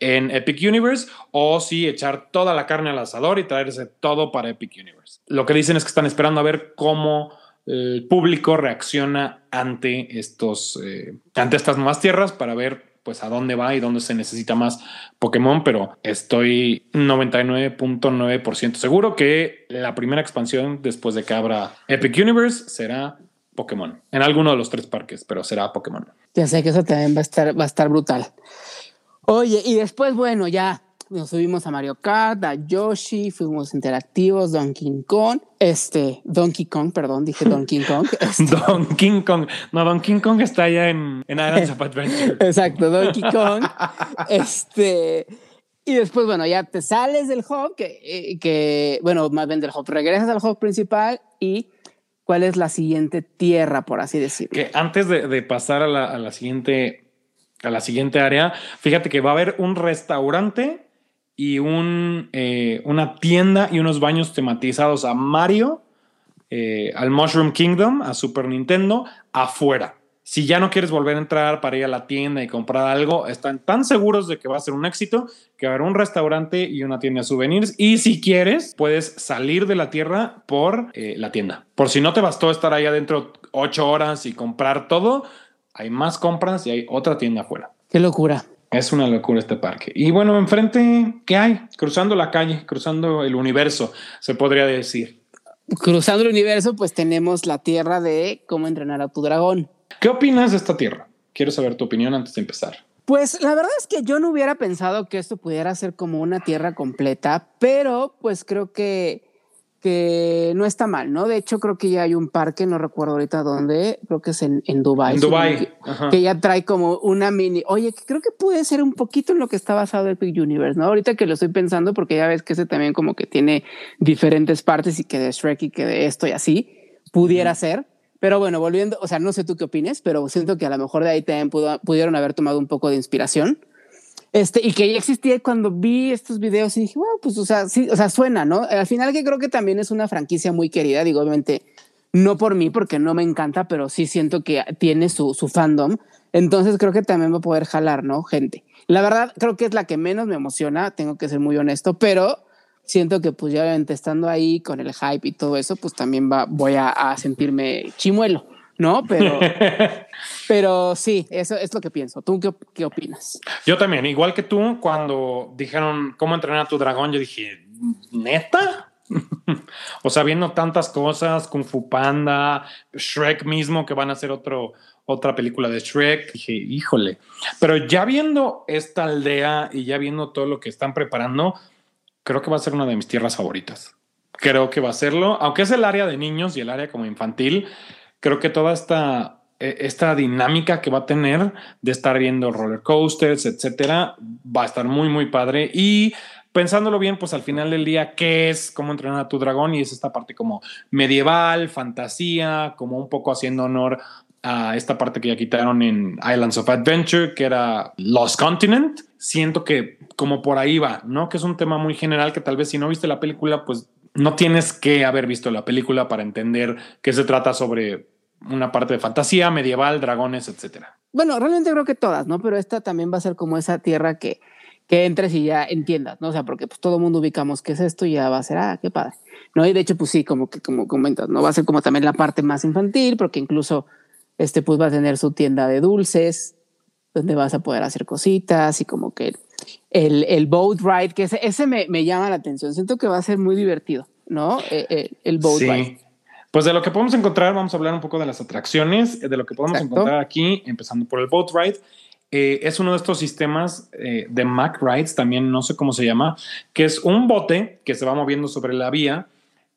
en 0.00 0.30
Epic 0.32 0.58
Universe 0.68 1.08
o 1.30 1.60
si 1.60 1.86
echar 1.86 2.30
toda 2.32 2.54
la 2.54 2.66
carne 2.66 2.90
al 2.90 2.98
asador 2.98 3.38
y 3.38 3.44
traerse 3.44 3.86
todo 3.86 4.32
para 4.32 4.48
Epic 4.50 4.72
Universe. 4.80 5.20
Lo 5.28 5.46
que 5.46 5.54
dicen 5.54 5.76
es 5.76 5.84
que 5.84 5.88
están 5.88 6.06
esperando 6.06 6.40
a 6.40 6.44
ver 6.44 6.74
cómo 6.74 7.32
el 7.66 8.06
público 8.08 8.56
reacciona 8.56 9.44
ante 9.52 10.18
estos 10.18 10.80
eh, 10.84 11.14
ante 11.34 11.56
estas 11.56 11.76
nuevas 11.76 12.00
tierras 12.00 12.32
para 12.32 12.54
ver 12.54 12.91
pues 13.02 13.22
a 13.22 13.28
dónde 13.28 13.54
va 13.54 13.74
y 13.74 13.80
dónde 13.80 14.00
se 14.00 14.14
necesita 14.14 14.54
más 14.54 14.80
Pokémon, 15.18 15.64
pero 15.64 15.98
estoy 16.02 16.88
99.9% 16.92 18.74
seguro 18.74 19.16
que 19.16 19.66
la 19.68 19.94
primera 19.94 20.20
expansión 20.20 20.80
después 20.82 21.14
de 21.14 21.24
que 21.24 21.34
abra 21.34 21.74
Epic 21.88 22.16
Universe 22.18 22.68
será 22.68 23.18
Pokémon 23.54 24.00
en 24.10 24.22
alguno 24.22 24.50
de 24.50 24.56
los 24.56 24.70
tres 24.70 24.86
parques, 24.86 25.24
pero 25.24 25.44
será 25.44 25.72
Pokémon. 25.72 26.08
Ya 26.34 26.46
sé 26.46 26.62
que 26.62 26.70
eso 26.70 26.84
también 26.84 27.14
va 27.14 27.18
a 27.18 27.22
estar, 27.22 27.58
va 27.58 27.64
a 27.64 27.66
estar 27.66 27.88
brutal. 27.88 28.26
Oye, 29.26 29.62
y 29.64 29.74
después, 29.74 30.14
bueno, 30.14 30.48
ya 30.48 30.82
nos 31.12 31.30
subimos 31.30 31.66
a 31.66 31.70
Mario 31.70 31.94
Kart, 31.94 32.42
a 32.44 32.54
Yoshi, 32.54 33.30
fuimos 33.30 33.74
interactivos, 33.74 34.52
Donkey 34.52 35.04
Kong, 35.06 35.40
este, 35.58 36.20
Donkey 36.24 36.66
Kong, 36.66 36.92
perdón, 36.92 37.24
dije 37.24 37.44
Donkey 37.44 37.80
Kong. 37.84 38.06
Este. 38.20 38.44
Donkey 38.44 39.22
Kong, 39.22 39.46
no, 39.70 39.84
Donkey 39.84 40.20
Kong 40.20 40.40
está 40.40 40.64
allá 40.64 40.88
en, 40.88 41.24
en 41.28 41.38
Islands 41.38 41.70
of 41.72 41.80
Adventure. 41.80 42.36
Exacto, 42.40 42.90
Donkey 42.90 43.22
Kong. 43.30 43.64
este, 44.28 45.26
y 45.84 45.94
después, 45.94 46.26
bueno, 46.26 46.46
ya 46.46 46.64
te 46.64 46.82
sales 46.82 47.28
del 47.28 47.40
hub, 47.40 47.74
que, 47.76 48.00
eh, 48.02 48.38
que, 48.38 48.98
bueno, 49.02 49.28
más 49.30 49.46
bien 49.46 49.60
del 49.60 49.70
hub, 49.74 49.88
regresas 49.88 50.28
al 50.28 50.38
hub 50.42 50.58
principal 50.58 51.20
y 51.38 51.68
cuál 52.24 52.42
es 52.42 52.56
la 52.56 52.68
siguiente 52.68 53.22
tierra, 53.22 53.82
por 53.82 54.00
así 54.00 54.18
decirlo. 54.18 54.54
Que 54.54 54.70
antes 54.72 55.08
de, 55.08 55.28
de 55.28 55.42
pasar 55.42 55.82
a 55.82 55.86
la, 55.86 56.06
a 56.06 56.18
la 56.18 56.32
siguiente 56.32 57.02
a 57.62 57.70
la 57.70 57.80
siguiente 57.80 58.18
área, 58.18 58.52
fíjate 58.80 59.08
que 59.08 59.20
va 59.20 59.30
a 59.30 59.32
haber 59.34 59.54
un 59.58 59.76
restaurante 59.76 60.81
y 61.36 61.58
eh, 62.32 62.82
una 62.84 63.14
tienda 63.16 63.68
y 63.70 63.78
unos 63.78 64.00
baños 64.00 64.32
tematizados 64.32 65.04
a 65.04 65.14
Mario, 65.14 65.82
eh, 66.50 66.92
al 66.94 67.10
Mushroom 67.10 67.52
Kingdom, 67.52 68.02
a 68.02 68.14
Super 68.14 68.46
Nintendo, 68.46 69.06
afuera. 69.32 69.96
Si 70.24 70.46
ya 70.46 70.60
no 70.60 70.70
quieres 70.70 70.90
volver 70.90 71.16
a 71.16 71.18
entrar 71.18 71.60
para 71.60 71.76
ir 71.76 71.84
a 71.84 71.88
la 71.88 72.06
tienda 72.06 72.42
y 72.42 72.46
comprar 72.46 72.86
algo, 72.86 73.26
están 73.26 73.58
tan 73.58 73.84
seguros 73.84 74.28
de 74.28 74.38
que 74.38 74.48
va 74.48 74.56
a 74.56 74.60
ser 74.60 74.72
un 74.72 74.86
éxito 74.86 75.26
que 75.56 75.66
va 75.66 75.72
a 75.72 75.74
haber 75.74 75.86
un 75.86 75.94
restaurante 75.94 76.62
y 76.62 76.84
una 76.84 77.00
tienda 77.00 77.20
de 77.20 77.24
souvenirs. 77.24 77.74
Y 77.76 77.98
si 77.98 78.20
quieres, 78.20 78.74
puedes 78.76 79.14
salir 79.16 79.66
de 79.66 79.74
la 79.74 79.90
tierra 79.90 80.44
por 80.46 80.90
eh, 80.94 81.14
la 81.16 81.32
tienda. 81.32 81.66
Por 81.74 81.88
si 81.88 82.00
no 82.00 82.12
te 82.12 82.20
bastó 82.20 82.50
estar 82.50 82.72
ahí 82.72 82.86
adentro 82.86 83.32
ocho 83.50 83.88
horas 83.90 84.24
y 84.24 84.32
comprar 84.32 84.86
todo, 84.86 85.24
hay 85.74 85.90
más 85.90 86.18
compras 86.18 86.66
y 86.66 86.70
hay 86.70 86.86
otra 86.88 87.18
tienda 87.18 87.42
afuera. 87.42 87.72
Qué 87.90 87.98
locura. 87.98 88.44
Es 88.72 88.92
una 88.92 89.06
locura 89.06 89.38
este 89.38 89.56
parque. 89.56 89.92
Y 89.94 90.10
bueno, 90.10 90.38
enfrente, 90.38 91.20
¿qué 91.26 91.36
hay? 91.36 91.60
Cruzando 91.76 92.14
la 92.14 92.30
calle, 92.30 92.64
cruzando 92.64 93.22
el 93.22 93.34
universo, 93.34 93.92
se 94.20 94.34
podría 94.34 94.64
decir. 94.64 95.22
Cruzando 95.78 96.22
el 96.22 96.30
universo, 96.30 96.74
pues 96.74 96.94
tenemos 96.94 97.44
la 97.44 97.58
tierra 97.58 98.00
de 98.00 98.44
cómo 98.48 98.66
entrenar 98.66 99.02
a 99.02 99.08
tu 99.08 99.20
dragón. 99.20 99.70
¿Qué 100.00 100.08
opinas 100.08 100.52
de 100.52 100.56
esta 100.56 100.76
tierra? 100.76 101.08
Quiero 101.34 101.52
saber 101.52 101.74
tu 101.74 101.84
opinión 101.84 102.14
antes 102.14 102.34
de 102.34 102.40
empezar. 102.40 102.78
Pues 103.04 103.42
la 103.42 103.54
verdad 103.54 103.70
es 103.78 103.86
que 103.86 104.02
yo 104.02 104.18
no 104.20 104.30
hubiera 104.30 104.54
pensado 104.54 105.08
que 105.08 105.18
esto 105.18 105.36
pudiera 105.36 105.74
ser 105.74 105.94
como 105.94 106.20
una 106.20 106.40
tierra 106.40 106.74
completa, 106.74 107.50
pero 107.58 108.16
pues 108.20 108.44
creo 108.44 108.72
que 108.72 109.31
que 109.82 110.52
no 110.54 110.64
está 110.64 110.86
mal, 110.86 111.12
¿no? 111.12 111.26
De 111.26 111.36
hecho, 111.36 111.58
creo 111.58 111.76
que 111.76 111.90
ya 111.90 112.02
hay 112.02 112.14
un 112.14 112.28
parque, 112.28 112.66
no 112.66 112.78
recuerdo 112.78 113.14
ahorita 113.14 113.42
dónde, 113.42 113.98
creo 114.06 114.22
que 114.22 114.30
es 114.30 114.40
en, 114.42 114.62
en 114.66 114.84
Dubai. 114.84 115.16
En 115.16 115.20
Dubai. 115.20 115.68
Que, 116.12 116.22
ya 116.22 116.40
trae 116.40 116.64
como 116.64 116.98
una 116.98 117.32
mini, 117.32 117.64
oye, 117.66 117.92
creo 118.06 118.20
que 118.20 118.30
puede 118.30 118.64
ser 118.64 118.80
un 118.80 118.92
poquito 118.92 119.32
en 119.32 119.40
lo 119.40 119.48
que 119.48 119.56
está 119.56 119.74
basado 119.74 120.08
el 120.08 120.14
Big 120.14 120.40
Universe, 120.40 120.78
¿no? 120.78 120.86
Ahorita 120.86 121.16
que 121.16 121.26
lo 121.26 121.34
estoy 121.34 121.48
pensando, 121.48 121.94
porque 121.94 122.14
ya 122.16 122.28
ves 122.28 122.44
que 122.44 122.52
ese 122.52 122.64
también 122.64 122.92
como 122.92 123.14
que 123.14 123.26
tiene 123.26 123.64
diferentes 123.98 124.62
partes 124.62 125.00
y 125.00 125.04
que 125.04 125.18
de 125.18 125.32
Shrek 125.32 125.62
y 125.64 125.70
que 125.70 125.84
de 125.84 126.06
esto 126.06 126.28
y 126.28 126.30
así, 126.30 126.70
pudiera 127.12 127.52
ser. 127.56 127.84
Pero 128.20 128.38
bueno, 128.38 128.60
volviendo, 128.60 128.98
o 129.00 129.08
sea, 129.08 129.18
no 129.18 129.32
sé 129.32 129.42
tú 129.42 129.56
qué 129.56 129.64
opines, 129.64 130.00
pero 130.00 130.28
siento 130.28 130.56
que 130.56 130.64
a 130.64 130.70
lo 130.70 130.78
mejor 130.78 131.02
de 131.02 131.10
ahí 131.10 131.22
también 131.22 131.50
pudieron 131.50 132.14
haber 132.14 132.34
tomado 132.34 132.56
un 132.60 132.68
poco 132.68 132.88
de 132.88 132.94
inspiración. 132.94 133.58
Este, 134.32 134.66
y 134.66 134.72
que 134.72 134.90
ya 134.90 134.96
existía 134.96 135.38
cuando 135.40 135.70
vi 135.70 136.10
estos 136.10 136.38
videos 136.38 136.76
y 136.76 136.82
dije, 136.82 136.98
bueno, 136.98 137.14
pues, 137.20 137.36
o 137.36 137.44
sea, 137.44 137.68
sí, 137.68 137.88
o 137.90 137.96
sea, 137.96 138.08
suena, 138.08 138.44
¿no? 138.46 138.62
Al 138.62 138.86
final 138.86 139.12
que 139.12 139.24
creo 139.24 139.38
que 139.38 139.48
también 139.48 139.78
es 139.78 139.90
una 139.90 140.08
franquicia 140.08 140.52
muy 140.52 140.70
querida, 140.70 141.04
digo, 141.04 141.20
obviamente 141.20 141.62
no 142.14 142.36
por 142.36 142.54
mí, 142.54 142.70
porque 142.70 142.98
no 142.98 143.14
me 143.14 143.22
encanta, 143.22 143.68
pero 143.68 143.88
sí 143.88 144.06
siento 144.06 144.42
que 144.42 144.62
tiene 144.78 145.08
su, 145.08 145.34
su 145.34 145.48
fandom. 145.48 145.96
Entonces 146.32 146.78
creo 146.78 146.92
que 146.92 147.02
también 147.02 147.32
va 147.32 147.38
a 147.38 147.42
poder 147.42 147.64
jalar, 147.64 148.04
¿no? 148.04 148.22
Gente. 148.22 148.64
La 148.86 149.02
verdad, 149.02 149.32
creo 149.38 149.56
que 149.56 149.66
es 149.66 149.74
la 149.74 149.84
que 149.84 149.96
menos 149.96 150.26
me 150.26 150.34
emociona, 150.34 150.90
tengo 150.92 151.16
que 151.16 151.28
ser 151.28 151.40
muy 151.40 151.56
honesto, 151.56 151.98
pero 151.98 152.38
siento 152.84 153.20
que 153.20 153.32
pues 153.32 153.52
ya 153.52 153.62
obviamente 153.62 153.92
estando 153.92 154.28
ahí 154.28 154.60
con 154.60 154.80
el 154.80 154.92
hype 154.92 155.28
y 155.28 155.32
todo 155.32 155.56
eso, 155.56 155.76
pues 155.76 155.94
también 155.94 156.30
va, 156.30 156.46
voy 156.46 156.74
a, 156.74 156.88
a 156.88 157.16
sentirme 157.16 157.92
chimuelo. 157.96 158.46
¿No? 158.78 159.04
Pero, 159.06 159.40
pero 160.48 160.94
sí, 160.96 161.26
eso 161.30 161.56
es 161.56 161.72
lo 161.74 161.80
que 161.80 161.90
pienso. 161.90 162.22
¿Tú 162.22 162.40
qué, 162.40 162.52
qué, 162.74 162.84
opinas? 162.84 163.40
Yo 163.66 163.76
también, 163.78 164.06
igual 164.06 164.34
que 164.34 164.42
tú, 164.42 164.78
cuando 164.80 165.52
dijeron 165.56 166.14
cómo 166.18 166.34
entrenar 166.34 166.60
a 166.60 166.68
tu 166.68 166.78
dragón, 166.78 167.12
yo 167.12 167.18
dije, 167.18 167.66
¿neta? 168.10 168.92
o 170.02 170.10
sea, 170.10 170.22
viendo 170.22 170.52
tantas 170.52 170.88
cosas, 170.88 171.48
Kung 171.48 171.64
Fu 171.64 171.88
Panda, 171.88 172.66
Shrek 172.92 173.44
mismo, 173.44 173.86
que 173.86 173.94
van 173.94 174.10
a 174.10 174.14
hacer 174.14 174.30
otro, 174.30 174.72
otra 175.04 175.34
película 175.34 175.68
de 175.68 175.80
Shrek, 175.80 176.32
dije, 176.32 176.52
híjole. 176.52 177.18
Pero 177.60 177.76
ya 177.76 178.04
viendo 178.04 178.64
esta 178.68 179.04
aldea 179.04 179.70
y 179.72 179.84
ya 179.84 179.98
viendo 179.98 180.30
todo 180.30 180.46
lo 180.46 180.60
que 180.60 180.68
están 180.68 180.94
preparando, 180.94 181.54
creo 182.22 182.42
que 182.42 182.50
va 182.50 182.56
a 182.56 182.60
ser 182.60 182.74
una 182.74 182.86
de 182.86 182.96
mis 182.96 183.08
tierras 183.08 183.36
favoritas. 183.36 183.96
Creo 184.32 184.70
que 184.70 184.80
va 184.80 184.90
a 184.90 184.94
serlo, 184.94 185.40
aunque 185.40 185.62
es 185.62 185.70
el 185.70 185.84
área 185.84 186.06
de 186.06 186.16
niños 186.16 186.56
y 186.56 186.60
el 186.60 186.70
área 186.70 186.90
como 186.90 187.04
infantil, 187.04 187.68
creo 188.22 188.38
que 188.38 188.48
toda 188.48 188.72
esta, 188.72 189.42
e, 189.58 189.76
esta 189.80 190.14
dinámica 190.14 190.80
que 190.80 190.90
va 190.90 190.98
a 190.98 191.06
tener 191.06 191.52
de 191.82 191.92
estar 191.92 192.18
viendo 192.18 192.50
roller 192.50 192.80
coasters, 192.80 193.44
etcétera, 193.44 194.14
va 194.20 194.62
a 194.62 194.66
estar 194.66 194.86
muy, 194.86 195.10
muy 195.10 195.26
padre. 195.26 195.70
Y 195.74 196.14
pensándolo 196.52 196.98
bien, 196.98 197.18
pues 197.18 197.34
al 197.34 197.42
final 197.42 197.70
del 197.70 197.84
día, 197.84 198.14
¿qué 198.14 198.48
es 198.48 198.70
cómo 198.70 198.92
entrenar 198.92 199.20
a 199.20 199.28
tu 199.28 199.38
dragón? 199.38 199.74
Y 199.74 199.80
es 199.80 199.92
esta 199.92 200.12
parte 200.12 200.34
como 200.34 200.62
medieval, 200.90 201.68
fantasía, 201.68 202.74
como 202.78 202.96
un 202.96 203.08
poco 203.08 203.32
haciendo 203.32 203.64
honor 203.64 204.00
a 204.44 204.76
esta 204.76 204.98
parte 204.98 205.20
que 205.20 205.28
ya 205.28 205.36
quitaron 205.36 205.82
en 205.82 206.18
Islands 206.18 206.58
of 206.58 206.68
Adventure, 206.68 207.34
que 207.34 207.44
era 207.44 207.92
Lost 207.96 208.40
Continent. 208.40 209.00
Siento 209.16 209.64
que 209.64 209.98
como 210.16 210.42
por 210.42 210.58
ahí 210.58 210.78
va, 210.78 211.02
¿no? 211.04 211.28
Que 211.28 211.36
es 211.36 211.42
un 211.42 211.56
tema 211.56 211.78
muy 211.78 211.94
general 211.94 212.32
que 212.32 212.40
tal 212.40 212.56
vez 212.56 212.70
si 212.70 212.78
no 212.78 212.88
viste 212.88 213.06
la 213.06 213.20
película, 213.20 213.64
pues 213.64 213.88
no 214.14 214.36
tienes 214.36 214.72
que 214.72 215.04
haber 215.04 215.26
visto 215.26 215.50
la 215.50 215.64
película 215.64 216.08
para 216.08 216.22
entender 216.22 216.76
que 217.00 217.12
se 217.12 217.24
trata 217.24 217.54
sobre 217.54 218.08
una 218.50 218.72
parte 218.72 218.94
de 218.94 219.00
fantasía, 219.00 219.50
medieval, 219.50 220.00
dragones, 220.00 220.48
etcétera. 220.48 220.98
Bueno, 221.12 221.38
realmente 221.38 221.70
creo 221.70 221.84
que 221.84 221.94
todas, 221.94 222.26
¿no? 222.26 222.40
Pero 222.40 222.56
esta 222.56 222.80
también 222.80 223.12
va 223.12 223.18
a 223.18 223.20
ser 223.20 223.36
como 223.36 223.58
esa 223.58 223.78
tierra 223.78 224.18
que, 224.18 224.40
que 224.86 225.04
entres 225.04 225.34
y 225.34 225.44
ya 225.44 225.64
entiendas, 225.64 226.20
¿no? 226.20 226.28
O 226.28 226.32
sea, 226.32 226.42
porque 226.44 226.66
pues 226.66 226.80
todo 226.80 226.96
el 226.96 227.02
mundo 227.02 227.20
ubicamos 227.20 227.62
qué 227.62 227.72
es 227.72 227.80
esto 227.80 228.06
y 228.06 228.12
ya 228.12 228.28
va 228.28 228.38
a 228.38 228.42
ser, 228.42 228.58
ah, 228.58 228.78
qué 228.80 228.90
padre. 228.90 229.14
¿No? 229.54 229.66
Y 229.66 229.72
de 229.72 229.80
hecho, 229.80 229.96
pues 229.96 230.10
sí, 230.10 230.24
como 230.24 230.48
que 230.48 230.60
como 230.60 230.88
comentas, 230.88 231.28
¿no? 231.28 231.42
Va 231.42 231.50
a 231.50 231.52
ser 231.52 231.64
como 231.64 231.82
también 231.82 232.04
la 232.04 232.14
parte 232.14 232.42
más 232.42 232.64
infantil, 232.64 233.16
porque 233.16 233.38
incluso 233.38 233.86
este 234.38 234.62
pues 234.62 234.80
va 234.80 234.86
a 234.86 234.90
tener 234.90 235.18
su 235.18 235.32
tienda 235.32 235.68
de 235.68 235.80
dulces, 235.80 236.56
donde 237.14 237.34
vas 237.34 237.52
a 237.52 237.58
poder 237.58 237.82
hacer 237.82 238.06
cositas 238.06 238.80
y 238.80 238.86
como 238.86 239.12
que 239.12 239.34
el, 239.90 240.24
el 240.24 240.46
boat 240.46 240.80
ride, 240.80 241.14
que 241.14 241.24
ese, 241.24 241.38
ese 241.42 241.66
me, 241.66 241.86
me, 241.88 242.04
llama 242.04 242.28
la 242.30 242.36
atención. 242.36 242.74
Siento 242.74 242.96
que 242.96 243.06
va 243.06 243.18
a 243.18 243.22
ser 243.22 243.38
muy 243.38 243.56
divertido, 243.56 244.06
¿no? 244.26 244.58
El, 244.70 244.86
el, 244.88 245.16
el 245.24 245.38
boat 245.38 245.58
sí. 245.58 245.70
ride. 245.70 245.98
Pues 246.52 246.66
de 246.66 246.74
lo 246.74 246.82
que 246.82 246.90
podemos 246.90 247.14
encontrar, 247.14 247.54
vamos 247.54 247.72
a 247.72 247.78
hablar 247.78 247.94
un 247.94 248.00
poco 248.00 248.18
de 248.18 248.26
las 248.26 248.40
atracciones, 248.40 249.20
de 249.20 249.36
lo 249.36 249.46
que 249.46 249.54
podemos 249.54 249.78
Exacto. 249.78 249.94
encontrar 249.94 250.20
aquí, 250.20 250.62
empezando 250.66 251.06
por 251.06 251.20
el 251.20 251.26
Boat 251.26 251.48
Ride. 251.54 251.78
Eh, 252.30 252.60
es 252.62 252.78
uno 252.78 252.90
de 252.92 252.98
estos 252.98 253.18
sistemas 253.18 253.88
eh, 253.98 254.26
de 254.28 254.44
Mac 254.44 254.78
Rides, 254.82 255.14
también 255.14 255.50
no 255.50 255.62
sé 255.62 255.76
cómo 255.76 255.92
se 255.92 256.04
llama, 256.04 256.36
que 256.74 256.84
es 256.84 256.98
un 256.98 257.26
bote 257.26 257.80
que 257.84 257.94
se 257.94 258.04
va 258.04 258.14
moviendo 258.14 258.48
sobre 258.48 258.74
la 258.74 258.90
vía 258.90 259.28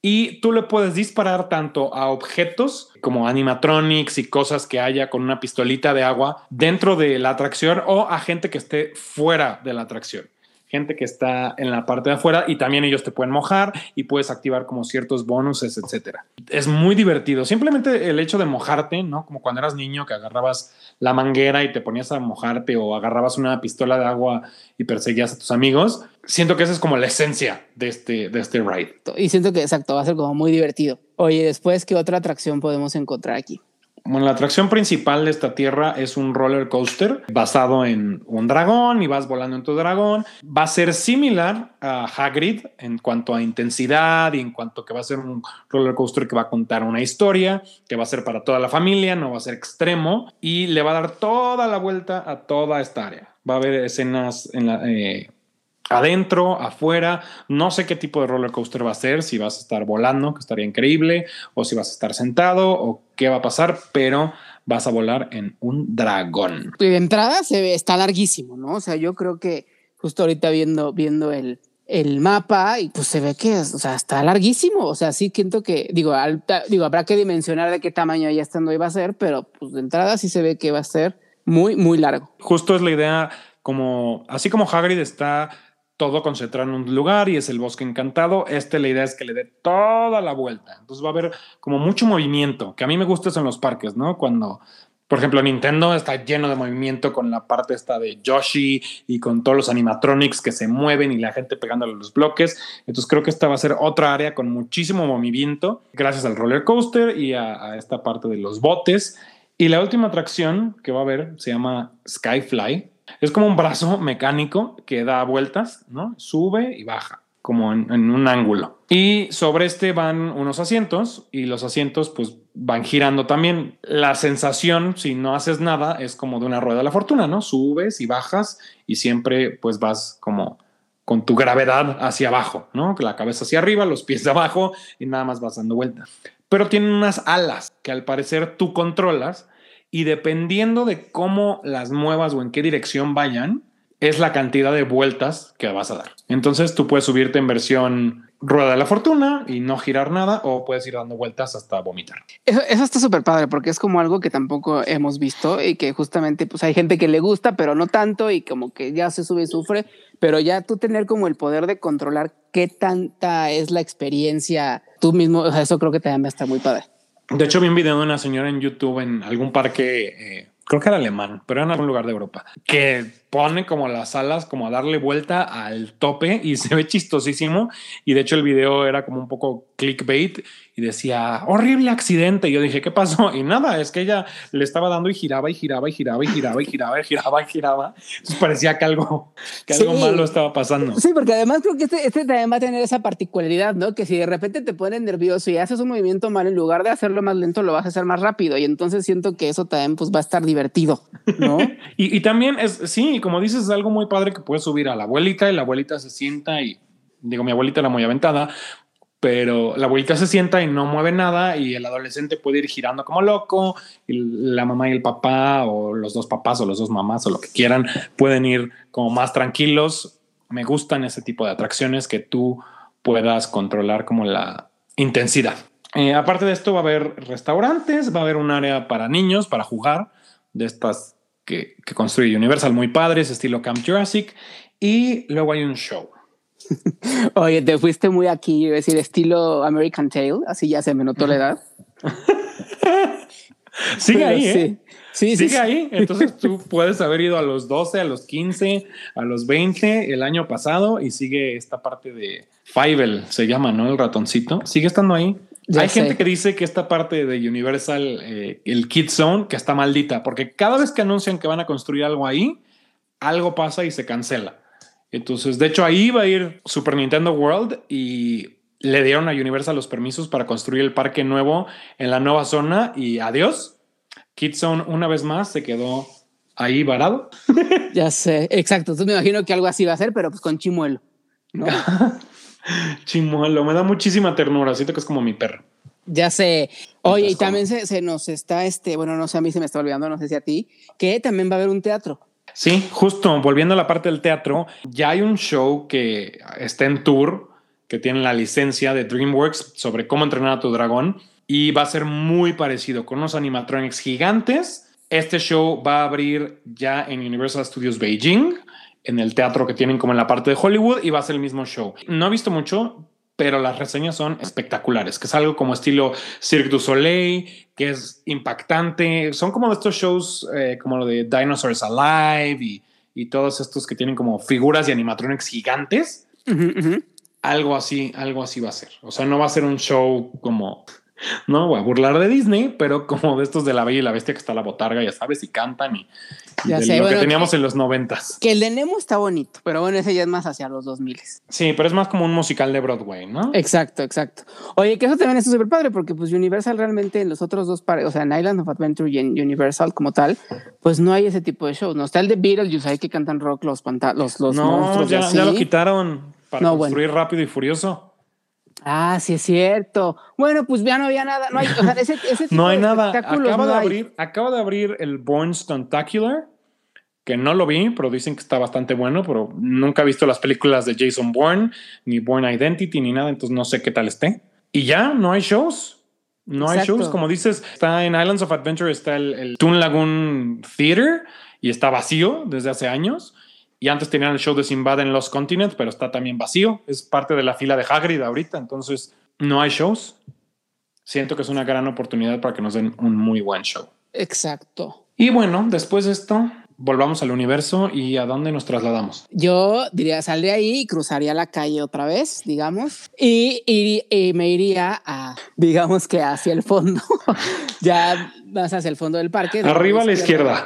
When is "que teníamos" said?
337.07-337.53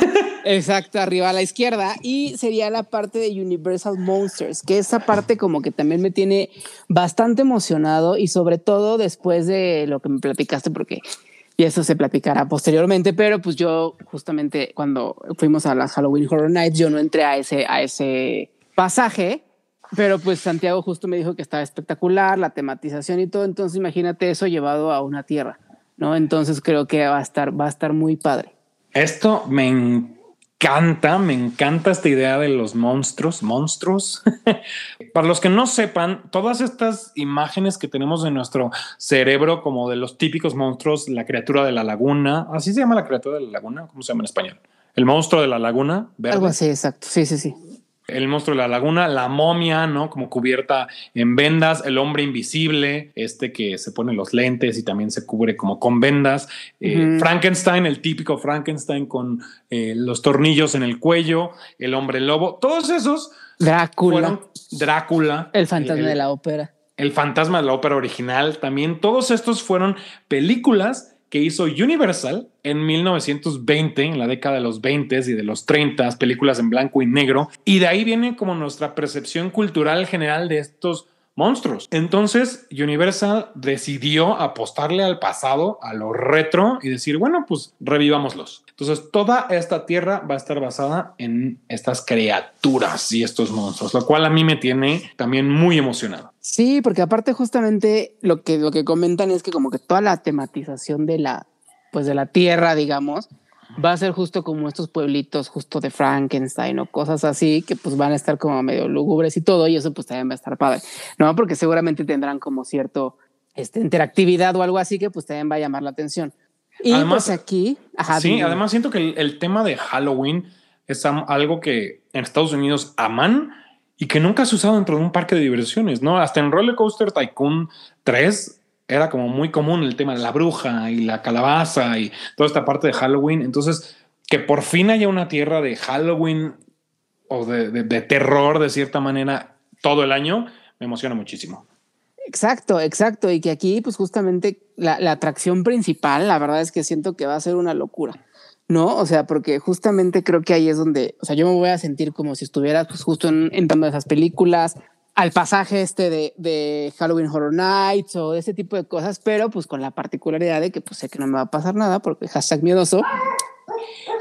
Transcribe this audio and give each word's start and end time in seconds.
Exacto, 0.44 1.00
arriba 1.00 1.30
a 1.30 1.32
la 1.32 1.42
izquierda. 1.42 1.96
Y 2.02 2.36
sería 2.36 2.70
la 2.70 2.82
parte 2.82 3.18
de 3.18 3.30
Universal 3.40 3.98
Monsters, 3.98 4.62
que 4.62 4.78
esa 4.78 5.00
parte 5.00 5.36
como 5.36 5.62
que 5.62 5.70
también 5.70 6.02
me 6.02 6.10
tiene 6.10 6.50
bastante 6.88 7.42
emocionado 7.42 8.18
y 8.18 8.28
sobre 8.28 8.58
todo 8.58 8.98
después 8.98 9.46
de 9.46 9.86
lo 9.86 10.00
que 10.00 10.10
me 10.10 10.20
platicaste, 10.20 10.70
porque 10.70 11.00
y 11.56 11.64
eso 11.64 11.84
se 11.84 11.94
platicará 11.94 12.48
posteriormente, 12.48 13.12
pero 13.12 13.40
pues 13.40 13.56
yo 13.56 13.96
justamente 14.06 14.72
cuando 14.74 15.16
fuimos 15.38 15.66
a 15.66 15.74
las 15.74 15.92
Halloween 15.92 16.26
Horror 16.28 16.50
Nights, 16.50 16.78
yo 16.78 16.90
no 16.90 16.98
entré 16.98 17.24
a 17.24 17.36
ese, 17.36 17.64
a 17.68 17.80
ese 17.80 18.50
pasaje, 18.74 19.44
pero 19.94 20.18
pues 20.18 20.40
Santiago 20.40 20.82
justo 20.82 21.06
me 21.06 21.16
dijo 21.16 21.36
que 21.36 21.42
estaba 21.42 21.62
espectacular, 21.62 22.38
la 22.38 22.50
tematización 22.50 23.20
y 23.20 23.28
todo, 23.28 23.44
entonces 23.44 23.76
imagínate 23.76 24.30
eso 24.30 24.48
llevado 24.48 24.90
a 24.90 25.00
una 25.00 25.22
tierra, 25.22 25.60
¿no? 25.96 26.16
Entonces 26.16 26.60
creo 26.60 26.86
que 26.86 27.06
va 27.06 27.18
a 27.18 27.22
estar, 27.22 27.58
va 27.58 27.66
a 27.66 27.68
estar 27.68 27.92
muy 27.92 28.16
padre. 28.16 28.52
Esto 28.92 29.44
me 29.48 29.68
encanta, 29.68 31.18
me 31.18 31.34
encanta 31.34 31.90
esta 31.90 32.08
idea 32.08 32.38
de 32.38 32.48
los 32.48 32.74
monstruos, 32.74 33.42
monstruos. 33.42 34.22
Para 35.12 35.26
los 35.26 35.40
que 35.40 35.48
no 35.48 35.66
sepan, 35.66 36.30
todas 36.30 36.60
estas 36.60 37.12
imágenes 37.14 37.76
que 37.76 37.88
tenemos 37.88 38.24
en 38.24 38.34
nuestro 38.34 38.70
cerebro, 38.98 39.62
como 39.62 39.90
de 39.90 39.96
los 39.96 40.16
típicos 40.16 40.54
monstruos, 40.54 41.08
la 41.08 41.26
criatura 41.26 41.64
de 41.64 41.72
la 41.72 41.84
laguna, 41.84 42.46
así 42.52 42.72
se 42.72 42.80
llama 42.80 42.94
la 42.94 43.04
criatura 43.04 43.38
de 43.38 43.46
la 43.46 43.50
laguna, 43.50 43.86
¿cómo 43.88 44.02
se 44.02 44.12
llama 44.12 44.22
en 44.22 44.26
español? 44.26 44.60
El 44.94 45.06
monstruo 45.06 45.42
de 45.42 45.48
la 45.48 45.58
laguna. 45.58 46.08
Algo 46.22 46.46
así, 46.46 46.66
exacto. 46.66 47.08
Sí, 47.10 47.26
sí, 47.26 47.36
sí. 47.36 47.54
El 48.06 48.28
monstruo 48.28 48.54
de 48.54 48.62
la 48.62 48.68
laguna, 48.68 49.08
la 49.08 49.28
momia, 49.28 49.86
¿no? 49.86 50.10
Como 50.10 50.28
cubierta 50.28 50.88
en 51.14 51.36
vendas, 51.36 51.84
el 51.86 51.98
hombre 51.98 52.22
invisible, 52.22 53.12
este 53.14 53.52
que 53.52 53.78
se 53.78 53.92
pone 53.92 54.12
los 54.12 54.34
lentes 54.34 54.78
y 54.78 54.82
también 54.82 55.10
se 55.10 55.24
cubre 55.24 55.56
como 55.56 55.78
con 55.78 56.00
vendas, 56.00 56.48
eh, 56.80 57.16
Frankenstein, 57.18 57.86
el 57.86 58.00
típico 58.00 58.36
Frankenstein 58.38 59.06
con 59.06 59.40
eh, 59.70 59.94
los 59.96 60.22
tornillos 60.22 60.74
en 60.74 60.82
el 60.82 60.98
cuello, 60.98 61.52
el 61.78 61.94
hombre 61.94 62.20
lobo, 62.20 62.58
todos 62.60 62.90
esos. 62.90 63.32
Drácula. 63.58 64.40
Drácula. 64.72 65.50
El 65.52 65.66
fantasma 65.66 66.08
de 66.08 66.14
la 66.14 66.30
ópera. 66.30 66.74
El 66.96 67.12
fantasma 67.12 67.60
de 67.60 67.66
la 67.66 67.72
ópera 67.72 67.96
original, 67.96 68.58
también 68.58 69.00
todos 69.00 69.30
estos 69.30 69.62
fueron 69.62 69.96
películas 70.28 71.13
que 71.34 71.40
hizo 71.40 71.64
Universal 71.64 72.46
en 72.62 72.86
1920, 72.86 74.04
en 74.04 74.20
la 74.20 74.28
década 74.28 74.54
de 74.54 74.60
los 74.60 74.80
20 74.80 75.16
y 75.16 75.32
de 75.32 75.42
los 75.42 75.66
30, 75.66 76.16
películas 76.16 76.60
en 76.60 76.70
blanco 76.70 77.02
y 77.02 77.06
negro. 77.06 77.48
Y 77.64 77.80
de 77.80 77.88
ahí 77.88 78.04
viene 78.04 78.36
como 78.36 78.54
nuestra 78.54 78.94
percepción 78.94 79.50
cultural 79.50 80.06
general 80.06 80.48
de 80.48 80.58
estos 80.58 81.08
monstruos. 81.34 81.88
Entonces 81.90 82.68
Universal 82.70 83.50
decidió 83.56 84.36
apostarle 84.36 85.02
al 85.02 85.18
pasado, 85.18 85.80
a 85.82 85.92
lo 85.92 86.12
retro 86.12 86.78
y 86.82 86.88
decir, 86.88 87.18
bueno, 87.18 87.46
pues 87.48 87.74
revivámoslos. 87.80 88.63
Entonces 88.76 89.10
toda 89.12 89.46
esta 89.50 89.86
tierra 89.86 90.24
va 90.28 90.34
a 90.34 90.36
estar 90.36 90.58
basada 90.58 91.14
en 91.18 91.60
estas 91.68 92.04
criaturas 92.04 93.12
y 93.12 93.22
estos 93.22 93.52
monstruos, 93.52 93.94
lo 93.94 94.04
cual 94.04 94.24
a 94.24 94.30
mí 94.30 94.42
me 94.42 94.56
tiene 94.56 95.12
también 95.16 95.48
muy 95.48 95.78
emocionado. 95.78 96.32
Sí, 96.40 96.80
porque 96.82 97.00
aparte 97.00 97.32
justamente 97.32 98.16
lo 98.20 98.42
que, 98.42 98.58
lo 98.58 98.72
que 98.72 98.84
comentan 98.84 99.30
es 99.30 99.44
que 99.44 99.52
como 99.52 99.70
que 99.70 99.78
toda 99.78 100.00
la 100.00 100.22
tematización 100.22 101.06
de 101.06 101.20
la, 101.20 101.46
pues 101.92 102.04
de 102.06 102.14
la 102.14 102.26
tierra, 102.26 102.74
digamos, 102.74 103.28
va 103.82 103.92
a 103.92 103.96
ser 103.96 104.10
justo 104.10 104.42
como 104.42 104.66
estos 104.66 104.88
pueblitos 104.88 105.48
justo 105.48 105.78
de 105.78 105.90
Frankenstein 105.90 106.78
o 106.80 106.86
cosas 106.86 107.24
así 107.24 107.62
que 107.62 107.76
pues 107.76 107.96
van 107.96 108.10
a 108.10 108.16
estar 108.16 108.38
como 108.38 108.60
medio 108.62 108.88
lúgubres 108.88 109.36
y 109.36 109.40
todo 109.40 109.68
y 109.68 109.76
eso 109.76 109.92
pues 109.92 110.08
también 110.08 110.28
va 110.28 110.32
a 110.32 110.34
estar 110.34 110.56
padre, 110.56 110.80
¿no? 111.18 111.34
Porque 111.36 111.54
seguramente 111.54 112.04
tendrán 112.04 112.40
como 112.40 112.64
cierto 112.64 113.18
este, 113.54 113.80
interactividad 113.80 114.54
o 114.56 114.62
algo 114.62 114.78
así 114.78 114.98
que 114.98 115.10
pues 115.10 115.26
también 115.26 115.50
va 115.50 115.56
a 115.56 115.60
llamar 115.60 115.82
la 115.82 115.90
atención. 115.90 116.32
Y 116.84 116.92
además, 116.92 117.26
pues 117.26 117.38
aquí... 117.38 117.78
sí, 118.20 118.40
además 118.40 118.70
siento 118.70 118.90
que 118.90 118.98
el, 118.98 119.14
el 119.16 119.38
tema 119.38 119.64
de 119.64 119.76
Halloween 119.76 120.52
es 120.86 121.04
algo 121.06 121.60
que 121.60 122.02
en 122.12 122.22
Estados 122.22 122.52
Unidos 122.52 122.94
aman 122.96 123.52
y 123.96 124.06
que 124.06 124.20
nunca 124.20 124.44
se 124.44 124.54
ha 124.54 124.58
usado 124.58 124.74
dentro 124.74 124.96
de 124.96 125.02
un 125.02 125.12
parque 125.12 125.34
de 125.34 125.40
diversiones, 125.40 126.02
¿no? 126.02 126.18
Hasta 126.18 126.40
en 126.40 126.52
Roller 126.52 126.74
Coaster 126.74 127.12
Tycoon 127.12 127.68
3 128.02 128.60
era 128.88 129.08
como 129.08 129.28
muy 129.28 129.50
común 129.50 129.82
el 129.82 129.96
tema 129.96 130.14
de 130.14 130.20
la 130.20 130.32
bruja 130.32 130.90
y 130.90 131.04
la 131.04 131.22
calabaza 131.22 131.98
y 131.98 132.12
toda 132.36 132.46
esta 132.46 132.64
parte 132.64 132.88
de 132.88 132.92
Halloween. 132.92 133.42
Entonces, 133.42 133.96
que 134.28 134.38
por 134.38 134.62
fin 134.62 134.90
haya 134.90 135.08
una 135.08 135.28
tierra 135.28 135.60
de 135.60 135.76
Halloween 135.76 136.54
o 137.28 137.46
de, 137.46 138.00
terror 138.02 138.58
de 138.58 138.68
cierta 138.68 139.00
manera 139.00 139.56
todo 139.80 140.04
el 140.04 140.12
año, 140.12 140.46
me 140.78 140.86
emociona 140.86 141.14
muchísimo. 141.14 141.66
Exacto, 142.26 142.80
exacto. 142.80 143.30
Y 143.30 143.40
que 143.40 143.50
aquí, 143.50 143.80
pues 143.80 143.96
justamente 143.96 144.62
la, 144.76 144.98
la 145.00 145.12
atracción 145.12 145.62
principal, 145.62 146.28
la 146.28 146.38
verdad 146.38 146.60
es 146.60 146.72
que 146.72 146.84
siento 146.84 147.16
que 147.16 147.26
va 147.26 147.36
a 147.36 147.40
ser 147.40 147.56
una 147.56 147.74
locura. 147.74 148.24
¿no? 148.68 148.96
O 148.96 149.06
sea, 149.06 149.26
porque 149.26 149.58
justamente 149.58 150.24
creo 150.24 150.42
que 150.42 150.54
ahí 150.54 150.68
es 150.68 150.76
donde, 150.76 151.16
o 151.20 151.26
sea, 151.26 151.36
yo 151.36 151.46
me 151.46 151.54
voy 151.54 151.68
a 151.68 151.78
sentir 151.78 152.12
como 152.12 152.34
si 152.34 152.44
estuviera 152.44 152.84
pues, 152.86 153.02
justo 153.02 153.28
en, 153.28 153.50
de 153.50 153.88
esas 153.88 154.06
películas, 154.06 154.76
al 155.14 155.30
pasaje 155.30 155.82
este 155.82 156.10
de, 156.10 156.34
de, 156.36 156.92
Halloween 156.98 157.28
Horror 157.28 157.52
Nights 157.52 158.16
o 158.16 158.34
ese 158.34 158.52
tipo 158.52 158.76
de 158.76 158.84
cosas, 158.84 159.20
pero 159.20 159.48
pues 159.50 159.66
con 159.66 159.80
la 159.80 159.92
particularidad 159.92 160.60
de 160.60 160.72
que 160.72 160.80
pues 160.80 160.98
sé 160.98 161.08
que 161.08 161.18
no 161.18 161.26
me 161.26 161.34
va 161.34 161.42
a 161.42 161.50
pasar 161.50 161.74
nada 161.74 162.00
porque 162.00 162.28
hashtag 162.28 162.62
miedoso. 162.62 163.02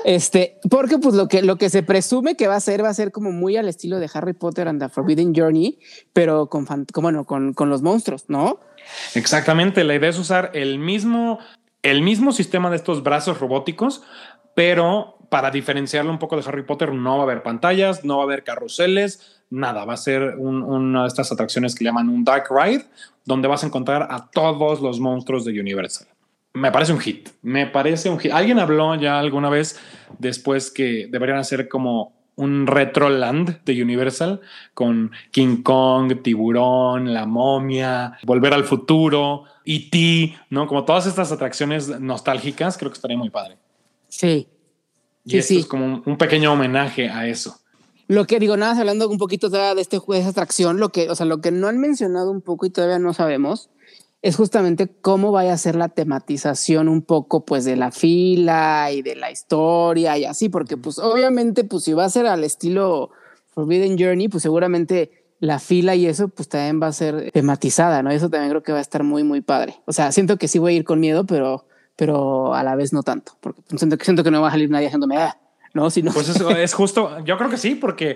Este, 0.06 0.60
porque 0.70 0.98
pues 0.98 1.16
lo 1.16 1.28
que, 1.28 1.42
lo 1.42 1.58
que 1.58 1.70
se 1.70 1.82
presume 1.82 2.36
que 2.36 2.48
va 2.48 2.56
a 2.56 2.60
ser 2.60 2.84
va 2.84 2.90
a 2.90 2.94
ser 2.94 3.12
como 3.12 3.32
muy 3.32 3.56
al 3.58 3.70
estilo 3.70 4.00
de 4.00 4.10
Harry 4.14 4.34
Potter 4.34 4.68
and 4.68 4.82
the 4.82 4.90
Forbidden 4.90 5.34
Journey, 5.34 5.80
pero 6.12 6.48
con, 6.48 6.68
bueno, 6.96 7.26
con, 7.26 7.54
con 7.54 7.70
los 7.70 7.82
monstruos, 7.82 8.26
¿no? 8.28 8.60
Exactamente, 9.16 9.84
la 9.84 9.96
idea 9.96 10.10
es 10.10 10.20
usar 10.20 10.52
el 10.54 10.78
mismo, 10.78 11.40
el 11.82 12.02
mismo 12.02 12.34
sistema 12.34 12.70
de 12.70 12.76
estos 12.76 13.02
brazos 13.02 13.40
robóticos, 13.40 14.04
pero 14.56 15.18
para 15.30 15.52
diferenciarlo 15.52 16.12
un 16.12 16.20
poco 16.20 16.36
de 16.36 16.48
Harry 16.48 16.64
Potter 16.64 16.94
no 16.94 17.18
va 17.18 17.22
a 17.22 17.24
haber 17.24 17.42
pantallas, 17.42 18.04
no 18.04 18.18
va 18.18 18.24
a 18.24 18.26
haber 18.26 18.44
carruseles, 18.44 19.33
nada, 19.54 19.86
va 19.86 19.94
a 19.94 19.98
ser 19.98 20.36
una 20.38 21.04
de 21.04 21.08
estas 21.08 21.32
atracciones 21.32 21.76
que 21.76 21.84
llaman 21.84 22.10
un 22.10 22.24
Dark 22.24 22.46
Ride, 22.50 22.86
donde 23.24 23.48
vas 23.48 23.64
a 23.64 23.68
encontrar 23.68 24.08
a 24.10 24.30
todos 24.30 24.82
los 24.82 25.00
monstruos 25.00 25.46
de 25.46 25.60
Universal. 25.60 26.08
Me 26.54 26.72
parece 26.72 26.94
un 26.94 27.00
hit, 27.00 27.30
me 27.42 27.68
parece 27.68 28.10
un 28.10 28.20
hit. 28.20 28.32
Alguien 28.32 28.60
habló 28.60 28.96
ya 28.96 29.20
alguna 29.20 29.50
vez 29.50 29.80
después 30.20 30.72
que 30.72 31.08
deberían 31.10 31.40
hacer 31.40 31.68
como 31.68 32.14
un 32.36 32.66
retro 32.66 33.10
land 33.10 33.64
de 33.64 33.82
Universal 33.82 34.42
con 34.74 35.12
King 35.32 35.62
Kong, 35.62 36.22
Tiburón, 36.24 37.14
La 37.14 37.26
Momia, 37.26 38.18
Volver 38.24 38.54
al 38.54 38.64
Futuro, 38.64 39.44
E.T., 39.66 40.36
¿no? 40.50 40.68
Como 40.68 40.84
todas 40.84 41.06
estas 41.06 41.32
atracciones 41.32 42.00
nostálgicas, 42.00 42.78
creo 42.78 42.90
que 42.90 42.96
estaría 42.96 43.18
muy 43.18 43.30
padre. 43.30 43.58
Sí. 44.08 44.48
Y 45.26 45.42
sí, 45.42 45.60
es 45.60 45.66
como 45.66 46.04
un, 46.06 46.18
pequeño 46.18 46.52
homenaje 46.52 47.10
a 47.10 47.28
eso. 47.28 47.63
Lo 48.14 48.28
que 48.28 48.40
digo, 48.40 48.58
nada, 48.58 48.80
hablando 48.80 49.10
un 49.10 49.18
poquito 49.18 49.50
de 49.50 49.82
este 49.82 49.98
juego 49.98 50.24
de 50.24 50.30
atracción, 50.30 50.80
lo 50.80 50.90
que, 50.90 51.10
o 51.10 51.16
sea, 51.16 51.26
lo 51.26 51.42
que 51.42 51.50
no 51.50 51.68
han 51.68 51.80
mencionado 51.80 52.30
un 52.30 52.42
poco 52.42 52.68
y 52.68 52.70
todavía 52.70 53.00
no 53.00 53.12
sabemos 53.12 53.72
es 54.22 54.36
justamente 54.36 54.88
cómo 55.02 55.32
vaya 55.32 55.54
a 55.54 55.58
ser 55.58 55.76
la 55.76 55.90
tematización 55.90 56.90
un 56.90 57.02
poco 57.02 57.44
pues 57.44 57.66
de 57.66 57.76
la 57.76 57.90
fila 57.90 58.92
y 58.92 59.02
de 59.02 59.16
la 59.16 59.32
historia 59.32 60.16
y 60.16 60.26
así, 60.26 60.48
porque 60.48 60.78
pues 60.78 61.00
obviamente 61.00 61.64
pues 61.64 61.86
si 61.86 61.94
va 61.94 62.06
a 62.06 62.10
ser 62.12 62.28
al 62.28 62.44
estilo 62.44 63.10
Forbidden 63.48 63.98
Journey, 63.98 64.28
pues 64.28 64.44
seguramente 64.44 65.26
la 65.40 65.58
fila 65.58 65.96
y 65.96 66.06
eso 66.06 66.28
pues 66.28 66.48
también 66.48 66.80
va 66.80 66.88
a 66.88 66.94
ser 66.94 67.32
tematizada, 67.32 68.04
¿no? 68.04 68.12
Eso 68.12 68.30
también 68.30 68.52
creo 68.52 68.62
que 68.62 68.74
va 68.74 68.78
a 68.78 68.82
estar 68.82 69.04
muy, 69.04 69.24
muy 69.24 69.42
padre. 69.42 69.82
O 69.88 69.92
sea, 69.92 70.12
siento 70.12 70.38
que 70.38 70.48
sí 70.48 70.60
voy 70.60 70.74
a 70.74 70.78
ir 70.78 70.84
con 70.84 71.00
miedo, 71.00 71.26
pero 71.26 71.66
pero 71.96 72.54
a 72.54 72.64
la 72.64 72.76
vez 72.76 72.94
no 72.94 73.02
tanto, 73.04 73.34
porque 73.40 73.62
siento 73.76 73.98
que, 73.98 74.06
siento 74.06 74.24
que 74.24 74.32
no 74.32 74.42
va 74.42 74.48
a 74.50 74.52
salir 74.52 74.70
nadie 74.70 74.88
haciéndome, 74.88 75.18
ah, 75.18 75.38
¿no? 75.74 75.90
Sino... 75.90 76.12
Pues 76.12 76.30
eso 76.30 76.50
es 76.52 76.74
justo, 76.74 77.24
yo 77.26 77.38
creo 77.38 77.50
que 77.50 77.58
sí, 77.58 77.76
porque 77.76 78.16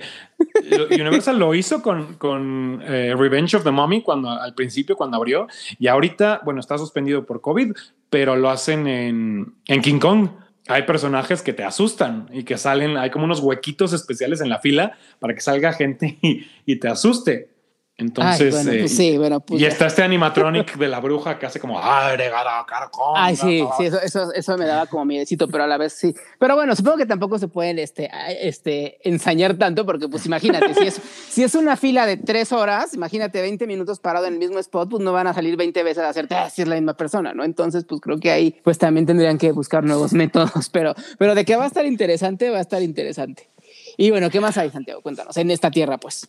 Universal 0.91 1.37
lo 1.37 1.53
hizo 1.53 1.81
con, 1.81 2.15
con 2.15 2.81
eh, 2.83 3.15
Revenge 3.17 3.55
of 3.55 3.63
the 3.63 3.71
Mummy 3.71 4.01
cuando, 4.01 4.29
al 4.29 4.53
principio, 4.53 4.95
cuando 4.95 5.17
abrió, 5.17 5.47
y 5.79 5.87
ahorita, 5.87 6.41
bueno, 6.45 6.59
está 6.59 6.77
suspendido 6.77 7.25
por 7.25 7.41
COVID, 7.41 7.73
pero 8.09 8.35
lo 8.35 8.49
hacen 8.49 8.87
en, 8.87 9.55
en 9.67 9.81
King 9.81 9.99
Kong. 9.99 10.29
Hay 10.69 10.83
personajes 10.83 11.41
que 11.41 11.53
te 11.53 11.63
asustan 11.63 12.27
y 12.31 12.43
que 12.43 12.57
salen, 12.57 12.97
hay 12.97 13.09
como 13.09 13.25
unos 13.25 13.39
huequitos 13.39 13.93
especiales 13.93 14.41
en 14.41 14.49
la 14.49 14.59
fila 14.59 14.97
para 15.19 15.33
que 15.33 15.39
salga 15.39 15.71
gente 15.71 16.17
y, 16.21 16.45
y 16.65 16.75
te 16.75 16.89
asuste. 16.89 17.56
Entonces, 17.99 18.53
eh, 18.67 18.79
pues 18.81 18.95
sí, 18.95 19.19
pues 19.47 19.59
y 19.59 19.65
está 19.65 19.87
este 19.87 20.03
animatronic 20.03 20.77
de 20.77 20.87
la 20.87 20.99
bruja 20.99 21.39
que 21.39 21.47
hace 21.47 21.59
como 21.59 21.79
agregada 21.79 22.63
carcón. 22.67 23.15
Ay, 23.15 23.35
sí, 23.35 23.65
sí, 23.75 23.85
eso, 23.85 23.99
eso, 23.99 24.31
eso, 24.33 24.55
me 24.55 24.65
daba 24.65 24.85
como 24.85 25.03
miedecito, 25.03 25.47
pero 25.47 25.63
a 25.63 25.67
la 25.67 25.77
vez 25.77 25.93
sí. 25.93 26.13
Pero 26.37 26.53
bueno, 26.53 26.75
supongo 26.75 26.97
que 26.97 27.07
tampoco 27.07 27.39
se 27.39 27.47
pueden 27.47 27.79
este, 27.79 28.07
este, 28.39 28.99
ensañar 29.01 29.55
tanto, 29.55 29.83
porque 29.83 30.07
pues 30.07 30.27
imagínate, 30.27 30.75
si, 30.75 30.85
es, 30.85 31.01
si 31.29 31.43
es 31.43 31.55
una 31.55 31.75
fila 31.75 32.05
de 32.05 32.17
tres 32.17 32.51
horas, 32.51 32.93
imagínate 32.93 33.41
20 33.41 33.65
minutos 33.65 33.99
parado 33.99 34.27
en 34.27 34.33
el 34.33 34.39
mismo 34.39 34.59
spot, 34.59 34.89
pues 34.91 35.01
no 35.01 35.11
van 35.11 35.25
a 35.25 35.33
salir 35.33 35.57
20 35.57 35.81
veces 35.81 36.03
a 36.03 36.09
hacerte 36.09 36.35
ah, 36.35 36.51
si 36.51 36.61
es 36.61 36.67
la 36.67 36.75
misma 36.75 36.93
persona, 36.93 37.33
¿no? 37.33 37.43
Entonces, 37.43 37.83
pues 37.85 37.99
creo 37.99 38.19
que 38.19 38.29
ahí 38.29 38.55
pues 38.63 38.77
también 38.77 39.07
tendrían 39.07 39.39
que 39.39 39.51
buscar 39.51 39.83
nuevos 39.83 40.13
métodos, 40.13 40.69
pero, 40.71 40.93
pero 41.17 41.33
de 41.33 41.45
que 41.45 41.55
va 41.55 41.63
a 41.63 41.67
estar 41.67 41.85
interesante, 41.87 42.51
va 42.51 42.59
a 42.59 42.61
estar 42.61 42.83
interesante. 42.83 43.49
Y 43.97 44.11
bueno, 44.11 44.29
¿qué 44.29 44.39
más 44.39 44.55
hay, 44.57 44.69
Santiago? 44.69 45.01
Cuéntanos, 45.01 45.35
en 45.37 45.49
esta 45.49 45.71
tierra, 45.71 45.97
pues. 45.97 46.25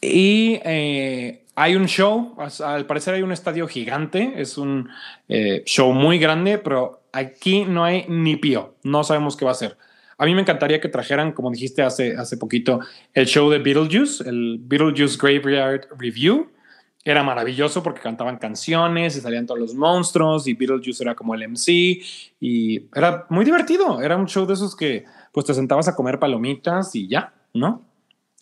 Y 0.00 0.60
eh, 0.64 1.44
hay 1.54 1.74
un 1.74 1.86
show, 1.86 2.36
al 2.64 2.86
parecer 2.86 3.14
hay 3.14 3.22
un 3.22 3.32
estadio 3.32 3.66
gigante, 3.66 4.34
es 4.36 4.58
un 4.58 4.88
eh, 5.28 5.62
show 5.66 5.92
muy 5.92 6.18
grande, 6.18 6.58
pero 6.58 7.02
aquí 7.12 7.64
no 7.64 7.84
hay 7.84 8.04
ni 8.08 8.36
pío, 8.36 8.76
no 8.84 9.02
sabemos 9.02 9.36
qué 9.36 9.44
va 9.44 9.50
a 9.50 9.54
ser. 9.54 9.76
A 10.18 10.24
mí 10.24 10.34
me 10.34 10.40
encantaría 10.40 10.80
que 10.80 10.88
trajeran, 10.88 11.32
como 11.32 11.50
dijiste 11.50 11.82
hace, 11.82 12.16
hace 12.16 12.36
poquito, 12.36 12.80
el 13.14 13.26
show 13.26 13.50
de 13.50 13.58
Beetlejuice, 13.58 14.28
el 14.28 14.58
Beetlejuice 14.60 15.16
Graveyard 15.16 15.88
Review. 15.96 16.50
Era 17.04 17.22
maravilloso 17.22 17.82
porque 17.82 18.00
cantaban 18.00 18.36
canciones 18.36 19.16
y 19.16 19.20
salían 19.20 19.46
todos 19.46 19.60
los 19.60 19.74
monstruos 19.74 20.46
y 20.46 20.54
Beetlejuice 20.54 21.02
era 21.02 21.14
como 21.14 21.34
el 21.34 21.48
MC 21.48 22.02
y 22.40 22.82
era 22.94 23.26
muy 23.30 23.44
divertido. 23.44 24.00
Era 24.00 24.16
un 24.16 24.26
show 24.26 24.44
de 24.44 24.54
esos 24.54 24.74
que 24.76 25.04
pues 25.32 25.46
te 25.46 25.54
sentabas 25.54 25.88
a 25.88 25.94
comer 25.94 26.18
palomitas 26.18 26.94
y 26.94 27.06
ya, 27.08 27.32
¿no? 27.54 27.87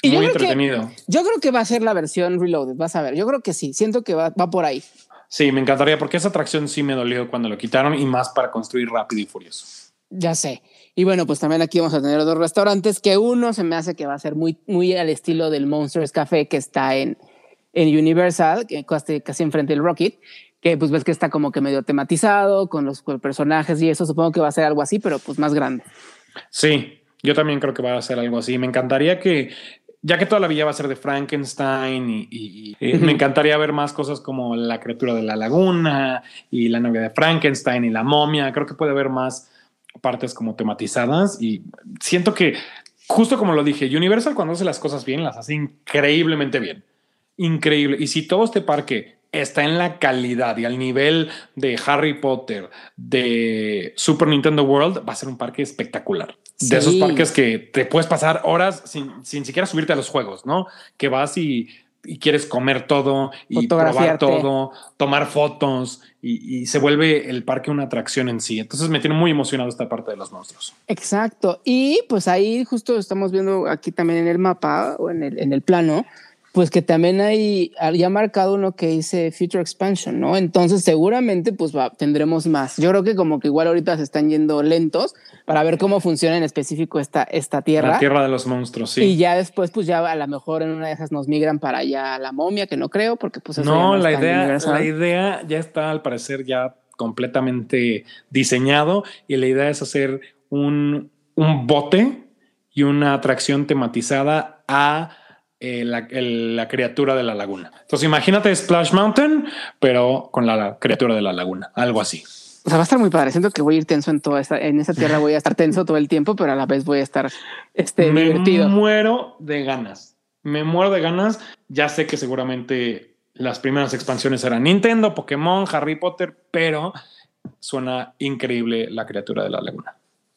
Muy 0.08 0.26
yo 0.26 0.32
entretenido. 0.32 0.90
yo 1.06 1.22
creo 1.22 1.40
que 1.40 1.50
va 1.50 1.60
a 1.60 1.64
ser 1.64 1.82
la 1.82 1.92
versión 1.92 2.40
Reloaded, 2.40 2.76
vas 2.76 2.96
a 2.96 3.02
ver. 3.02 3.14
Yo 3.14 3.26
creo 3.26 3.40
que 3.40 3.52
sí, 3.52 3.72
siento 3.72 4.02
que 4.02 4.14
va, 4.14 4.30
va 4.30 4.50
por 4.50 4.64
ahí. 4.64 4.82
Sí, 5.28 5.50
me 5.52 5.60
encantaría 5.60 5.98
porque 5.98 6.16
esa 6.16 6.28
atracción 6.28 6.68
sí 6.68 6.82
me 6.82 6.94
dolió 6.94 7.28
cuando 7.28 7.48
lo 7.48 7.58
quitaron 7.58 7.94
y 7.94 8.04
más 8.04 8.28
para 8.30 8.50
construir 8.50 8.88
rápido 8.88 9.22
y 9.22 9.26
furioso. 9.26 9.66
Ya 10.10 10.34
sé. 10.34 10.62
Y 10.94 11.04
bueno, 11.04 11.26
pues 11.26 11.40
también 11.40 11.62
aquí 11.62 11.78
vamos 11.78 11.94
a 11.94 12.00
tener 12.00 12.18
dos 12.18 12.38
restaurantes 12.38 13.00
que 13.00 13.18
uno 13.18 13.52
se 13.52 13.64
me 13.64 13.76
hace 13.76 13.94
que 13.94 14.06
va 14.06 14.14
a 14.14 14.18
ser 14.18 14.34
muy, 14.34 14.58
muy 14.66 14.94
al 14.94 15.08
estilo 15.08 15.50
del 15.50 15.66
Monsters 15.66 16.12
Café 16.12 16.46
que 16.48 16.56
está 16.56 16.96
en, 16.96 17.18
en 17.72 17.88
Universal, 17.96 18.66
que 18.66 18.84
casi, 18.84 19.20
casi 19.20 19.42
enfrente 19.42 19.72
del 19.72 19.82
Rocket, 19.82 20.18
que 20.60 20.78
pues 20.78 20.90
ves 20.90 21.04
que 21.04 21.10
está 21.10 21.28
como 21.28 21.52
que 21.52 21.60
medio 21.60 21.82
tematizado 21.82 22.68
con 22.68 22.84
los, 22.84 23.02
personajes 23.02 23.82
y 23.82 23.90
eso. 23.90 24.06
Supongo 24.06 24.32
que 24.32 24.40
va 24.40 24.48
a 24.48 24.52
ser 24.52 24.64
algo 24.64 24.80
así, 24.80 24.98
pero 24.98 25.18
pues 25.18 25.38
más 25.38 25.52
grande. 25.52 25.84
Sí, 26.50 27.00
yo 27.22 27.34
también 27.34 27.60
creo 27.60 27.74
que 27.74 27.82
va 27.82 27.96
a 27.96 28.02
ser 28.02 28.18
algo 28.18 28.38
así. 28.38 28.56
Me 28.58 28.66
encantaría 28.66 29.20
que 29.20 29.50
ya 30.02 30.18
que 30.18 30.26
toda 30.26 30.40
la 30.40 30.48
villa 30.48 30.64
va 30.64 30.70
a 30.70 30.74
ser 30.74 30.88
de 30.88 30.96
Frankenstein 30.96 32.28
y, 32.30 32.76
eh, 32.80 32.98
me 32.98 33.12
encantaría 33.12 33.56
ver 33.56 33.72
más 33.72 33.92
cosas 33.92 34.20
como 34.20 34.56
la 34.56 34.80
criatura 34.80 35.14
de 35.14 35.22
la 35.22 35.36
laguna 35.36 36.22
y 36.50 36.68
la 36.68 36.80
novia 36.80 37.00
de 37.00 37.10
Frankenstein 37.10 37.84
y 37.84 37.90
la 37.90 38.02
momia, 38.02 38.52
creo 38.52 38.66
que 38.66 38.74
puede 38.74 38.92
haber 38.92 39.08
más 39.08 39.50
partes 40.00 40.34
como 40.34 40.54
tematizadas 40.54 41.40
y 41.40 41.62
siento 42.00 42.34
que 42.34 42.54
justo 43.06 43.38
como 43.38 43.52
lo 43.52 43.64
dije, 43.64 43.94
Universal 43.96 44.34
cuando 44.34 44.54
hace 44.54 44.64
las 44.64 44.78
cosas 44.78 45.04
bien, 45.04 45.24
las 45.24 45.36
hace 45.36 45.54
increíblemente 45.54 46.58
bien. 46.58 46.84
Increíble. 47.36 47.96
Y 48.00 48.06
si 48.06 48.26
todo 48.26 48.44
este 48.44 48.60
parque 48.60 49.15
está 49.32 49.64
en 49.64 49.78
la 49.78 49.98
calidad 49.98 50.56
y 50.56 50.64
al 50.64 50.78
nivel 50.78 51.30
de 51.54 51.78
Harry 51.86 52.20
Potter, 52.20 52.70
de 52.96 53.92
Super 53.96 54.28
Nintendo 54.28 54.64
World, 54.64 55.06
va 55.06 55.12
a 55.12 55.16
ser 55.16 55.28
un 55.28 55.38
parque 55.38 55.62
espectacular. 55.62 56.36
De 56.58 56.78
esos 56.78 56.94
parques 56.94 57.32
que 57.32 57.58
te 57.58 57.84
puedes 57.84 58.06
pasar 58.06 58.40
horas 58.44 58.82
sin, 58.86 59.24
sin 59.24 59.44
siquiera 59.44 59.66
subirte 59.66 59.92
a 59.92 59.96
los 59.96 60.08
juegos, 60.08 60.46
¿no? 60.46 60.66
Que 60.96 61.08
vas 61.08 61.36
y 61.36 61.68
y 62.06 62.18
quieres 62.18 62.46
comer 62.46 62.86
todo 62.86 63.32
y 63.48 63.66
probar 63.66 64.18
todo, 64.18 64.72
tomar 64.96 65.26
fotos 65.26 66.02
y, 66.22 66.66
se 66.66 66.78
vuelve 66.78 67.30
el 67.30 67.44
parque 67.44 67.70
una 67.70 67.84
atracción 67.84 68.28
en 68.28 68.40
sí. 68.40 68.58
Entonces 68.58 68.88
me 68.88 69.00
tiene 69.00 69.14
muy 69.14 69.30
emocionado 69.30 69.68
esta 69.68 69.88
parte 69.88 70.10
de 70.10 70.16
los 70.16 70.32
monstruos. 70.32 70.74
Exacto. 70.88 71.60
Y 71.64 72.00
pues 72.08 72.26
ahí 72.26 72.64
justo 72.64 72.98
estamos 72.98 73.30
viendo 73.30 73.68
aquí 73.68 73.92
también 73.92 74.20
en 74.20 74.28
el 74.28 74.38
mapa 74.38 74.96
o 74.98 75.10
en 75.10 75.22
el, 75.22 75.38
en 75.38 75.52
el 75.52 75.62
plano 75.62 76.04
pues 76.56 76.70
que 76.70 76.80
también 76.80 77.20
hay 77.20 77.70
ya 77.92 78.08
marcado 78.08 78.54
uno 78.54 78.74
que 78.74 78.86
dice 78.86 79.30
Future 79.30 79.60
Expansion, 79.60 80.18
¿no? 80.18 80.38
Entonces 80.38 80.82
seguramente 80.82 81.52
pues 81.52 81.76
va, 81.76 81.90
tendremos 81.90 82.46
más. 82.46 82.78
Yo 82.78 82.88
creo 82.88 83.04
que 83.04 83.14
como 83.14 83.40
que 83.40 83.48
igual 83.48 83.66
ahorita 83.66 83.98
se 83.98 84.02
están 84.02 84.30
yendo 84.30 84.62
lentos 84.62 85.14
para 85.44 85.62
ver 85.64 85.76
cómo 85.76 86.00
funciona 86.00 86.34
en 86.34 86.44
específico 86.44 86.98
esta, 86.98 87.24
esta 87.24 87.60
tierra. 87.60 87.88
La 87.88 87.98
tierra 87.98 88.22
de 88.22 88.30
los 88.30 88.46
monstruos, 88.46 88.92
sí. 88.92 89.02
Y 89.02 89.16
ya 89.18 89.36
después 89.36 89.70
pues 89.70 89.86
ya 89.86 89.98
a 89.98 90.16
lo 90.16 90.26
mejor 90.28 90.62
en 90.62 90.70
una 90.70 90.86
de 90.86 90.94
esas 90.94 91.12
nos 91.12 91.28
migran 91.28 91.58
para 91.58 91.76
allá 91.80 92.18
la 92.18 92.32
momia, 92.32 92.66
que 92.66 92.78
no 92.78 92.88
creo, 92.88 93.16
porque 93.16 93.40
pues 93.40 93.58
eso 93.58 93.70
No, 93.70 93.98
la 93.98 94.12
idea, 94.12 94.56
la 94.56 94.82
idea 94.82 95.42
ya 95.46 95.58
está 95.58 95.90
al 95.90 96.00
parecer 96.00 96.46
ya 96.46 96.76
completamente 96.96 98.06
diseñado 98.30 99.04
y 99.28 99.36
la 99.36 99.46
idea 99.46 99.68
es 99.68 99.82
hacer 99.82 100.22
un, 100.48 101.10
un 101.34 101.66
bote 101.66 102.24
y 102.72 102.84
una 102.84 103.12
atracción 103.12 103.66
tematizada 103.66 104.64
a 104.66 105.10
eh, 105.58 105.84
la, 105.84 106.68
criatura 106.68 107.14
de 107.14 107.22
la 107.22 107.34
laguna. 107.34 107.72
Entonces 107.80 108.06
imagínate 108.06 108.54
Splash 108.54 108.92
Mountain, 108.92 109.46
pero 109.80 110.28
con 110.30 110.46
la, 110.46 110.78
criatura 110.78 111.14
de 111.14 111.22
la 111.22 111.32
laguna, 111.32 111.70
algo 111.74 112.00
así. 112.00 112.22
O 112.64 112.68
sea, 112.68 112.76
va 112.76 112.82
a 112.82 112.84
estar 112.84 112.98
muy 112.98 113.10
padre. 113.10 113.30
Siento 113.30 113.50
que 113.50 113.62
voy 113.62 113.76
a 113.76 113.78
ir 113.78 113.84
tenso 113.86 114.10
en 114.10 114.20
toda 114.20 114.40
esta, 114.40 114.58
en 114.58 114.80
esa 114.80 114.92
tierra 114.92 115.18
voy 115.18 115.34
a 115.34 115.38
estar 115.38 115.54
tenso 115.54 115.84
todo 115.84 115.96
el 115.96 116.08
tiempo, 116.08 116.36
pero 116.36 116.52
a 116.52 116.56
la 116.56 116.66
vez 116.66 116.84
voy 116.84 116.98
a 116.98 117.02
estar 117.02 117.30
este, 117.74 118.10
Me 118.10 118.24
divertido. 118.24 118.68
muero 118.68 119.36
de 119.38 119.62
ganas. 119.62 120.16
Me 120.42 120.62
muero 120.64 120.90
de 120.90 121.00
ganas. 121.00 121.40
Ya 121.68 121.88
sé 121.88 122.06
que 122.06 122.16
seguramente 122.16 123.14
las 123.34 123.58
primeras 123.58 123.94
expansiones 123.94 124.44
eran 124.44 124.64
Nintendo, 124.64 125.14
Pokémon, 125.14 125.64
Harry 125.72 125.96
Potter, 125.96 126.36
pero 126.50 126.92
suena 127.60 128.14
increíble 128.18 128.90
la 128.90 129.06
criatura 129.06 129.44
de 129.44 129.50
la 129.50 129.60
laguna. 129.60 129.96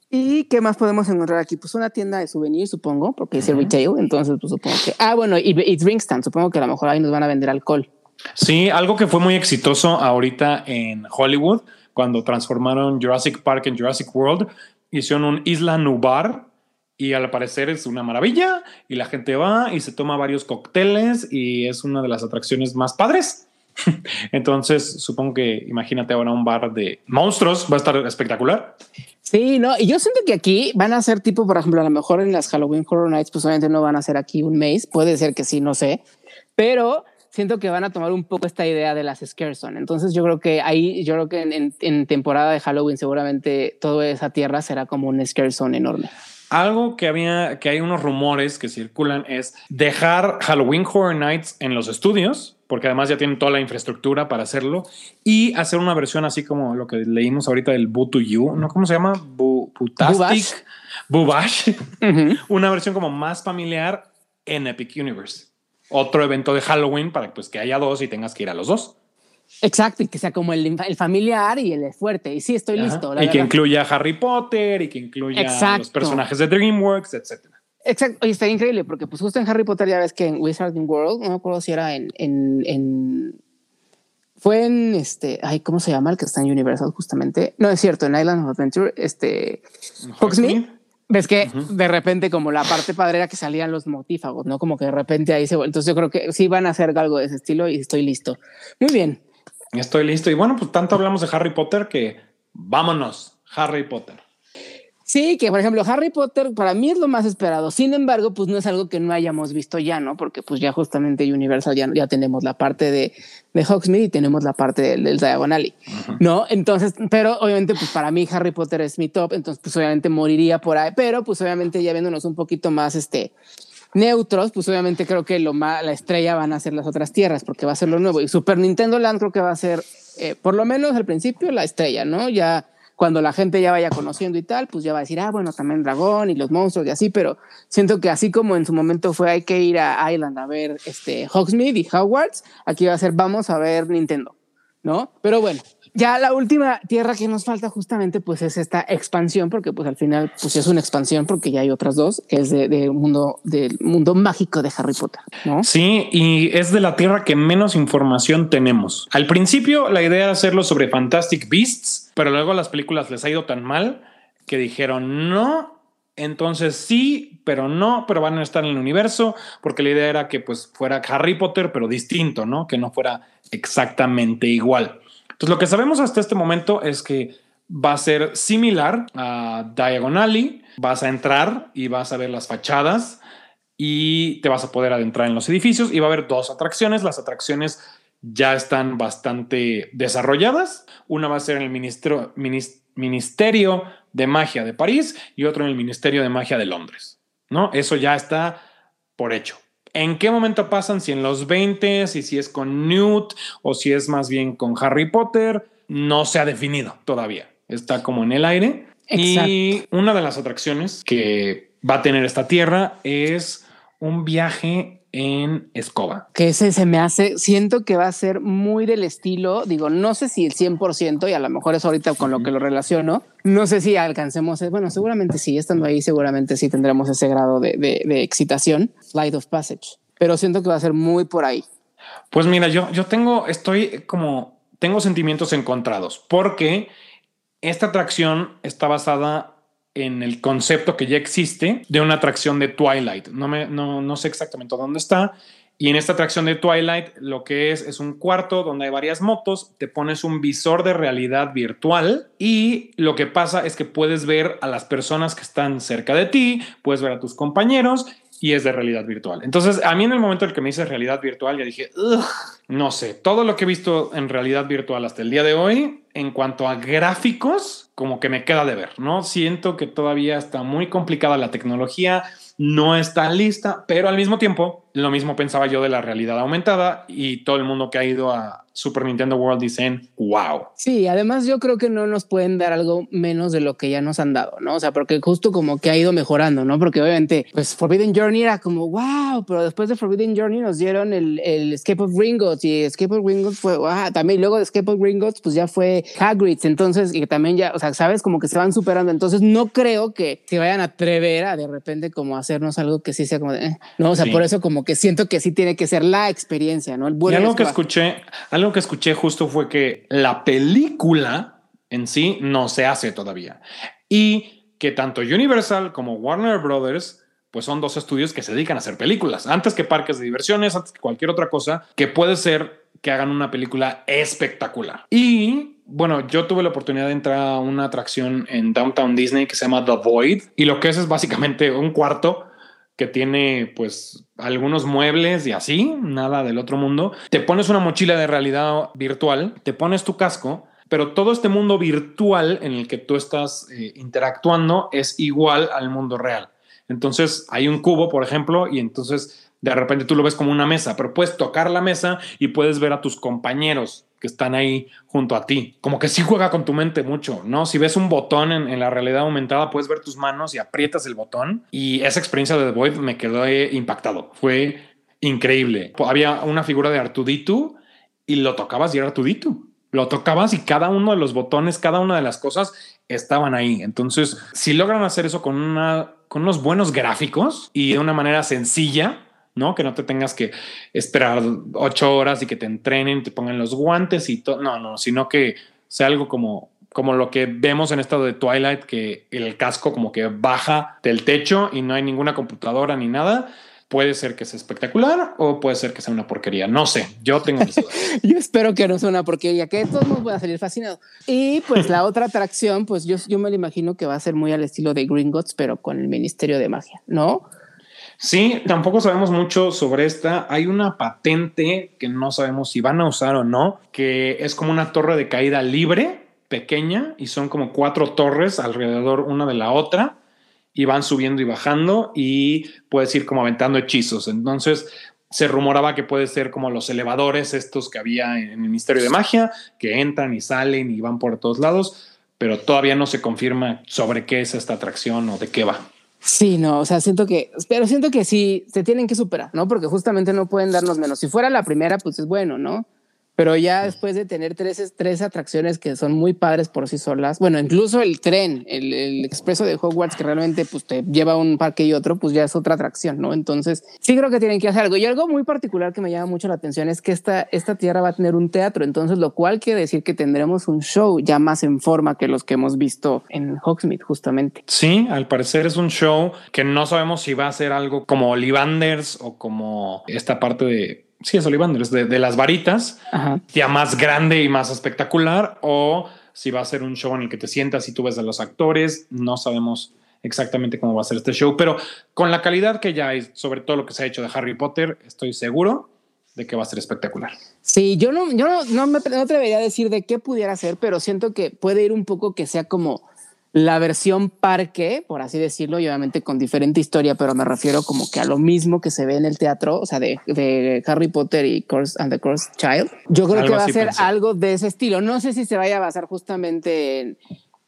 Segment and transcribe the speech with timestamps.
[0.10, 1.56] ¿Y qué más podemos encontrar aquí?
[1.56, 3.92] Pues una tienda de souvenirs, supongo, porque dice retail.
[4.00, 4.94] Entonces, pues supongo que.
[4.98, 6.24] Ah, bueno, y, y Drinkstand.
[6.24, 7.90] Supongo que a lo mejor ahí nos van a vender alcohol.
[8.34, 11.62] Sí, algo que fue muy exitoso ahorita en Hollywood,
[11.94, 14.48] cuando transformaron Jurassic Park en Jurassic World,
[14.92, 16.48] hicieron un Isla Nubar
[16.98, 21.32] y al parecer es una maravilla y la gente va y se toma varios cócteles
[21.32, 23.48] y es una de las atracciones más padres.
[24.32, 28.76] Entonces, supongo que imagínate ahora un bar de monstruos, va a estar espectacular.
[29.30, 31.92] Sí, no, y yo siento que aquí van a ser tipo, por ejemplo, a lo
[31.92, 34.88] mejor en las Halloween Horror Nights, pues obviamente no van a ser aquí un mes,
[34.88, 36.02] puede ser que sí, no sé,
[36.56, 39.78] pero siento que van a tomar un poco esta idea de las Scarezone.
[39.78, 44.32] Entonces yo creo que ahí, yo creo que en, temporada de Halloween seguramente toda esa
[44.32, 46.10] tierra será como un Scarezone enorme.
[46.50, 51.76] Algo que había, que hay unos rumores que circulan es dejar Halloween Horror Nights en
[51.76, 54.84] los estudios, porque además ya tienen toda la infraestructura para hacerlo,
[55.24, 58.68] y hacer una versión así como lo que leímos ahorita del Boo to You, ¿no?
[58.68, 59.14] ¿Cómo se llama?
[59.26, 60.66] Butastic.
[61.08, 61.72] Bubash.
[62.48, 64.12] una versión como más familiar
[64.46, 65.48] en Epic Universe.
[65.90, 68.68] Otro evento de Halloween para pues, que haya dos y tengas que ir a los
[68.68, 68.98] dos.
[69.64, 72.36] Exacto, y que sea como el, familiar y el fuerte.
[72.36, 73.20] Y sí, estoy listo.
[73.20, 75.42] y que incluya Harry Potter y que incluya
[75.76, 77.59] los personajes de DreamWorks, etcétera.
[77.90, 80.88] Exacto, y está increíble porque pues justo en Harry Potter ya ves que en Wizarding
[80.88, 83.42] World, no me acuerdo si era en, en,
[84.38, 87.56] fue en este, ay, ¿cómo se llama el que está en Universal justamente?
[87.58, 89.64] No es cierto, en Island of Adventure, este,
[90.20, 90.68] Hogsmeade.
[91.12, 94.60] Ves que de repente como la parte padre era que salían los motífagos, ¿no?
[94.60, 95.56] Como que de repente ahí se...
[95.56, 98.38] Entonces yo creo que sí van a hacer algo de ese estilo y estoy listo.
[98.80, 99.20] Muy bien.
[99.72, 100.30] Estoy listo.
[100.30, 102.18] Y bueno, pues tanto hablamos de Harry Potter que
[102.54, 104.29] vámonos, Harry Potter.
[105.12, 107.72] Sí, que por ejemplo Harry Potter para mí es lo más esperado.
[107.72, 110.16] Sin embargo, pues no es algo que no hayamos visto ya, ¿no?
[110.16, 113.14] Porque pues ya justamente Universal ya, ya tenemos la parte de,
[113.56, 115.74] de Hogsmeade y tenemos la parte del, del Diagon Alley,
[116.20, 116.46] ¿no?
[116.48, 120.62] Entonces, pero obviamente pues para mí Harry Potter es mi top, entonces pues obviamente moriría
[120.62, 123.32] por ahí, pero pues obviamente ya viéndonos un poquito más este
[123.96, 127.44] neutros, pues obviamente creo que lo más, la estrella van a ser las otras tierras,
[127.44, 128.22] porque va a ser lo nuevo.
[128.22, 129.84] Y Super Nintendo Land creo que va a ser,
[130.20, 132.30] eh, por lo menos al principio, la estrella, ¿no?
[132.30, 132.68] Ya
[133.00, 135.54] cuando la gente ya vaya conociendo y tal, pues ya va a decir, ah, bueno,
[135.54, 137.38] también dragón y los monstruos y así, pero
[137.70, 140.76] siento que así como en su momento fue hay que ir a Island a ver
[140.86, 144.36] este Hogsmeade y Hogwarts, aquí va a ser vamos a ver Nintendo,
[144.84, 145.14] ¿no?
[145.22, 145.62] Pero bueno,
[145.94, 149.96] ya la última tierra que nos falta justamente pues es esta expansión, porque pues al
[149.96, 153.40] final pues es una expansión porque ya hay otras dos, que es de, de mundo
[153.46, 155.64] del mundo mágico de Harry Potter, ¿no?
[155.64, 159.08] Sí, y es de la tierra que menos información tenemos.
[159.12, 163.30] Al principio la idea era hacerlo sobre Fantastic Beasts, pero luego las películas les ha
[163.30, 164.02] ido tan mal
[164.46, 165.82] que dijeron no,
[166.18, 170.28] entonces sí, pero no, pero van a estar en el universo, porque la idea era
[170.28, 172.68] que pues fuera Harry Potter, pero distinto, ¿no?
[172.68, 175.00] Que no fuera exactamente igual.
[175.30, 177.38] Entonces, lo que sabemos hasta este momento es que
[177.74, 180.62] va a ser similar a Diagon Alley.
[180.76, 183.22] Vas a entrar y vas a ver las fachadas
[183.78, 187.02] y te vas a poder adentrar en los edificios y va a haber dos atracciones.
[187.02, 187.80] Las atracciones
[188.22, 190.86] ya están bastante desarrolladas.
[191.08, 192.34] Una va a ser en el Ministerio,
[192.96, 197.20] Ministerio de Magia de París y otro en el Ministerio de Magia de Londres.
[197.50, 197.72] ¿no?
[197.74, 198.62] Eso ya está
[199.16, 199.58] por hecho.
[199.94, 201.02] ¿En qué momento pasan?
[201.02, 204.76] Si en los 20, y si es con Newt o si es más bien con
[204.80, 207.50] Harry Potter, no se ha definido todavía.
[207.68, 208.86] Está como en el aire.
[209.10, 213.66] Y una de las atracciones que va a tener esta tierra es
[214.00, 216.30] un viaje en escoba.
[216.34, 220.14] Que ese se me hace, siento que va a ser muy del estilo, digo, no
[220.14, 223.24] sé si el 100% y a lo mejor es ahorita con lo que lo relaciono,
[223.44, 227.78] no sé si alcancemos, bueno, seguramente sí, estando ahí seguramente sí tendremos ese grado de,
[227.78, 231.64] de, excitación, Flight of Passage, pero siento que va a ser muy por ahí.
[232.30, 236.88] Pues mira, yo, yo tengo, estoy como, tengo sentimientos encontrados porque
[237.62, 239.59] esta atracción está basada
[239.94, 243.30] en el concepto que ya existe de una atracción de Twilight.
[243.30, 245.34] No, me, no, no sé exactamente dónde está.
[245.82, 249.22] Y en esta atracción de Twilight lo que es es un cuarto donde hay varias
[249.22, 254.26] motos, te pones un visor de realidad virtual y lo que pasa es que puedes
[254.26, 258.08] ver a las personas que están cerca de ti, puedes ver a tus compañeros
[258.42, 259.40] y es de realidad virtual.
[259.44, 261.90] Entonces, a mí en el momento en que me hice realidad virtual, ya dije,
[262.70, 266.04] no sé, todo lo que he visto en realidad virtual hasta el día de hoy,
[266.14, 269.24] en cuanto a gráficos, como que me queda de ver, ¿no?
[269.24, 272.24] Siento que todavía está muy complicada la tecnología,
[272.60, 277.06] no está lista, pero al mismo tiempo, lo mismo pensaba yo de la realidad aumentada
[277.08, 280.68] y todo el mundo que ha ido a Super Nintendo World dicen, wow.
[280.76, 284.02] Sí, además yo creo que no nos pueden dar algo menos de lo que ya
[284.02, 284.76] nos han dado, ¿no?
[284.76, 286.80] O sea, porque justo como que ha ido mejorando, ¿no?
[286.80, 291.12] Porque obviamente, pues Forbidden Journey era como, wow, pero después de Forbidden Journey nos dieron
[291.12, 292.14] el, el Escape of
[292.60, 295.68] Gringotts y Escape of Gringotts fue, wow, también luego de Escape of Gringotts, pues ya
[295.68, 299.42] fue Hagrid's, entonces, que también ya, o sea, sabes, como que se van superando, entonces
[299.42, 303.26] no creo que se vayan a atrever a de repente como hacernos algo que sí
[303.26, 305.76] sea como de, eh, no, o sea, por eso como que siento que sí tiene
[305.76, 307.08] que ser la experiencia, ¿no?
[307.08, 308.18] El bueno y algo que escuché,
[308.52, 313.62] algo que escuché justo fue que la película en sí no se hace todavía.
[314.08, 317.22] Y que tanto Universal como Warner Brothers
[317.52, 319.48] pues son dos estudios que se dedican a hacer películas.
[319.48, 323.32] Antes que parques de diversiones, antes que cualquier otra cosa, que puede ser que hagan
[323.32, 325.06] una película espectacular.
[325.10, 329.56] Y bueno, yo tuve la oportunidad de entrar a una atracción en Downtown Disney que
[329.56, 330.44] se llama The Void.
[330.56, 332.46] Y lo que es es básicamente un cuarto
[332.96, 337.14] que tiene pues algunos muebles y así, nada del otro mundo.
[337.30, 341.78] Te pones una mochila de realidad virtual, te pones tu casco, pero todo este mundo
[341.78, 346.50] virtual en el que tú estás eh, interactuando es igual al mundo real.
[346.90, 350.66] Entonces hay un cubo, por ejemplo, y entonces de repente tú lo ves como una
[350.66, 354.88] mesa, pero puedes tocar la mesa y puedes ver a tus compañeros que están ahí
[355.08, 355.78] junto a ti.
[355.82, 357.66] Como que sí juega con tu mente mucho, ¿no?
[357.66, 361.16] Si ves un botón en, la realidad aumentada, puedes ver tus manos y aprietas el
[361.16, 361.64] botón.
[361.72, 364.32] Y esa experiencia de The Void me quedó eh, impactado.
[364.34, 364.82] Fue
[365.22, 365.94] increíble.
[365.98, 367.78] Había una figura de Artuditu
[368.26, 369.70] y lo tocabas y era Artuditu.
[369.92, 373.82] Lo tocabas y cada uno de los botones, cada una de las cosas estaban ahí.
[373.82, 378.44] Entonces, si logran hacer eso con, una, con unos buenos gráficos y de una manera
[378.44, 379.76] sencilla, ¿no?
[379.76, 380.52] Que no te tengas que
[380.94, 381.44] esperar
[381.74, 384.62] ocho horas y que te entrenen, te pongan los guantes y todo.
[384.62, 385.56] No, no, sino que
[385.88, 390.12] sea algo como, como lo que vemos en estado de Twilight, que el casco como
[390.12, 393.54] que baja del techo y no hay ninguna computadora ni nada.
[393.90, 396.68] Puede ser que sea espectacular o puede ser que sea una porquería.
[396.68, 397.92] No sé, yo tengo mis dudas.
[398.24, 401.00] yo espero que no sea una porquería, que todos nos van a salir fascinados.
[401.26, 404.36] Y pues la otra atracción, pues yo, yo me lo imagino que va a ser
[404.36, 407.50] muy al estilo de Gringotts, pero con el Ministerio de Magia, ¿no?
[408.22, 410.46] Sí, tampoco sabemos mucho sobre esta.
[410.50, 414.72] Hay una patente que no sabemos si van a usar o no, que es como
[414.72, 419.72] una torre de caída libre, pequeña, y son como cuatro torres alrededor una de la
[419.72, 420.18] otra,
[420.74, 424.28] y van subiendo y bajando, y puedes ir como aventando hechizos.
[424.28, 424.88] Entonces,
[425.32, 429.10] se rumoraba que puede ser como los elevadores estos que había en el Ministerio de
[429.10, 433.84] Magia, que entran y salen y van por todos lados, pero todavía no se confirma
[433.86, 435.80] sobre qué es esta atracción o de qué va.
[436.20, 439.68] Sí, no, o sea, siento que, pero siento que sí se tienen que superar, ¿no?
[439.68, 441.20] Porque justamente no pueden darnos menos.
[441.20, 442.86] Si fuera la primera, pues es bueno, ¿no?
[443.40, 447.40] Pero ya después de tener tres, tres atracciones que son muy padres por sí solas,
[447.40, 451.38] bueno, incluso el tren, el, el, expreso de Hogwarts que realmente pues te lleva a
[451.38, 453.32] un parque y otro, pues ya es otra atracción, ¿no?
[453.32, 454.98] Entonces sí creo que tienen que hacer algo.
[454.98, 458.02] Y algo muy particular que me llama mucho la atención es que esta, esta tierra
[458.02, 461.40] va a tener un teatro, entonces lo cual quiere decir que tendremos un show ya
[461.40, 464.66] más en forma que los que hemos visto en Hogsmeade justamente.
[464.68, 468.32] Sí, al parecer es un show que no sabemos si va a ser algo como
[468.32, 473.00] Olivanders o como esta parte de sí, es Ollivanders, de, de las varitas,
[473.54, 477.30] ya más grande y más espectacular, o si va a ser un show en el
[477.30, 479.94] que te sientas y tú ves a los actores, no sabemos
[480.24, 481.78] exactamente cómo va a ser este show, pero
[482.14, 484.56] con la calidad que ya hay, sobre todo lo que se ha hecho de Harry
[484.56, 485.90] Potter, estoy seguro
[486.36, 487.32] de que va a ser espectacular.
[487.62, 491.00] Sí, yo no, yo no, no me atrevería a decir de qué pudiera ser, pero
[491.00, 493.09] siento que puede ir un poco que sea como
[493.52, 498.10] la versión parque, por así decirlo, y obviamente con diferente historia, pero me refiero como
[498.12, 501.46] que a lo mismo que se ve en el teatro, o sea, de, Harry Potter
[501.46, 502.92] y Curse and the Cursed Child.
[503.10, 505.02] Yo creo que va a ser algo de ese estilo.
[505.02, 507.18] No sé si se vaya a basar justamente en,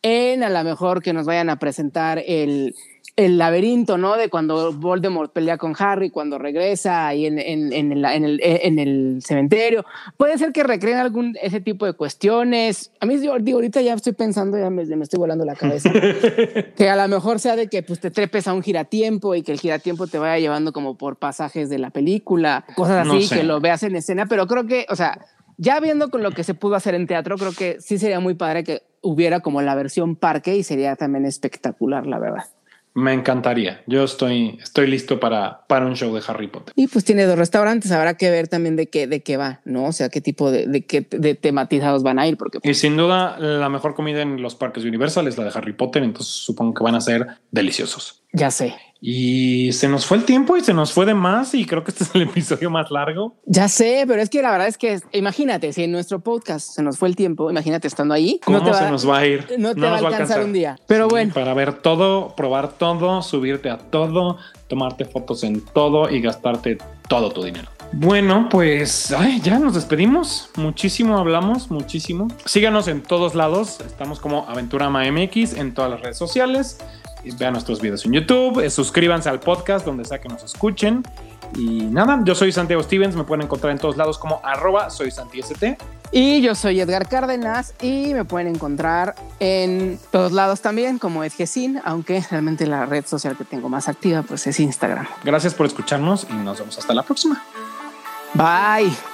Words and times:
en 0.03 0.43
a 0.43 0.49
lo 0.49 0.63
mejor 0.63 1.01
que 1.01 1.13
nos 1.13 1.25
vayan 1.25 1.49
a 1.49 1.57
presentar 1.57 2.23
el 2.25 2.75
el 3.15 3.37
laberinto, 3.37 3.97
¿no? 3.97 4.15
De 4.15 4.29
cuando 4.29 4.71
Voldemort 4.73 5.31
pelea 5.31 5.57
con 5.57 5.75
Harry, 5.77 6.09
cuando 6.09 6.37
regresa 6.37 7.07
ahí 7.07 7.25
en, 7.25 7.39
en, 7.39 7.73
en, 7.73 7.91
el, 7.91 8.39
en, 8.43 8.79
el, 8.79 9.21
cementerio. 9.21 9.85
Puede 10.17 10.37
ser 10.37 10.51
que 10.51 10.63
recreen 10.63 10.97
algún 10.97 11.35
ese 11.41 11.61
tipo 11.61 11.85
de 11.85 11.93
cuestiones. 11.93 12.91
A 12.99 13.05
mí, 13.05 13.17
digo, 13.17 13.33
ahorita 13.33 13.81
ya 13.81 13.93
estoy 13.93 14.13
pensando, 14.13 14.57
ya 14.57 14.69
me, 14.69 14.83
estoy 14.83 15.19
volando 15.19 15.45
la 15.45 15.55
cabeza, 15.55 15.91
que 16.75 16.89
a 16.89 16.95
lo 16.95 17.07
mejor 17.07 17.39
sea 17.39 17.55
de 17.55 17.67
que 17.67 17.83
pues, 17.83 17.99
te 17.99 18.11
trepes 18.11 18.47
a 18.47 18.53
un 18.53 18.63
giratiempo 18.63 19.35
y 19.35 19.43
que 19.43 19.51
el 19.51 19.59
giratiempo 19.59 20.07
te 20.07 20.17
vaya 20.17 20.39
llevando 20.39 20.71
como 20.71 20.97
por 20.97 21.17
pasajes 21.17 21.69
de 21.69 21.79
la 21.79 21.89
película, 21.89 22.65
cosas 22.75 23.07
así, 23.07 23.29
que 23.29 23.43
lo 23.43 23.59
veas 23.59 23.83
en 23.83 23.95
escena, 23.95 24.25
pero 24.25 24.47
creo 24.47 24.65
que, 24.65 24.85
o 24.89 24.95
sea, 24.95 25.25
ya 25.57 25.79
viendo 25.79 26.09
con 26.09 26.23
lo 26.23 26.31
que 26.31 26.43
se 26.43 26.53
pudo 26.53 26.75
hacer 26.75 26.95
en 26.95 27.07
teatro, 27.07 27.37
creo 27.37 27.51
que 27.51 27.77
sí 27.81 27.97
sería 27.97 28.19
muy 28.19 28.33
padre 28.35 28.63
que 28.63 28.83
hubiera 29.01 29.41
como 29.41 29.61
la 29.61 29.75
versión 29.75 30.15
parque 30.15 30.55
y 30.55 30.63
sería 30.63 30.95
también 30.95 31.25
espectacular, 31.25 32.07
la 32.07 32.19
verdad. 32.19 32.45
Me 32.93 33.13
encantaría. 33.13 33.83
Yo 33.87 34.03
estoy, 34.03 34.59
estoy 34.61 34.87
listo 34.87 35.19
para, 35.19 35.65
para 35.67 35.85
un 35.85 35.95
show 35.95 36.13
de 36.13 36.21
Harry 36.27 36.47
Potter. 36.47 36.73
Y 36.75 36.87
pues 36.87 37.05
tiene 37.05 37.23
dos 37.25 37.37
restaurantes. 37.37 37.91
Habrá 37.91 38.15
que 38.15 38.29
ver 38.29 38.47
también 38.47 38.75
de 38.75 38.87
qué, 38.87 39.07
de 39.07 39.21
qué 39.21 39.37
va, 39.37 39.61
¿no? 39.63 39.85
O 39.85 39.91
sea, 39.93 40.09
qué 40.09 40.19
tipo 40.19 40.51
de, 40.51 40.67
de, 40.67 40.85
qué, 40.85 41.07
de 41.09 41.35
tematizados 41.35 42.03
van 42.03 42.19
a 42.19 42.27
ir. 42.27 42.37
Porque, 42.37 42.59
y 42.63 42.73
sin 42.73 42.97
duda, 42.97 43.37
la 43.39 43.69
mejor 43.69 43.95
comida 43.95 44.21
en 44.21 44.41
los 44.41 44.55
parques 44.55 44.83
Universal 44.83 45.27
es 45.27 45.37
la 45.37 45.45
de 45.45 45.51
Harry 45.53 45.73
Potter. 45.73 46.03
Entonces 46.03 46.33
supongo 46.33 46.73
que 46.73 46.83
van 46.83 46.95
a 46.95 47.01
ser 47.01 47.27
deliciosos. 47.51 48.21
Ya 48.33 48.51
sé. 48.51 48.75
Y 49.03 49.71
se 49.73 49.87
nos 49.87 50.05
fue 50.05 50.17
el 50.17 50.25
tiempo 50.25 50.55
y 50.55 50.61
se 50.61 50.75
nos 50.75 50.93
fue 50.93 51.07
de 51.07 51.15
más 51.15 51.55
y 51.55 51.65
creo 51.65 51.83
que 51.83 51.89
este 51.89 52.03
es 52.03 52.11
el 52.13 52.21
episodio 52.29 52.69
más 52.69 52.91
largo. 52.91 53.35
Ya 53.47 53.67
sé, 53.67 54.05
pero 54.07 54.21
es 54.21 54.29
que 54.29 54.43
la 54.43 54.51
verdad 54.51 54.67
es 54.67 54.77
que 54.77 54.99
imagínate, 55.11 55.73
si 55.73 55.83
en 55.83 55.91
nuestro 55.91 56.19
podcast 56.19 56.69
se 56.75 56.83
nos 56.83 56.99
fue 56.99 57.09
el 57.09 57.15
tiempo, 57.15 57.49
imagínate 57.49 57.87
estando 57.87 58.13
ahí. 58.13 58.39
¿Cómo 58.45 58.59
no 58.59 58.73
se 58.75 58.89
nos 58.91 59.09
va 59.09 59.17
a 59.17 59.25
ir? 59.25 59.47
No 59.57 59.73
te 59.73 59.81
va, 59.81 59.95
a 59.95 59.97
alcanzar 59.97 60.43
un 60.43 60.53
día. 60.53 60.77
Pero 60.87 61.07
bueno. 61.07 61.33
Para 61.33 61.55
ver 61.55 61.73
todo, 61.73 62.35
probar 62.35 62.73
todo, 62.73 63.23
subirte 63.23 63.71
a 63.71 63.79
todo, 63.79 64.37
tomarte 64.67 65.05
fotos 65.05 65.43
en 65.43 65.61
todo 65.61 66.07
y 66.07 66.21
gastarte 66.21 66.77
todo 67.09 67.31
tu 67.31 67.43
dinero. 67.43 67.69
Bueno, 67.93 68.47
pues 68.49 69.13
ya 69.43 69.59
nos 69.59 69.73
despedimos. 69.73 70.49
Muchísimo 70.55 71.17
hablamos, 71.17 71.71
muchísimo. 71.71 72.27
Síganos 72.45 72.87
en 72.87 73.01
todos 73.01 73.33
lados. 73.35 73.79
Estamos 73.81 74.19
como 74.19 74.47
Aventurama 74.47 75.03
MX 75.11 75.55
en 75.55 75.73
todas 75.73 75.91
las 75.91 76.01
redes 76.01 76.17
sociales 76.17 76.77
vean 77.37 77.53
nuestros 77.53 77.81
videos 77.81 78.05
en 78.05 78.13
YouTube, 78.13 78.59
eh, 78.59 78.69
suscríbanse 78.69 79.29
al 79.29 79.39
podcast 79.39 79.85
donde 79.85 80.05
sea 80.05 80.19
que 80.19 80.29
nos 80.29 80.43
escuchen. 80.43 81.03
Y 81.55 81.81
nada, 81.83 82.21
yo 82.23 82.33
soy 82.33 82.51
Santiago 82.51 82.81
Stevens, 82.81 83.15
me 83.15 83.23
pueden 83.23 83.43
encontrar 83.43 83.71
en 83.71 83.79
todos 83.79 83.97
lados 83.97 84.17
como 84.17 84.39
arroba 84.43 84.89
soy 84.89 85.11
SantiST. 85.11 85.63
Y 86.13 86.41
yo 86.41 86.55
soy 86.55 86.81
Edgar 86.81 87.07
Cárdenas 87.07 87.73
y 87.81 88.13
me 88.13 88.25
pueden 88.25 88.47
encontrar 88.47 89.15
en 89.39 89.97
todos 90.11 90.33
lados 90.33 90.61
también 90.61 90.99
como 90.99 91.23
Edgesin, 91.23 91.79
aunque 91.85 92.23
realmente 92.29 92.67
la 92.67 92.85
red 92.85 93.05
social 93.05 93.37
que 93.37 93.45
tengo 93.45 93.69
más 93.69 93.87
activa 93.87 94.21
pues 94.23 94.45
es 94.47 94.59
Instagram. 94.59 95.07
Gracias 95.23 95.53
por 95.53 95.65
escucharnos 95.65 96.27
y 96.29 96.33
nos 96.33 96.59
vemos 96.59 96.77
hasta 96.77 96.93
la 96.93 97.03
próxima. 97.03 97.41
Bye. 98.33 99.10